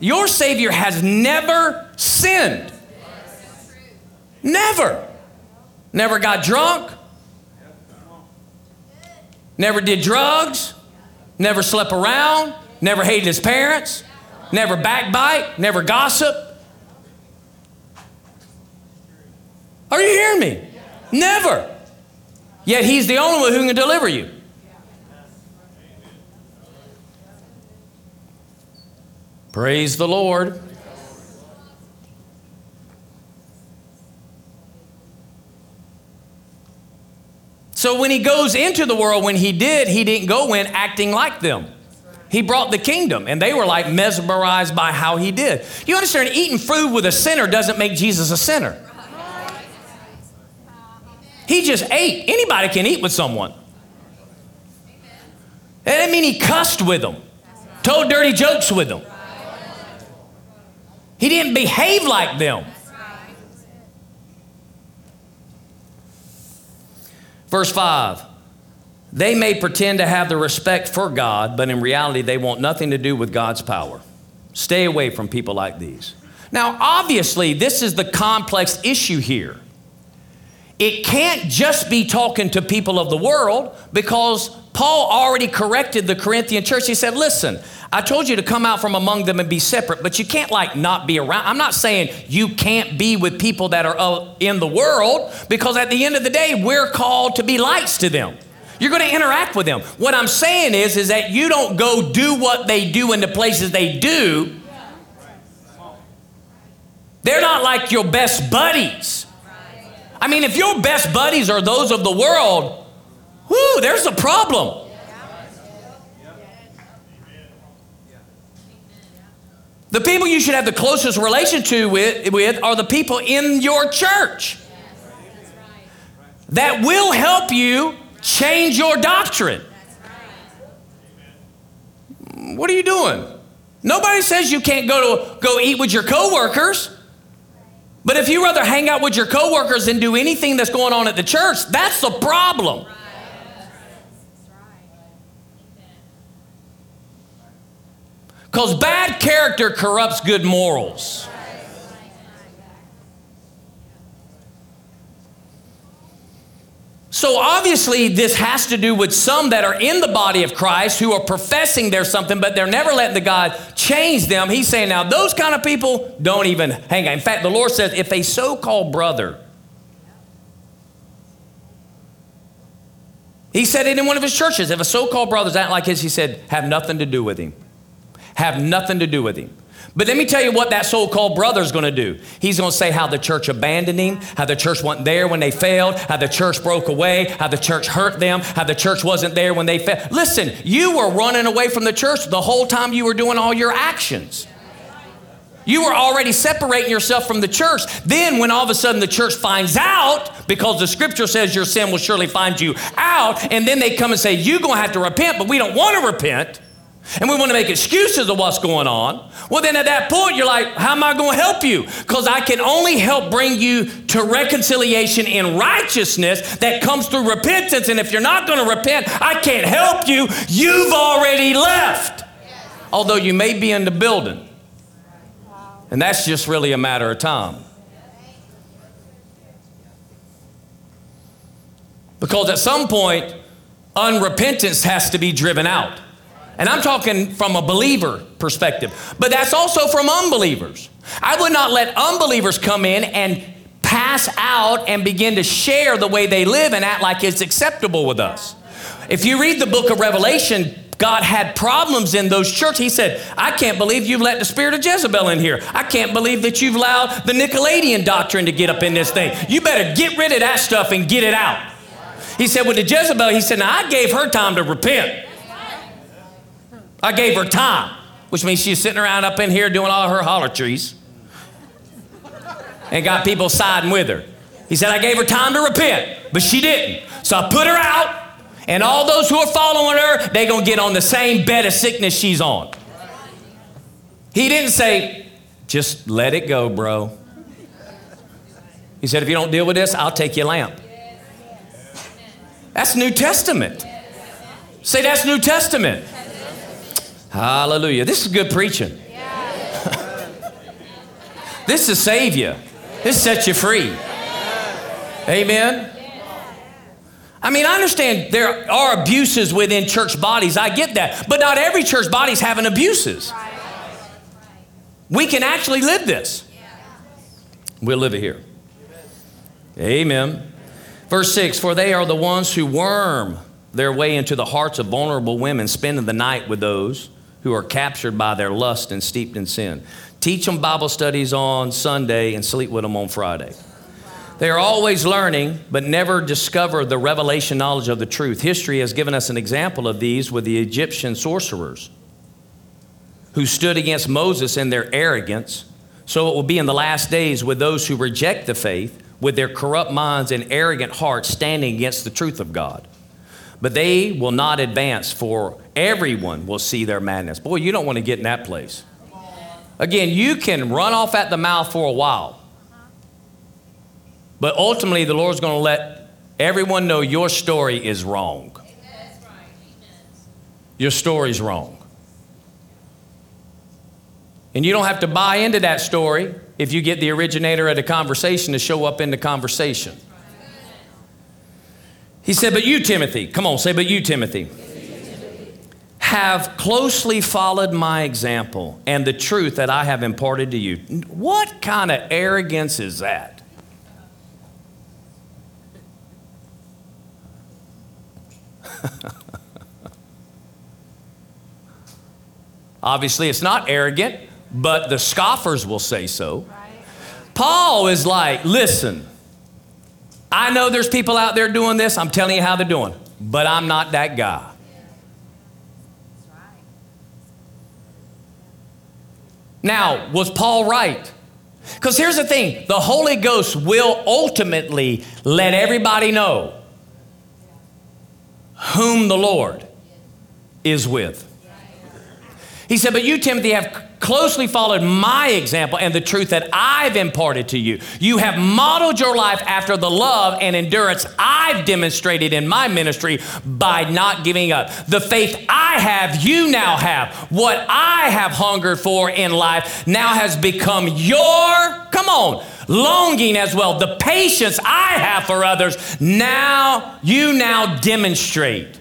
Your 0.00 0.26
Savior 0.26 0.70
has 0.70 1.02
never 1.02 1.90
sinned. 1.96 2.72
Never. 4.42 5.08
Never 5.94 6.18
got 6.18 6.42
drunk. 6.42 6.90
Never 9.56 9.80
did 9.80 10.02
drugs. 10.02 10.74
Never 11.38 11.62
slept 11.62 11.92
around. 11.92 12.52
Never 12.80 13.04
hated 13.04 13.26
his 13.26 13.38
parents. 13.38 14.02
Never 14.52 14.76
backbite. 14.76 15.56
Never 15.56 15.84
gossip. 15.84 16.34
Are 19.92 20.02
you 20.02 20.08
hearing 20.08 20.40
me? 20.40 20.68
Never. 21.12 21.70
Yet 22.64 22.84
he's 22.84 23.06
the 23.06 23.18
only 23.18 23.40
one 23.40 23.52
who 23.52 23.64
can 23.64 23.76
deliver 23.76 24.08
you. 24.08 24.30
Praise 29.52 29.96
the 29.96 30.08
Lord. 30.08 30.60
So 37.84 38.00
when 38.00 38.10
he 38.10 38.20
goes 38.20 38.54
into 38.54 38.86
the 38.86 38.96
world, 38.96 39.24
when 39.24 39.36
he 39.36 39.52
did, 39.52 39.88
he 39.88 40.04
didn't 40.04 40.26
go 40.26 40.54
in 40.54 40.68
acting 40.68 41.12
like 41.12 41.40
them. 41.40 41.66
He 42.30 42.40
brought 42.40 42.70
the 42.70 42.78
kingdom, 42.78 43.28
and 43.28 43.42
they 43.42 43.52
were 43.52 43.66
like 43.66 43.92
mesmerized 43.92 44.74
by 44.74 44.90
how 44.90 45.18
he 45.18 45.30
did. 45.30 45.66
You 45.86 45.94
understand, 45.96 46.30
eating 46.32 46.56
food 46.56 46.94
with 46.94 47.04
a 47.04 47.12
sinner 47.12 47.46
doesn't 47.46 47.78
make 47.78 47.92
Jesus 47.92 48.30
a 48.30 48.38
sinner. 48.38 48.82
He 51.46 51.60
just 51.66 51.84
ate. 51.90 52.24
Anybody 52.26 52.70
can 52.70 52.86
eat 52.86 53.02
with 53.02 53.12
someone. 53.12 53.52
That 55.82 55.98
didn't 55.98 56.12
mean 56.12 56.24
he 56.24 56.38
cussed 56.38 56.80
with 56.80 57.02
them, 57.02 57.16
told 57.82 58.08
dirty 58.08 58.32
jokes 58.32 58.72
with 58.72 58.88
them. 58.88 59.02
He 61.18 61.28
didn't 61.28 61.52
behave 61.52 62.04
like 62.04 62.38
them. 62.38 62.64
Verse 67.54 67.70
5 67.70 68.20
They 69.12 69.36
may 69.36 69.54
pretend 69.54 70.00
to 70.00 70.06
have 70.06 70.28
the 70.28 70.36
respect 70.36 70.88
for 70.88 71.08
God, 71.08 71.56
but 71.56 71.70
in 71.70 71.80
reality, 71.80 72.20
they 72.20 72.36
want 72.36 72.60
nothing 72.60 72.90
to 72.90 72.98
do 72.98 73.14
with 73.14 73.32
God's 73.32 73.62
power. 73.62 74.00
Stay 74.54 74.86
away 74.86 75.10
from 75.10 75.28
people 75.28 75.54
like 75.54 75.78
these. 75.78 76.16
Now, 76.50 76.76
obviously, 76.80 77.54
this 77.54 77.80
is 77.80 77.94
the 77.94 78.04
complex 78.04 78.80
issue 78.82 79.20
here. 79.20 79.60
It 80.80 81.04
can't 81.04 81.42
just 81.48 81.88
be 81.88 82.06
talking 82.06 82.50
to 82.50 82.60
people 82.60 82.98
of 82.98 83.08
the 83.08 83.16
world 83.16 83.76
because 83.92 84.48
Paul 84.72 85.08
already 85.08 85.46
corrected 85.46 86.08
the 86.08 86.16
Corinthian 86.16 86.64
church. 86.64 86.88
He 86.88 86.96
said, 86.96 87.14
Listen, 87.14 87.60
I 87.94 88.00
told 88.00 88.28
you 88.28 88.34
to 88.34 88.42
come 88.42 88.66
out 88.66 88.80
from 88.80 88.96
among 88.96 89.24
them 89.24 89.38
and 89.38 89.48
be 89.48 89.60
separate, 89.60 90.02
but 90.02 90.18
you 90.18 90.24
can't 90.24 90.50
like 90.50 90.74
not 90.74 91.06
be 91.06 91.20
around. 91.20 91.46
I'm 91.46 91.58
not 91.58 91.74
saying 91.74 92.12
you 92.26 92.48
can't 92.48 92.98
be 92.98 93.14
with 93.14 93.40
people 93.40 93.68
that 93.68 93.86
are 93.86 93.94
uh, 93.96 94.34
in 94.40 94.58
the 94.58 94.66
world 94.66 95.32
because 95.48 95.76
at 95.76 95.90
the 95.90 96.04
end 96.04 96.16
of 96.16 96.24
the 96.24 96.30
day, 96.30 96.60
we're 96.60 96.90
called 96.90 97.36
to 97.36 97.44
be 97.44 97.56
lights 97.56 97.98
to 97.98 98.10
them. 98.10 98.36
You're 98.80 98.90
going 98.90 99.08
to 99.08 99.14
interact 99.14 99.54
with 99.54 99.64
them. 99.64 99.82
What 99.98 100.12
I'm 100.12 100.26
saying 100.26 100.74
is, 100.74 100.96
is 100.96 101.06
that 101.06 101.30
you 101.30 101.48
don't 101.48 101.76
go 101.76 102.12
do 102.12 102.34
what 102.34 102.66
they 102.66 102.90
do 102.90 103.12
in 103.12 103.20
the 103.20 103.28
places 103.28 103.70
they 103.70 104.00
do. 104.00 104.56
They're 107.22 107.40
not 107.40 107.62
like 107.62 107.92
your 107.92 108.04
best 108.04 108.50
buddies. 108.50 109.24
I 110.20 110.26
mean, 110.26 110.42
if 110.42 110.56
your 110.56 110.82
best 110.82 111.14
buddies 111.14 111.48
are 111.48 111.62
those 111.62 111.92
of 111.92 112.02
the 112.02 112.10
world, 112.10 112.86
whoo, 113.48 113.80
there's 113.80 114.04
a 114.06 114.12
problem. 114.12 114.83
The 119.94 120.00
people 120.00 120.26
you 120.26 120.40
should 120.40 120.56
have 120.56 120.64
the 120.64 120.72
closest 120.72 121.18
relation 121.18 121.62
to 121.62 121.88
with, 121.88 122.32
with 122.32 122.60
are 122.64 122.74
the 122.74 122.82
people 122.82 123.18
in 123.18 123.62
your 123.62 123.88
church 123.90 124.58
that 126.48 126.84
will 126.84 127.12
help 127.12 127.52
you 127.52 127.94
change 128.20 128.76
your 128.76 128.96
doctrine. 128.96 129.60
What 132.34 132.68
are 132.70 132.72
you 132.72 132.82
doing? 132.82 133.24
Nobody 133.84 134.20
says 134.20 134.50
you 134.50 134.60
can't 134.60 134.88
go 134.88 135.16
to 135.16 135.40
go 135.40 135.60
eat 135.60 135.78
with 135.78 135.92
your 135.92 136.02
coworkers. 136.02 136.90
But 138.04 138.16
if 138.16 138.28
you 138.28 138.42
rather 138.42 138.64
hang 138.64 138.88
out 138.88 139.00
with 139.00 139.16
your 139.16 139.26
coworkers 139.26 139.86
than 139.86 140.00
do 140.00 140.16
anything 140.16 140.56
that's 140.56 140.70
going 140.70 140.92
on 140.92 141.06
at 141.06 141.14
the 141.14 141.22
church, 141.22 141.68
that's 141.70 142.00
the 142.00 142.10
problem. 142.10 142.84
Because 148.54 148.76
bad 148.76 149.18
character 149.18 149.68
corrupts 149.68 150.20
good 150.20 150.44
morals. 150.44 151.26
So 157.10 157.36
obviously, 157.36 158.06
this 158.06 158.36
has 158.36 158.66
to 158.68 158.76
do 158.76 158.94
with 158.94 159.12
some 159.12 159.50
that 159.50 159.64
are 159.64 159.74
in 159.74 159.98
the 159.98 160.06
body 160.06 160.44
of 160.44 160.54
Christ 160.54 161.00
who 161.00 161.12
are 161.14 161.24
professing 161.24 161.90
there's 161.90 162.08
something, 162.08 162.40
but 162.40 162.54
they're 162.54 162.68
never 162.68 162.92
letting 162.92 163.14
the 163.14 163.20
God 163.20 163.60
change 163.74 164.28
them. 164.28 164.48
He's 164.48 164.68
saying, 164.68 164.88
now 164.88 165.02
those 165.02 165.34
kind 165.34 165.56
of 165.56 165.64
people 165.64 166.16
don't 166.22 166.46
even 166.46 166.70
hang 166.70 167.08
out. 167.08 167.14
In 167.14 167.20
fact, 167.20 167.42
the 167.42 167.50
Lord 167.50 167.72
says, 167.72 167.92
if 167.92 168.12
a 168.12 168.22
so 168.22 168.56
called 168.56 168.92
brother, 168.92 169.44
he 173.52 173.64
said 173.64 173.88
it 173.88 173.98
in 173.98 174.06
one 174.06 174.16
of 174.16 174.22
his 174.22 174.32
churches, 174.32 174.70
if 174.70 174.78
a 174.78 174.84
so 174.84 175.08
called 175.08 175.28
brother's 175.28 175.56
act 175.56 175.72
like 175.72 175.86
his, 175.86 176.00
he 176.02 176.08
said, 176.08 176.38
have 176.50 176.68
nothing 176.68 177.00
to 177.00 177.06
do 177.06 177.24
with 177.24 177.38
him 177.38 177.52
have 178.34 178.60
nothing 178.60 178.98
to 179.00 179.06
do 179.06 179.22
with 179.22 179.36
him. 179.36 179.50
But 179.96 180.08
let 180.08 180.16
me 180.16 180.26
tell 180.26 180.42
you 180.42 180.50
what 180.50 180.70
that 180.70 180.86
so 180.86 181.06
called 181.06 181.36
brother 181.36 181.60
is 181.60 181.70
going 181.70 181.84
to 181.84 181.92
do. 181.92 182.18
He's 182.40 182.58
going 182.58 182.70
to 182.70 182.76
say 182.76 182.90
how 182.90 183.06
the 183.06 183.18
church 183.18 183.48
abandoned 183.48 183.98
him, 183.98 184.16
how 184.36 184.44
the 184.44 184.56
church 184.56 184.82
wasn't 184.82 185.04
there 185.04 185.28
when 185.28 185.38
they 185.38 185.52
failed, 185.52 185.96
how 185.98 186.16
the 186.16 186.26
church 186.26 186.62
broke 186.62 186.88
away, 186.88 187.26
how 187.38 187.46
the 187.46 187.56
church 187.56 187.86
hurt 187.86 188.18
them, 188.18 188.40
how 188.40 188.64
the 188.64 188.74
church 188.74 189.04
wasn't 189.04 189.36
there 189.36 189.54
when 189.54 189.66
they 189.66 189.78
failed. 189.78 190.10
Listen, 190.10 190.52
you 190.64 190.96
were 190.96 191.10
running 191.10 191.46
away 191.46 191.68
from 191.68 191.84
the 191.84 191.92
church 191.92 192.26
the 192.28 192.40
whole 192.40 192.66
time 192.66 192.92
you 192.92 193.04
were 193.04 193.14
doing 193.14 193.38
all 193.38 193.54
your 193.54 193.72
actions. 193.72 194.48
You 195.66 195.84
were 195.84 195.94
already 195.94 196.32
separating 196.32 196.90
yourself 196.90 197.26
from 197.26 197.40
the 197.40 197.48
church. 197.48 197.82
Then, 198.02 198.38
when 198.38 198.50
all 198.50 198.64
of 198.64 198.70
a 198.70 198.74
sudden 198.74 199.00
the 199.00 199.06
church 199.06 199.34
finds 199.34 199.78
out, 199.78 200.46
because 200.46 200.78
the 200.78 200.86
scripture 200.86 201.26
says 201.26 201.54
your 201.54 201.64
sin 201.64 201.90
will 201.90 201.98
surely 201.98 202.26
find 202.26 202.60
you 202.60 202.74
out, 202.96 203.50
and 203.50 203.66
then 203.66 203.78
they 203.78 203.96
come 203.96 204.10
and 204.10 204.20
say, 204.20 204.34
You're 204.34 204.60
going 204.60 204.74
to 204.74 204.82
have 204.82 204.92
to 204.92 205.00
repent, 205.00 205.38
but 205.38 205.48
we 205.48 205.56
don't 205.56 205.74
want 205.74 205.98
to 206.00 206.12
repent 206.12 206.60
and 207.20 207.28
we 207.28 207.36
want 207.36 207.50
to 207.50 207.52
make 207.52 207.68
excuses 207.68 208.28
of 208.28 208.38
what's 208.38 208.58
going 208.58 208.86
on, 208.86 209.30
well, 209.50 209.62
then 209.62 209.76
at 209.76 209.84
that 209.84 210.10
point, 210.10 210.36
you're 210.36 210.46
like, 210.46 210.68
how 210.74 210.92
am 210.92 211.04
I 211.04 211.14
going 211.14 211.36
to 211.36 211.42
help 211.42 211.62
you? 211.62 211.82
Because 211.82 212.26
I 212.26 212.40
can 212.40 212.60
only 212.60 212.98
help 212.98 213.30
bring 213.30 213.60
you 213.60 213.86
to 214.06 214.24
reconciliation 214.24 215.26
in 215.26 215.56
righteousness 215.56 216.56
that 216.56 216.82
comes 216.82 217.06
through 217.06 217.28
repentance. 217.28 217.88
And 217.88 218.00
if 218.00 218.10
you're 218.10 218.22
not 218.22 218.46
going 218.46 218.66
to 218.66 218.74
repent, 218.74 219.08
I 219.20 219.40
can't 219.40 219.66
help 219.66 220.08
you. 220.08 220.26
You've 220.48 220.92
already 220.92 221.54
left, 221.54 222.24
although 222.92 223.16
you 223.16 223.34
may 223.34 223.58
be 223.58 223.70
in 223.70 223.84
the 223.84 223.90
building. 223.90 224.48
And 225.90 226.00
that's 226.00 226.24
just 226.24 226.48
really 226.48 226.72
a 226.72 226.78
matter 226.78 227.10
of 227.10 227.18
time. 227.18 227.56
Because 232.18 232.48
at 232.48 232.58
some 232.58 232.88
point, 232.88 233.36
unrepentance 233.94 234.84
has 234.84 235.10
to 235.10 235.18
be 235.18 235.30
driven 235.30 235.66
out. 235.66 236.00
And 236.58 236.68
I'm 236.68 236.82
talking 236.82 237.30
from 237.30 237.56
a 237.56 237.62
believer 237.62 238.24
perspective, 238.38 239.16
but 239.18 239.30
that's 239.30 239.52
also 239.52 239.88
from 239.88 240.08
unbelievers. 240.08 240.88
I 241.20 241.40
would 241.40 241.52
not 241.52 241.72
let 241.72 241.96
unbelievers 241.96 242.58
come 242.58 242.84
in 242.84 243.04
and 243.04 243.42
pass 243.82 244.28
out 244.36 244.88
and 244.88 245.04
begin 245.04 245.36
to 245.36 245.42
share 245.42 245.96
the 245.96 246.08
way 246.08 246.26
they 246.26 246.44
live 246.44 246.72
and 246.72 246.84
act 246.84 247.02
like 247.02 247.22
it's 247.24 247.40
acceptable 247.40 248.06
with 248.06 248.20
us. 248.20 248.54
If 249.08 249.24
you 249.24 249.40
read 249.40 249.60
the 249.60 249.66
book 249.66 249.90
of 249.90 250.00
Revelation, 250.00 250.74
God 250.98 251.22
had 251.22 251.56
problems 251.56 252.14
in 252.14 252.28
those 252.28 252.50
churches. 252.50 252.78
He 252.78 252.88
said, 252.88 253.20
I 253.36 253.50
can't 253.50 253.78
believe 253.78 254.06
you've 254.06 254.20
let 254.20 254.38
the 254.38 254.44
spirit 254.44 254.74
of 254.74 254.84
Jezebel 254.84 255.28
in 255.28 255.38
here. 255.38 255.60
I 255.72 255.82
can't 255.82 256.12
believe 256.12 256.42
that 256.42 256.62
you've 256.62 256.76
allowed 256.76 257.26
the 257.26 257.32
Nicolaitan 257.32 258.04
doctrine 258.04 258.46
to 258.46 258.52
get 258.52 258.70
up 258.70 258.82
in 258.82 258.94
this 258.94 259.10
thing. 259.10 259.36
You 259.48 259.60
better 259.60 259.94
get 259.94 260.16
rid 260.16 260.32
of 260.32 260.40
that 260.40 260.60
stuff 260.60 260.92
and 260.92 261.08
get 261.08 261.24
it 261.24 261.34
out. 261.34 261.72
He 262.38 262.48
said, 262.48 262.66
with 262.66 262.76
the 262.76 262.82
Jezebel, 262.82 263.28
he 263.28 263.40
said, 263.40 263.58
Now 263.58 263.70
I 263.70 263.88
gave 263.90 264.12
her 264.12 264.28
time 264.28 264.56
to 264.56 264.62
repent. 264.62 265.26
I 267.04 267.12
gave 267.12 267.36
her 267.36 267.44
time, 267.44 267.94
which 268.30 268.44
means 268.44 268.60
she's 268.60 268.80
sitting 268.80 268.98
around 268.98 269.26
up 269.26 269.38
in 269.38 269.50
here 269.50 269.68
doing 269.68 269.90
all 269.90 270.08
her 270.08 270.22
harlotries 270.22 270.94
and 272.90 273.04
got 273.04 273.26
people 273.26 273.50
siding 273.50 273.90
with 273.90 274.08
her. 274.08 274.24
He 274.70 274.76
said, 274.76 274.88
I 274.88 274.98
gave 274.98 275.18
her 275.18 275.24
time 275.24 275.52
to 275.52 275.60
repent, 275.60 276.18
but 276.32 276.42
she 276.42 276.62
didn't. 276.62 277.06
So 277.22 277.36
I 277.36 277.50
put 277.50 277.66
her 277.66 277.76
out, 277.76 278.22
and 278.66 278.82
all 278.82 279.06
those 279.06 279.28
who 279.28 279.36
are 279.36 279.46
following 279.46 279.98
her, 279.98 280.28
they're 280.28 280.48
going 280.48 280.64
to 280.64 280.70
get 280.70 280.78
on 280.78 280.94
the 280.94 281.02
same 281.02 281.44
bed 281.44 281.66
of 281.66 281.74
sickness 281.74 282.18
she's 282.18 282.40
on. 282.40 282.72
He 284.32 284.48
didn't 284.48 284.70
say, 284.70 285.28
just 285.66 286.08
let 286.08 286.32
it 286.32 286.48
go, 286.48 286.70
bro. 286.70 287.16
He 289.02 289.06
said, 289.06 289.22
if 289.22 289.28
you 289.28 289.34
don't 289.34 289.50
deal 289.50 289.66
with 289.66 289.76
this, 289.76 289.94
I'll 289.94 290.10
take 290.10 290.38
your 290.38 290.46
lamp. 290.46 290.80
That's 292.72 292.96
New 292.96 293.10
Testament. 293.10 293.84
Say 294.82 295.02
that's 295.02 295.26
New 295.26 295.38
Testament. 295.38 296.06
Hallelujah. 297.34 298.04
This 298.04 298.24
is 298.24 298.32
good 298.32 298.48
preaching. 298.52 298.90
this 301.66 301.88
is 301.88 301.98
save 301.98 302.36
you. 302.36 302.54
This 303.02 303.20
sets 303.20 303.48
you 303.48 303.54
free. 303.54 303.92
Amen. 305.28 305.90
I 307.42 307.50
mean, 307.50 307.66
I 307.66 307.74
understand 307.74 308.32
there 308.32 308.70
are 308.70 309.02
abuses 309.02 309.52
within 309.52 309.88
church 309.88 310.20
bodies. 310.20 310.56
I 310.56 310.76
get 310.76 310.94
that. 310.94 311.26
But 311.28 311.40
not 311.40 311.58
every 311.58 311.82
church 311.82 312.08
body 312.08 312.30
is 312.30 312.38
having 312.38 312.66
abuses. 312.66 313.32
We 315.10 315.26
can 315.26 315.42
actually 315.42 315.80
live 315.80 316.06
this. 316.06 316.46
We'll 317.82 317.98
live 317.98 318.14
it 318.14 318.20
here. 318.20 318.44
Amen. 319.76 320.52
Verse 321.08 321.34
6 321.34 321.58
For 321.58 321.74
they 321.74 321.92
are 321.92 322.06
the 322.06 322.14
ones 322.14 322.54
who 322.54 322.64
worm 322.64 323.38
their 323.72 323.92
way 323.92 324.14
into 324.14 324.36
the 324.36 324.44
hearts 324.44 324.78
of 324.78 324.86
vulnerable 324.86 325.36
women, 325.36 325.66
spending 325.66 326.04
the 326.06 326.12
night 326.12 326.48
with 326.48 326.60
those 326.60 327.10
who 327.44 327.52
are 327.52 327.62
captured 327.62 328.18
by 328.18 328.34
their 328.34 328.50
lust 328.50 328.90
and 328.90 329.02
steeped 329.02 329.36
in 329.36 329.46
sin. 329.46 329.82
Teach 330.18 330.46
them 330.46 330.60
Bible 330.60 330.88
studies 330.88 331.32
on 331.32 331.70
Sunday 331.70 332.34
and 332.34 332.44
sleep 332.44 332.70
with 332.70 332.82
them 332.82 332.96
on 332.96 333.08
Friday. 333.08 333.52
They 334.38 334.50
are 334.50 334.58
always 334.58 335.06
learning, 335.06 335.60
but 335.70 335.84
never 335.84 336.20
discover 336.20 336.84
the 336.84 336.98
revelation 336.98 337.58
knowledge 337.58 337.88
of 337.88 337.98
the 337.98 338.06
truth. 338.06 338.40
History 338.40 338.80
has 338.80 338.92
given 338.92 339.14
us 339.14 339.30
an 339.30 339.36
example 339.36 339.86
of 339.86 340.00
these 340.00 340.32
with 340.32 340.44
the 340.44 340.58
Egyptian 340.58 341.14
sorcerers 341.14 341.90
who 343.34 343.46
stood 343.46 343.76
against 343.76 344.08
Moses 344.08 344.56
in 344.56 344.70
their 344.70 344.92
arrogance. 344.94 345.66
So 346.06 346.28
it 346.28 346.34
will 346.34 346.42
be 346.42 346.58
in 346.58 346.66
the 346.66 346.74
last 346.74 347.10
days 347.10 347.44
with 347.44 347.58
those 347.58 347.86
who 347.86 347.96
reject 347.96 348.46
the 348.46 348.54
faith, 348.54 349.02
with 349.20 349.36
their 349.36 349.48
corrupt 349.48 349.92
minds 349.92 350.32
and 350.32 350.50
arrogant 350.50 350.92
hearts 350.92 351.28
standing 351.28 351.74
against 351.74 352.04
the 352.04 352.10
truth 352.10 352.40
of 352.40 352.52
God. 352.52 352.88
But 353.64 353.72
they 353.72 354.12
will 354.12 354.30
not 354.30 354.60
advance, 354.60 355.10
for 355.10 355.58
everyone 355.74 356.46
will 356.46 356.58
see 356.58 356.84
their 356.84 357.00
madness. 357.00 357.38
Boy, 357.40 357.56
you 357.56 357.72
don't 357.72 357.86
want 357.86 357.96
to 357.96 358.02
get 358.02 358.18
in 358.18 358.24
that 358.24 358.44
place. 358.44 358.84
Again, 359.78 360.10
you 360.10 360.36
can 360.36 360.68
run 360.68 360.92
off 360.92 361.14
at 361.14 361.30
the 361.30 361.38
mouth 361.38 361.72
for 361.72 361.88
a 361.88 361.92
while. 361.92 362.42
But 364.38 364.54
ultimately, 364.58 365.06
the 365.06 365.14
Lord's 365.14 365.40
going 365.40 365.54
to 365.54 365.62
let 365.62 366.10
everyone 366.38 366.86
know 366.86 367.00
your 367.00 367.30
story 367.30 367.82
is 367.82 368.04
wrong. 368.04 368.54
Your 370.76 370.90
story's 370.90 371.40
wrong. 371.40 371.78
And 374.54 374.66
you 374.66 374.72
don't 374.72 374.84
have 374.84 375.00
to 375.00 375.08
buy 375.08 375.36
into 375.36 375.60
that 375.60 375.80
story 375.80 376.34
if 376.58 376.74
you 376.74 376.82
get 376.82 377.00
the 377.00 377.08
originator 377.08 377.66
of 377.68 377.76
the 377.76 377.82
conversation 377.82 378.52
to 378.52 378.58
show 378.58 378.84
up 378.84 379.00
in 379.00 379.10
the 379.10 379.16
conversation. 379.16 379.96
He 382.24 382.32
said, 382.32 382.52
But 382.54 382.64
you, 382.64 382.80
Timothy, 382.80 383.26
come 383.26 383.46
on, 383.46 383.58
say, 383.58 383.72
But 383.72 383.86
you, 383.86 384.00
Timothy, 384.00 384.48
have 385.98 386.56
closely 386.56 387.20
followed 387.20 387.72
my 387.72 388.02
example 388.02 388.80
and 388.86 389.06
the 389.06 389.12
truth 389.12 389.56
that 389.56 389.68
I 389.68 389.84
have 389.84 390.02
imparted 390.02 390.50
to 390.52 390.58
you. 390.58 390.76
What 391.08 391.60
kind 391.60 391.90
of 391.90 392.00
arrogance 392.10 392.80
is 392.80 393.00
that? 393.00 393.42
Obviously, 402.82 403.28
it's 403.28 403.42
not 403.42 403.68
arrogant, 403.68 404.16
but 404.50 404.88
the 404.88 404.98
scoffers 404.98 405.66
will 405.66 405.78
say 405.78 406.06
so. 406.06 406.46
Paul 407.34 407.88
is 407.88 408.06
like, 408.06 408.44
listen, 408.44 409.06
I 410.36 410.50
know 410.50 410.68
there's 410.68 410.88
people 410.88 411.16
out 411.16 411.36
there 411.36 411.48
doing 411.48 411.76
this. 411.76 411.96
I'm 411.96 412.10
telling 412.10 412.34
you 412.34 412.42
how 412.42 412.56
they're 412.56 412.66
doing, 412.66 412.92
but 413.20 413.46
I'm 413.46 413.68
not 413.68 413.92
that 413.92 414.16
guy. 414.16 414.50
Now, 419.62 420.10
was 420.10 420.30
Paul 420.30 420.64
right? 420.64 421.10
Because 421.76 421.96
here's 421.96 422.16
the 422.16 422.24
thing 422.24 422.66
the 422.66 422.80
Holy 422.80 423.14
Ghost 423.14 423.54
will 423.54 424.02
ultimately 424.08 425.04
let 425.22 425.54
everybody 425.54 426.10
know 426.10 426.60
whom 428.74 429.06
the 429.06 429.16
Lord 429.16 429.64
is 430.64 430.88
with. 430.88 431.30
He 432.68 432.76
said, 432.76 432.92
But 432.92 433.04
you, 433.04 433.18
Timothy, 433.18 433.50
have 433.52 433.83
closely 434.04 434.46
followed 434.46 434.82
my 434.82 435.28
example 435.30 435.78
and 435.78 435.94
the 435.94 436.00
truth 436.00 436.28
that 436.28 436.50
I've 436.52 436.94
imparted 436.94 437.48
to 437.48 437.58
you. 437.58 437.80
You 438.00 438.18
have 438.18 438.38
modeled 438.38 439.00
your 439.00 439.16
life 439.16 439.40
after 439.46 439.78
the 439.78 439.90
love 439.90 440.38
and 440.42 440.54
endurance 440.54 441.06
I've 441.18 441.64
demonstrated 441.64 442.34
in 442.34 442.46
my 442.46 442.68
ministry 442.68 443.20
by 443.46 443.88
not 443.90 444.22
giving 444.22 444.52
up. 444.52 444.68
The 444.86 445.00
faith 445.00 445.46
I 445.48 445.78
have, 445.80 446.22
you 446.22 446.50
now 446.50 446.76
have. 446.76 447.14
What 447.30 447.64
I 447.66 448.10
have 448.10 448.32
hungered 448.32 448.78
for 448.78 449.08
in 449.08 449.32
life 449.32 449.86
now 449.86 450.08
has 450.08 450.36
become 450.36 450.86
your, 450.86 451.16
come 451.90 452.08
on, 452.10 452.44
longing 452.68 453.38
as 453.38 453.54
well. 453.54 453.78
The 453.78 453.96
patience 453.98 454.58
I 454.62 454.98
have 454.98 455.24
for 455.24 455.46
others, 455.46 455.98
now 455.98 456.98
you 457.02 457.32
now 457.32 457.76
demonstrate. 457.80 458.80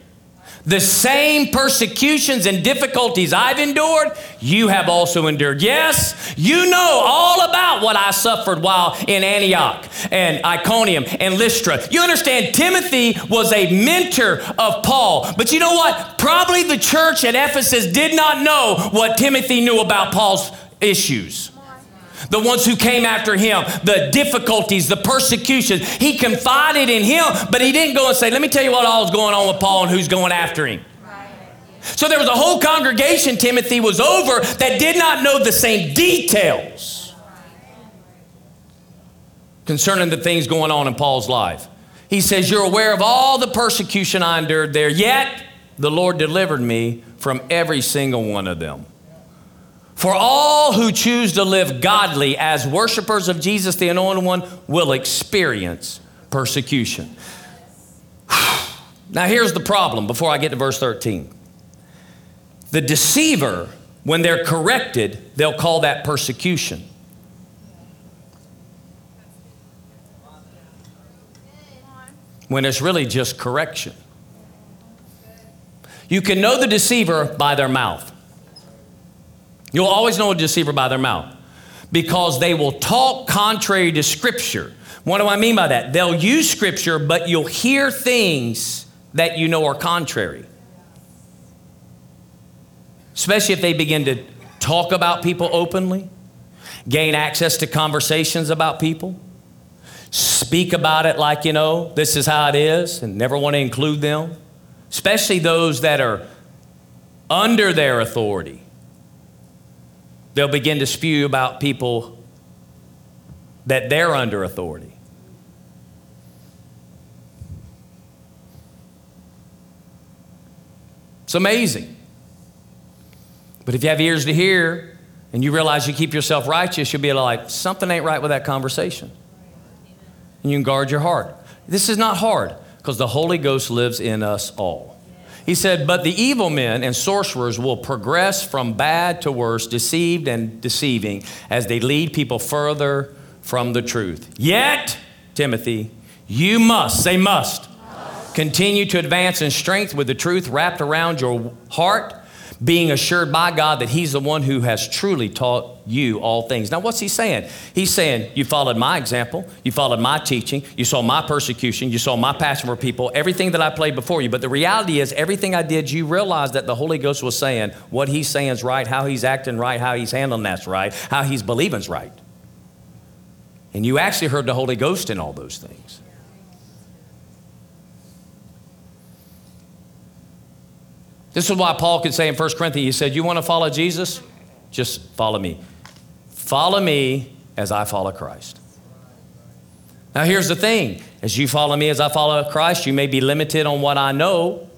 The 0.65 0.79
same 0.79 1.51
persecutions 1.51 2.45
and 2.45 2.63
difficulties 2.63 3.33
I've 3.33 3.59
endured, 3.59 4.13
you 4.39 4.69
have 4.69 4.87
also 4.87 5.27
endured. 5.27 5.61
Yes, 5.61 6.33
you 6.37 6.69
know 6.69 7.01
all 7.03 7.41
about 7.49 7.81
what 7.81 7.97
I 7.97 8.11
suffered 8.11 8.61
while 8.61 8.95
in 9.07 9.23
Antioch 9.25 9.85
and 10.09 10.43
Iconium 10.45 11.03
and 11.19 11.37
Lystra. 11.37 11.79
You 11.91 12.01
understand, 12.01 12.55
Timothy 12.55 13.17
was 13.29 13.51
a 13.51 13.83
mentor 13.85 14.39
of 14.57 14.83
Paul. 14.83 15.33
But 15.37 15.51
you 15.51 15.59
know 15.59 15.73
what? 15.73 16.17
Probably 16.17 16.63
the 16.63 16.77
church 16.77 17.25
at 17.25 17.35
Ephesus 17.35 17.91
did 17.91 18.15
not 18.15 18.41
know 18.41 18.89
what 18.91 19.17
Timothy 19.17 19.59
knew 19.59 19.81
about 19.81 20.13
Paul's 20.13 20.49
issues 20.79 21.52
the 22.29 22.39
ones 22.39 22.65
who 22.65 22.75
came 22.75 23.05
after 23.05 23.35
him, 23.35 23.63
the 23.83 24.09
difficulties, 24.11 24.87
the 24.87 24.97
persecution. 24.97 25.79
He 25.79 26.17
confided 26.17 26.89
in 26.89 27.03
him, 27.03 27.25
but 27.51 27.61
he 27.61 27.71
didn't 27.71 27.95
go 27.95 28.07
and 28.07 28.17
say, 28.17 28.29
Let 28.31 28.41
me 28.41 28.49
tell 28.49 28.63
you 28.63 28.71
what 28.71 28.85
all's 28.85 29.11
going 29.11 29.33
on 29.33 29.47
with 29.47 29.59
Paul 29.59 29.83
and 29.83 29.91
who's 29.91 30.07
going 30.07 30.31
after 30.31 30.65
him. 30.65 30.81
So 31.81 32.07
there 32.07 32.19
was 32.19 32.29
a 32.29 32.33
whole 32.33 32.59
congregation 32.59 33.37
Timothy 33.37 33.81
was 33.81 33.99
over 33.99 34.39
that 34.39 34.79
did 34.79 34.97
not 34.97 35.21
know 35.21 35.43
the 35.43 35.51
same 35.51 35.93
details 35.93 37.13
concerning 39.65 40.09
the 40.09 40.17
things 40.17 40.47
going 40.47 40.71
on 40.71 40.87
in 40.87 40.95
Paul's 40.95 41.27
life. 41.27 41.67
He 42.09 42.21
says, 42.21 42.49
You're 42.49 42.65
aware 42.65 42.93
of 42.93 43.01
all 43.01 43.37
the 43.37 43.47
persecution 43.47 44.23
I 44.23 44.39
endured 44.39 44.73
there, 44.73 44.89
yet 44.89 45.43
the 45.77 45.91
Lord 45.91 46.17
delivered 46.17 46.61
me 46.61 47.03
from 47.17 47.41
every 47.49 47.81
single 47.81 48.23
one 48.23 48.47
of 48.47 48.59
them. 48.59 48.85
For 50.03 50.13
all 50.13 50.73
who 50.73 50.91
choose 50.91 51.31
to 51.35 51.45
live 51.45 51.79
godly 51.79 52.37
as 52.37 52.67
worshipers 52.67 53.29
of 53.29 53.39
Jesus, 53.39 53.77
the 53.77 53.87
Anointed 53.87 54.25
One, 54.25 54.43
will 54.67 54.91
experience 54.91 56.01
persecution. 56.29 57.15
Now, 59.09 59.27
here's 59.27 59.53
the 59.53 59.61
problem 59.61 60.05
before 60.05 60.29
I 60.29 60.39
get 60.39 60.49
to 60.49 60.57
verse 60.57 60.77
13. 60.77 61.33
The 62.71 62.81
deceiver, 62.81 63.69
when 64.03 64.23
they're 64.23 64.43
corrected, 64.43 65.31
they'll 65.37 65.57
call 65.57 65.79
that 65.79 66.03
persecution. 66.03 66.83
When 72.49 72.65
it's 72.65 72.81
really 72.81 73.05
just 73.05 73.37
correction. 73.37 73.93
You 76.09 76.21
can 76.21 76.41
know 76.41 76.59
the 76.59 76.67
deceiver 76.67 77.23
by 77.39 77.55
their 77.55 77.69
mouth. 77.69 78.12
You'll 79.73 79.87
always 79.87 80.17
know 80.19 80.31
a 80.31 80.35
deceiver 80.35 80.71
by 80.71 80.87
their 80.87 80.99
mouth 80.99 81.35
because 81.91 82.39
they 82.39 82.53
will 82.53 82.73
talk 82.73 83.27
contrary 83.27 83.91
to 83.91 84.03
Scripture. 84.03 84.71
What 85.03 85.17
do 85.17 85.27
I 85.27 85.35
mean 85.35 85.55
by 85.55 85.67
that? 85.67 85.91
They'll 85.91 86.15
use 86.15 86.49
Scripture, 86.49 86.99
but 86.99 87.27
you'll 87.27 87.47
hear 87.47 87.91
things 87.91 88.85
that 89.15 89.37
you 89.37 89.47
know 89.47 89.65
are 89.65 89.75
contrary. 89.75 90.45
Especially 93.13 93.53
if 93.53 93.61
they 93.61 93.73
begin 93.73 94.05
to 94.05 94.23
talk 94.59 94.91
about 94.91 95.23
people 95.23 95.49
openly, 95.51 96.09
gain 96.87 97.15
access 97.15 97.57
to 97.57 97.67
conversations 97.67 98.49
about 98.49 98.79
people, 98.79 99.19
speak 100.09 100.73
about 100.73 101.05
it 101.05 101.17
like, 101.17 101.45
you 101.45 101.53
know, 101.53 101.93
this 101.95 102.15
is 102.15 102.25
how 102.25 102.49
it 102.49 102.55
is, 102.55 103.03
and 103.03 103.17
never 103.17 103.37
want 103.37 103.55
to 103.55 103.59
include 103.59 104.01
them. 104.01 104.35
Especially 104.89 105.39
those 105.39 105.81
that 105.81 105.99
are 105.99 106.27
under 107.29 107.73
their 107.73 107.99
authority 107.99 108.62
they'll 110.33 110.47
begin 110.47 110.79
to 110.79 110.85
spew 110.85 111.25
about 111.25 111.59
people 111.59 112.23
that 113.65 113.89
they're 113.89 114.13
under 114.13 114.43
authority. 114.43 114.93
It's 121.23 121.35
amazing. 121.35 121.95
But 123.65 123.75
if 123.75 123.83
you 123.83 123.89
have 123.89 124.01
ears 124.01 124.25
to 124.25 124.33
hear 124.33 124.97
and 125.31 125.43
you 125.43 125.51
realize 125.51 125.87
you 125.87 125.93
keep 125.93 126.13
yourself 126.13 126.47
righteous, 126.47 126.93
you'll 126.93 127.01
be 127.01 127.13
like, 127.13 127.49
something 127.49 127.89
ain't 127.89 128.05
right 128.05 128.21
with 128.21 128.29
that 128.29 128.45
conversation. 128.45 129.11
And 130.43 130.51
you 130.51 130.57
can 130.57 130.63
guard 130.63 130.91
your 130.91 130.99
heart. 130.99 131.35
This 131.67 131.89
is 131.89 131.97
not 131.97 132.17
hard 132.17 132.53
because 132.77 132.97
the 132.97 133.07
Holy 133.07 133.37
Ghost 133.37 133.71
lives 133.71 133.99
in 133.99 134.21
us 134.21 134.51
all. 134.57 134.92
He 135.45 135.55
said, 135.55 135.85
But 135.85 136.03
the 136.03 136.21
evil 136.21 136.49
men 136.49 136.83
and 136.83 136.95
sorcerers 136.95 137.59
will 137.59 137.77
progress 137.77 138.43
from 138.43 138.73
bad 138.73 139.21
to 139.23 139.31
worse, 139.31 139.67
deceived 139.67 140.27
and 140.27 140.61
deceiving, 140.61 141.23
as 141.49 141.67
they 141.67 141.79
lead 141.79 142.13
people 142.13 142.39
further 142.39 143.13
from 143.41 143.73
the 143.73 143.81
truth. 143.81 144.33
Yet, 144.37 144.97
Timothy, 145.35 145.91
you 146.27 146.59
must, 146.59 147.03
say 147.03 147.17
must, 147.17 147.69
must. 147.69 148.35
continue 148.35 148.85
to 148.85 148.99
advance 148.99 149.41
in 149.41 149.51
strength 149.51 149.93
with 149.93 150.07
the 150.07 150.15
truth 150.15 150.47
wrapped 150.47 150.81
around 150.81 151.19
your 151.19 151.53
heart 151.69 152.13
being 152.63 152.91
assured 152.91 153.31
by 153.31 153.51
God 153.51 153.79
that 153.79 153.89
He's 153.89 154.11
the 154.11 154.19
one 154.19 154.43
who 154.43 154.61
has 154.61 154.87
truly 154.87 155.29
taught 155.29 155.77
you 155.85 156.19
all 156.19 156.47
things. 156.47 156.71
Now, 156.71 156.79
what's 156.79 156.99
He 156.99 157.07
saying? 157.07 157.49
He's 157.73 157.93
saying, 157.93 158.31
You 158.35 158.45
followed 158.45 158.77
my 158.77 158.97
example, 158.97 159.47
you 159.63 159.71
followed 159.71 159.99
my 159.99 160.17
teaching, 160.19 160.63
you 160.77 160.85
saw 160.85 161.01
my 161.01 161.25
persecution, 161.25 161.89
you 161.89 161.97
saw 161.97 162.15
my 162.15 162.33
passion 162.33 162.67
for 162.67 162.75
people, 162.75 163.11
everything 163.13 163.51
that 163.51 163.61
I 163.61 163.69
played 163.69 163.95
before 163.95 164.21
you. 164.21 164.29
But 164.29 164.41
the 164.41 164.49
reality 164.49 164.99
is, 164.99 165.13
everything 165.13 165.55
I 165.55 165.61
did, 165.63 165.89
you 165.89 166.05
realized 166.05 166.53
that 166.53 166.67
the 166.67 166.75
Holy 166.75 166.97
Ghost 166.97 167.23
was 167.23 167.37
saying 167.37 167.71
what 167.89 168.09
He's 168.09 168.27
saying 168.27 168.49
is 168.49 168.63
right, 168.63 168.87
how 168.87 169.05
He's 169.05 169.23
acting 169.23 169.57
right, 169.57 169.79
how 169.79 169.95
He's 169.95 170.11
handling 170.11 170.43
that's 170.43 170.67
right, 170.67 170.93
how 170.93 171.23
He's 171.23 171.43
believing's 171.43 171.89
right. 171.89 172.13
And 173.73 173.85
you 173.85 173.97
actually 173.97 174.27
heard 174.27 174.45
the 174.45 174.53
Holy 174.53 174.75
Ghost 174.75 175.09
in 175.09 175.19
all 175.19 175.33
those 175.33 175.57
things. 175.57 176.02
This 181.33 181.49
is 181.49 181.55
why 181.55 181.73
Paul 181.73 182.01
could 182.01 182.13
say 182.13 182.27
in 182.27 182.35
1 182.35 182.49
Corinthians, 182.57 182.85
he 182.85 182.91
said, 182.91 183.15
You 183.15 183.23
want 183.23 183.37
to 183.37 183.43
follow 183.43 183.69
Jesus? 183.69 184.21
Just 184.71 185.09
follow 185.11 185.39
me. 185.39 185.59
Follow 186.29 186.79
me 186.79 187.35
as 187.57 187.71
I 187.71 187.85
follow 187.85 188.11
Christ. 188.11 188.59
Now, 190.13 190.25
here's 190.25 190.47
the 190.47 190.55
thing 190.55 191.01
as 191.21 191.37
you 191.37 191.47
follow 191.47 191.75
me 191.75 191.89
as 191.89 191.99
I 191.99 192.09
follow 192.09 192.43
Christ, 192.49 192.85
you 192.85 192.93
may 192.93 193.07
be 193.07 193.19
limited 193.19 193.65
on 193.65 193.81
what 193.81 193.97
I 193.97 194.11
know 194.11 194.69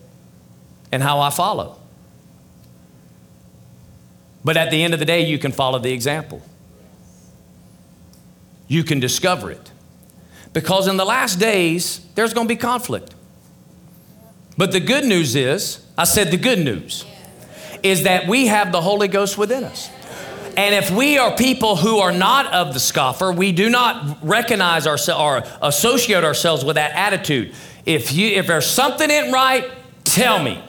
and 0.91 1.03
how 1.03 1.20
I 1.20 1.30
follow. 1.30 1.80
But 4.43 4.56
at 4.56 4.72
the 4.72 4.84
end 4.84 4.93
of 4.93 4.99
the 4.99 5.06
day, 5.06 5.26
you 5.26 5.39
can 5.39 5.51
follow 5.51 5.80
the 5.80 5.91
example. 5.91 6.41
You 8.68 8.84
can 8.84 8.99
discover 8.99 9.51
it. 9.51 9.72
Because 10.53 10.88
in 10.88 10.97
the 10.97 11.06
last 11.06 11.39
days, 11.39 11.99
there's 12.16 12.34
going 12.34 12.47
to 12.47 12.53
be 12.53 12.58
conflict. 12.58 13.14
But 14.58 14.72
the 14.72 14.80
good 14.80 15.03
news 15.03 15.36
is, 15.36 15.84
I 15.98 16.04
said 16.04 16.32
the 16.32 16.38
good 16.38 16.60
news, 16.60 17.06
is 17.84 18.04
that 18.04 18.28
we 18.28 18.48
have 18.48 18.72
the 18.72 18.82
Holy 18.82 19.08
Ghost 19.08 19.38
within 19.38 19.64
us. 19.64 19.89
And 20.58 20.74
if 20.74 20.89
we 20.89 21.18
are 21.18 21.36
people 21.36 21.76
who 21.76 22.00
are 22.00 22.12
not 22.12 22.48
of 22.54 22.74
the 22.74 22.80
scoffer, 22.80 23.32
we 23.32 23.52
do 23.52 23.70
not 23.70 24.18
recognize 24.22 24.88
ourselves 24.88 25.22
or 25.22 25.58
associate 25.62 26.24
ourselves 26.24 26.64
with 26.64 26.76
that 26.76 26.91
attitude. 26.91 27.54
If 27.86 28.14
you 28.14 28.30
if 28.30 28.48
there's 28.48 28.66
something 28.66 29.10
ain't 29.10 29.34
right, 29.34 29.70
tell 30.06 30.41
me. 30.41 30.64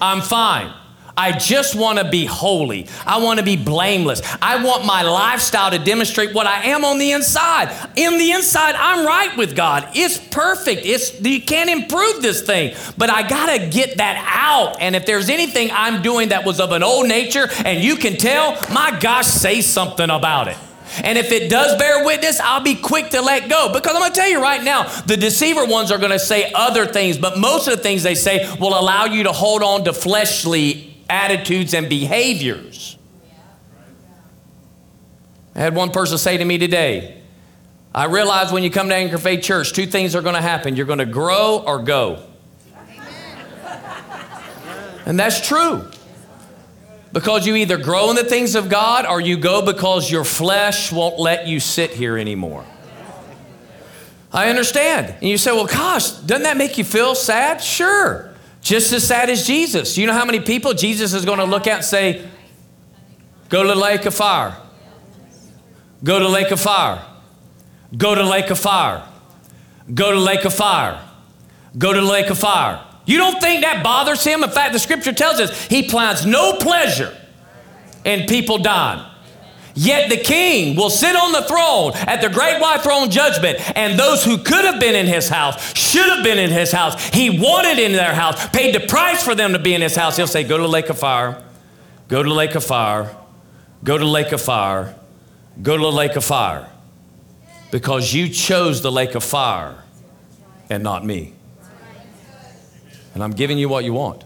I'm 0.00 0.20
fine. 0.20 0.72
I 1.16 1.32
just 1.32 1.74
want 1.74 1.98
to 1.98 2.08
be 2.08 2.24
holy. 2.24 2.86
I 3.04 3.18
want 3.18 3.38
to 3.38 3.44
be 3.44 3.56
blameless. 3.56 4.22
I 4.40 4.64
want 4.64 4.86
my 4.86 5.02
lifestyle 5.02 5.70
to 5.70 5.78
demonstrate 5.78 6.34
what 6.34 6.46
I 6.46 6.64
am 6.68 6.84
on 6.84 6.98
the 6.98 7.12
inside. 7.12 7.70
In 7.96 8.18
the 8.18 8.32
inside, 8.32 8.74
I'm 8.76 9.06
right 9.06 9.36
with 9.36 9.54
God. 9.54 9.88
It's 9.94 10.18
perfect. 10.18 10.82
It's 10.84 11.20
you 11.20 11.42
can't 11.42 11.68
improve 11.68 12.22
this 12.22 12.42
thing, 12.42 12.74
but 12.96 13.10
I 13.10 13.28
got 13.28 13.56
to 13.56 13.68
get 13.68 13.98
that 13.98 14.24
out. 14.26 14.80
And 14.80 14.96
if 14.96 15.04
there's 15.04 15.28
anything 15.28 15.70
I'm 15.72 16.02
doing 16.02 16.30
that 16.30 16.46
was 16.46 16.60
of 16.60 16.72
an 16.72 16.82
old 16.82 17.08
nature 17.08 17.48
and 17.64 17.82
you 17.82 17.96
can 17.96 18.16
tell, 18.16 18.58
my 18.72 18.98
gosh, 18.98 19.26
say 19.26 19.60
something 19.60 20.08
about 20.08 20.48
it. 20.48 20.56
And 21.02 21.16
if 21.16 21.32
it 21.32 21.50
does 21.50 21.78
bear 21.78 22.04
witness, 22.04 22.38
I'll 22.38 22.62
be 22.62 22.74
quick 22.74 23.10
to 23.10 23.22
let 23.22 23.48
go. 23.48 23.72
Because 23.72 23.94
I'm 23.94 24.00
going 24.00 24.12
to 24.12 24.18
tell 24.18 24.28
you 24.28 24.42
right 24.42 24.62
now, 24.62 24.88
the 25.02 25.16
deceiver 25.16 25.64
ones 25.64 25.90
are 25.90 25.98
going 25.98 26.10
to 26.10 26.18
say 26.18 26.52
other 26.52 26.84
things, 26.86 27.16
but 27.16 27.38
most 27.38 27.66
of 27.66 27.76
the 27.76 27.82
things 27.82 28.02
they 28.02 28.14
say 28.14 28.46
will 28.58 28.78
allow 28.78 29.06
you 29.06 29.22
to 29.24 29.32
hold 29.32 29.62
on 29.62 29.84
to 29.84 29.92
fleshly 29.94 30.91
attitudes 31.12 31.74
and 31.74 31.90
behaviors. 31.90 32.96
I 35.54 35.58
had 35.58 35.74
one 35.74 35.90
person 35.90 36.16
say 36.16 36.38
to 36.38 36.44
me 36.44 36.56
today, 36.56 37.20
I 37.94 38.06
realize 38.06 38.50
when 38.50 38.62
you 38.62 38.70
come 38.70 38.88
to 38.88 38.94
Anchor 38.94 39.18
Faith 39.18 39.44
Church, 39.44 39.74
two 39.74 39.84
things 39.84 40.16
are 40.16 40.22
going 40.22 40.34
to 40.34 40.40
happen. 40.40 40.74
You're 40.74 40.86
going 40.86 41.00
to 41.00 41.04
grow 41.04 41.62
or 41.66 41.82
go. 41.82 42.24
And 45.04 45.20
that's 45.20 45.46
true. 45.46 45.84
Because 47.12 47.46
you 47.46 47.56
either 47.56 47.76
grow 47.76 48.08
in 48.08 48.16
the 48.16 48.24
things 48.24 48.54
of 48.54 48.70
God 48.70 49.04
or 49.04 49.20
you 49.20 49.36
go 49.36 49.60
because 49.60 50.10
your 50.10 50.24
flesh 50.24 50.90
won't 50.90 51.18
let 51.18 51.46
you 51.46 51.60
sit 51.60 51.90
here 51.90 52.16
anymore. 52.16 52.64
I 54.32 54.48
understand. 54.48 55.14
And 55.20 55.28
you 55.28 55.36
say, 55.36 55.52
well, 55.52 55.66
gosh, 55.66 56.12
doesn't 56.12 56.44
that 56.44 56.56
make 56.56 56.78
you 56.78 56.84
feel 56.84 57.14
sad? 57.14 57.62
Sure. 57.62 58.31
Just 58.62 58.92
as 58.92 59.06
sad 59.06 59.28
as 59.28 59.46
Jesus. 59.46 59.98
You 59.98 60.06
know 60.06 60.12
how 60.14 60.24
many 60.24 60.40
people 60.40 60.72
Jesus 60.72 61.12
is 61.12 61.24
going 61.24 61.38
to 61.38 61.44
look 61.44 61.66
at 61.66 61.76
and 61.76 61.84
say, 61.84 62.26
Go 63.48 63.64
to 63.64 63.74
lake 63.74 64.06
of 64.06 64.14
fire. 64.14 64.56
Go 66.02 66.18
to 66.18 66.28
lake 66.28 66.50
of 66.52 66.60
fire. 66.60 67.04
Go 67.94 68.14
to 68.14 68.22
lake 68.22 68.50
of 68.50 68.58
fire. 68.58 69.06
Go 69.92 70.12
to 70.12 70.18
lake 70.18 70.44
of 70.44 70.54
fire. 70.54 71.02
Go 71.76 71.92
to 71.92 72.00
lake 72.00 72.30
of 72.30 72.38
fire. 72.38 72.82
You 73.04 73.18
don't 73.18 73.40
think 73.42 73.62
that 73.62 73.82
bothers 73.82 74.24
him? 74.24 74.42
In 74.44 74.50
fact, 74.50 74.72
the 74.72 74.78
scripture 74.78 75.12
tells 75.12 75.40
us 75.40 75.66
he 75.66 75.88
plans 75.88 76.24
no 76.24 76.54
pleasure 76.54 77.14
in 78.04 78.26
people 78.26 78.58
dying. 78.58 79.04
Yet 79.74 80.10
the 80.10 80.18
king 80.18 80.76
will 80.76 80.90
sit 80.90 81.16
on 81.16 81.32
the 81.32 81.42
throne 81.42 81.92
at 82.08 82.20
the 82.20 82.28
great 82.28 82.60
white 82.60 82.82
throne 82.82 83.10
judgment, 83.10 83.58
and 83.76 83.98
those 83.98 84.24
who 84.24 84.38
could 84.38 84.64
have 84.64 84.78
been 84.78 84.94
in 84.94 85.06
his 85.06 85.28
house 85.28 85.74
should 85.76 86.08
have 86.08 86.22
been 86.22 86.38
in 86.38 86.50
his 86.50 86.72
house. 86.72 87.02
He 87.08 87.30
wanted 87.38 87.78
in 87.78 87.92
their 87.92 88.14
house, 88.14 88.48
paid 88.48 88.74
the 88.74 88.86
price 88.86 89.22
for 89.22 89.34
them 89.34 89.52
to 89.52 89.58
be 89.58 89.74
in 89.74 89.80
his 89.80 89.96
house. 89.96 90.16
He'll 90.16 90.26
say, 90.26 90.44
Go 90.44 90.56
to 90.56 90.62
the 90.62 90.68
lake 90.68 90.90
of 90.90 90.98
fire, 90.98 91.42
go 92.08 92.22
to 92.22 92.28
the 92.28 92.34
lake 92.34 92.54
of 92.54 92.64
fire, 92.64 93.14
go 93.82 93.96
to 93.96 94.04
the 94.04 94.10
lake 94.10 94.32
of 94.32 94.40
fire, 94.40 94.94
go 95.62 95.76
to 95.76 95.82
the 95.82 95.92
lake 95.92 96.16
of 96.16 96.24
fire. 96.24 96.68
Because 97.70 98.12
you 98.12 98.28
chose 98.28 98.82
the 98.82 98.92
lake 98.92 99.14
of 99.14 99.24
fire 99.24 99.82
and 100.68 100.82
not 100.82 101.04
me. 101.06 101.32
And 103.14 103.22
I'm 103.22 103.32
giving 103.32 103.58
you 103.58 103.68
what 103.68 103.84
you 103.84 103.94
want. 103.94 104.24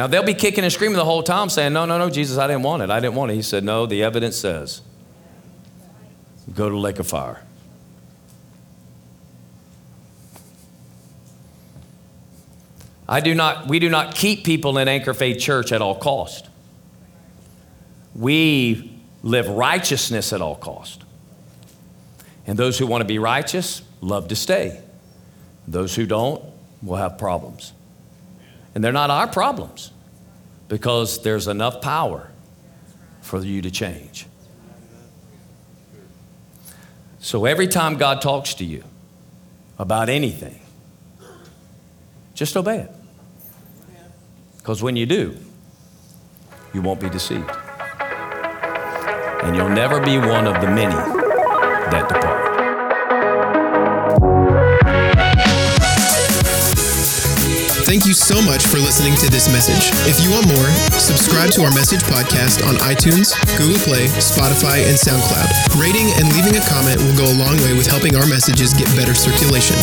Now, 0.00 0.06
they'll 0.06 0.22
be 0.22 0.32
kicking 0.32 0.64
and 0.64 0.72
screaming 0.72 0.96
the 0.96 1.04
whole 1.04 1.22
time 1.22 1.50
saying, 1.50 1.74
No, 1.74 1.84
no, 1.84 1.98
no, 1.98 2.08
Jesus, 2.08 2.38
I 2.38 2.46
didn't 2.46 2.62
want 2.62 2.82
it. 2.82 2.88
I 2.88 3.00
didn't 3.00 3.16
want 3.16 3.32
it. 3.32 3.34
He 3.34 3.42
said, 3.42 3.64
No, 3.64 3.84
the 3.84 4.02
evidence 4.02 4.34
says, 4.34 4.80
go 6.54 6.70
to 6.70 6.78
lake 6.78 6.98
of 6.98 7.06
fire. 7.06 7.42
I 13.06 13.20
do 13.20 13.34
not, 13.34 13.68
we 13.68 13.78
do 13.78 13.90
not 13.90 14.14
keep 14.14 14.42
people 14.42 14.78
in 14.78 14.88
Anchor 14.88 15.12
Faith 15.12 15.38
Church 15.38 15.70
at 15.70 15.82
all 15.82 15.96
cost. 15.96 16.48
We 18.14 18.98
live 19.22 19.48
righteousness 19.48 20.32
at 20.32 20.40
all 20.40 20.56
cost. 20.56 21.04
And 22.46 22.58
those 22.58 22.78
who 22.78 22.86
want 22.86 23.02
to 23.02 23.06
be 23.06 23.18
righteous 23.18 23.82
love 24.00 24.28
to 24.28 24.34
stay. 24.34 24.80
Those 25.68 25.94
who 25.94 26.06
don't 26.06 26.42
will 26.82 26.96
have 26.96 27.18
problems. 27.18 27.74
And 28.74 28.84
they're 28.84 28.92
not 28.92 29.10
our 29.10 29.26
problems 29.26 29.90
because 30.68 31.22
there's 31.22 31.48
enough 31.48 31.80
power 31.80 32.30
for 33.20 33.40
you 33.40 33.62
to 33.62 33.70
change. 33.70 34.26
So 37.18 37.44
every 37.44 37.68
time 37.68 37.96
God 37.96 38.22
talks 38.22 38.54
to 38.54 38.64
you 38.64 38.82
about 39.78 40.08
anything, 40.08 40.60
just 42.34 42.56
obey 42.56 42.78
it. 42.78 42.90
Because 44.58 44.82
when 44.82 44.96
you 44.96 45.06
do, 45.06 45.36
you 46.72 46.82
won't 46.82 47.00
be 47.00 47.10
deceived. 47.10 47.50
And 49.42 49.56
you'll 49.56 49.68
never 49.68 50.00
be 50.00 50.18
one 50.18 50.46
of 50.46 50.60
the 50.60 50.68
many 50.68 50.94
that 50.94 52.08
depart. 52.08 52.39
Thank 57.90 58.06
you 58.06 58.14
so 58.14 58.38
much 58.38 58.70
for 58.70 58.78
listening 58.78 59.18
to 59.18 59.26
this 59.34 59.50
message. 59.50 59.90
If 60.06 60.22
you 60.22 60.30
want 60.30 60.46
more, 60.46 60.70
subscribe 60.94 61.50
to 61.58 61.66
our 61.66 61.74
message 61.74 62.06
podcast 62.06 62.62
on 62.62 62.78
iTunes, 62.86 63.34
Google 63.58 63.82
Play, 63.82 64.06
Spotify, 64.22 64.86
and 64.86 64.94
SoundCloud. 64.94 65.50
Rating 65.74 66.06
and 66.14 66.30
leaving 66.30 66.54
a 66.54 66.62
comment 66.70 67.02
will 67.02 67.18
go 67.18 67.26
a 67.26 67.34
long 67.34 67.58
way 67.66 67.74
with 67.74 67.90
helping 67.90 68.14
our 68.14 68.30
messages 68.30 68.70
get 68.78 68.86
better 68.94 69.10
circulation. 69.10 69.74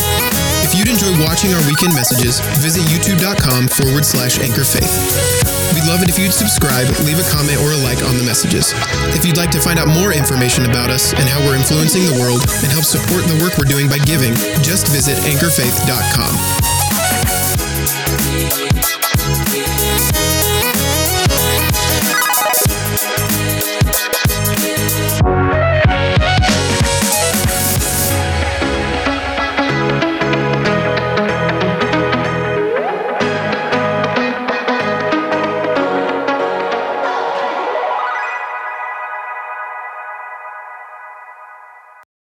If 0.64 0.72
you'd 0.72 0.88
enjoy 0.88 1.20
watching 1.20 1.52
our 1.52 1.60
weekend 1.68 1.92
messages, 1.92 2.40
visit 2.64 2.80
youtube.com 2.88 3.68
forward 3.68 4.08
slash 4.08 4.40
anchor 4.40 4.64
faith. 4.64 4.88
We'd 5.76 5.84
love 5.84 6.00
it 6.00 6.08
if 6.08 6.16
you'd 6.16 6.32
subscribe, 6.32 6.88
leave 7.04 7.20
a 7.20 7.28
comment, 7.28 7.60
or 7.60 7.76
a 7.76 7.80
like 7.84 8.00
on 8.08 8.16
the 8.16 8.24
messages. 8.24 8.72
If 9.12 9.28
you'd 9.28 9.36
like 9.36 9.52
to 9.52 9.60
find 9.60 9.76
out 9.76 9.92
more 9.92 10.16
information 10.16 10.64
about 10.64 10.88
us 10.88 11.12
and 11.12 11.28
how 11.28 11.44
we're 11.44 11.60
influencing 11.60 12.08
the 12.08 12.16
world 12.16 12.40
and 12.64 12.72
help 12.72 12.88
support 12.88 13.28
the 13.28 13.36
work 13.44 13.60
we're 13.60 13.68
doing 13.68 13.84
by 13.84 14.00
giving, 14.08 14.32
just 14.64 14.88
visit 14.88 15.20
anchorfaith.com. 15.28 16.87
Thank 17.80 19.02
you. 19.02 19.07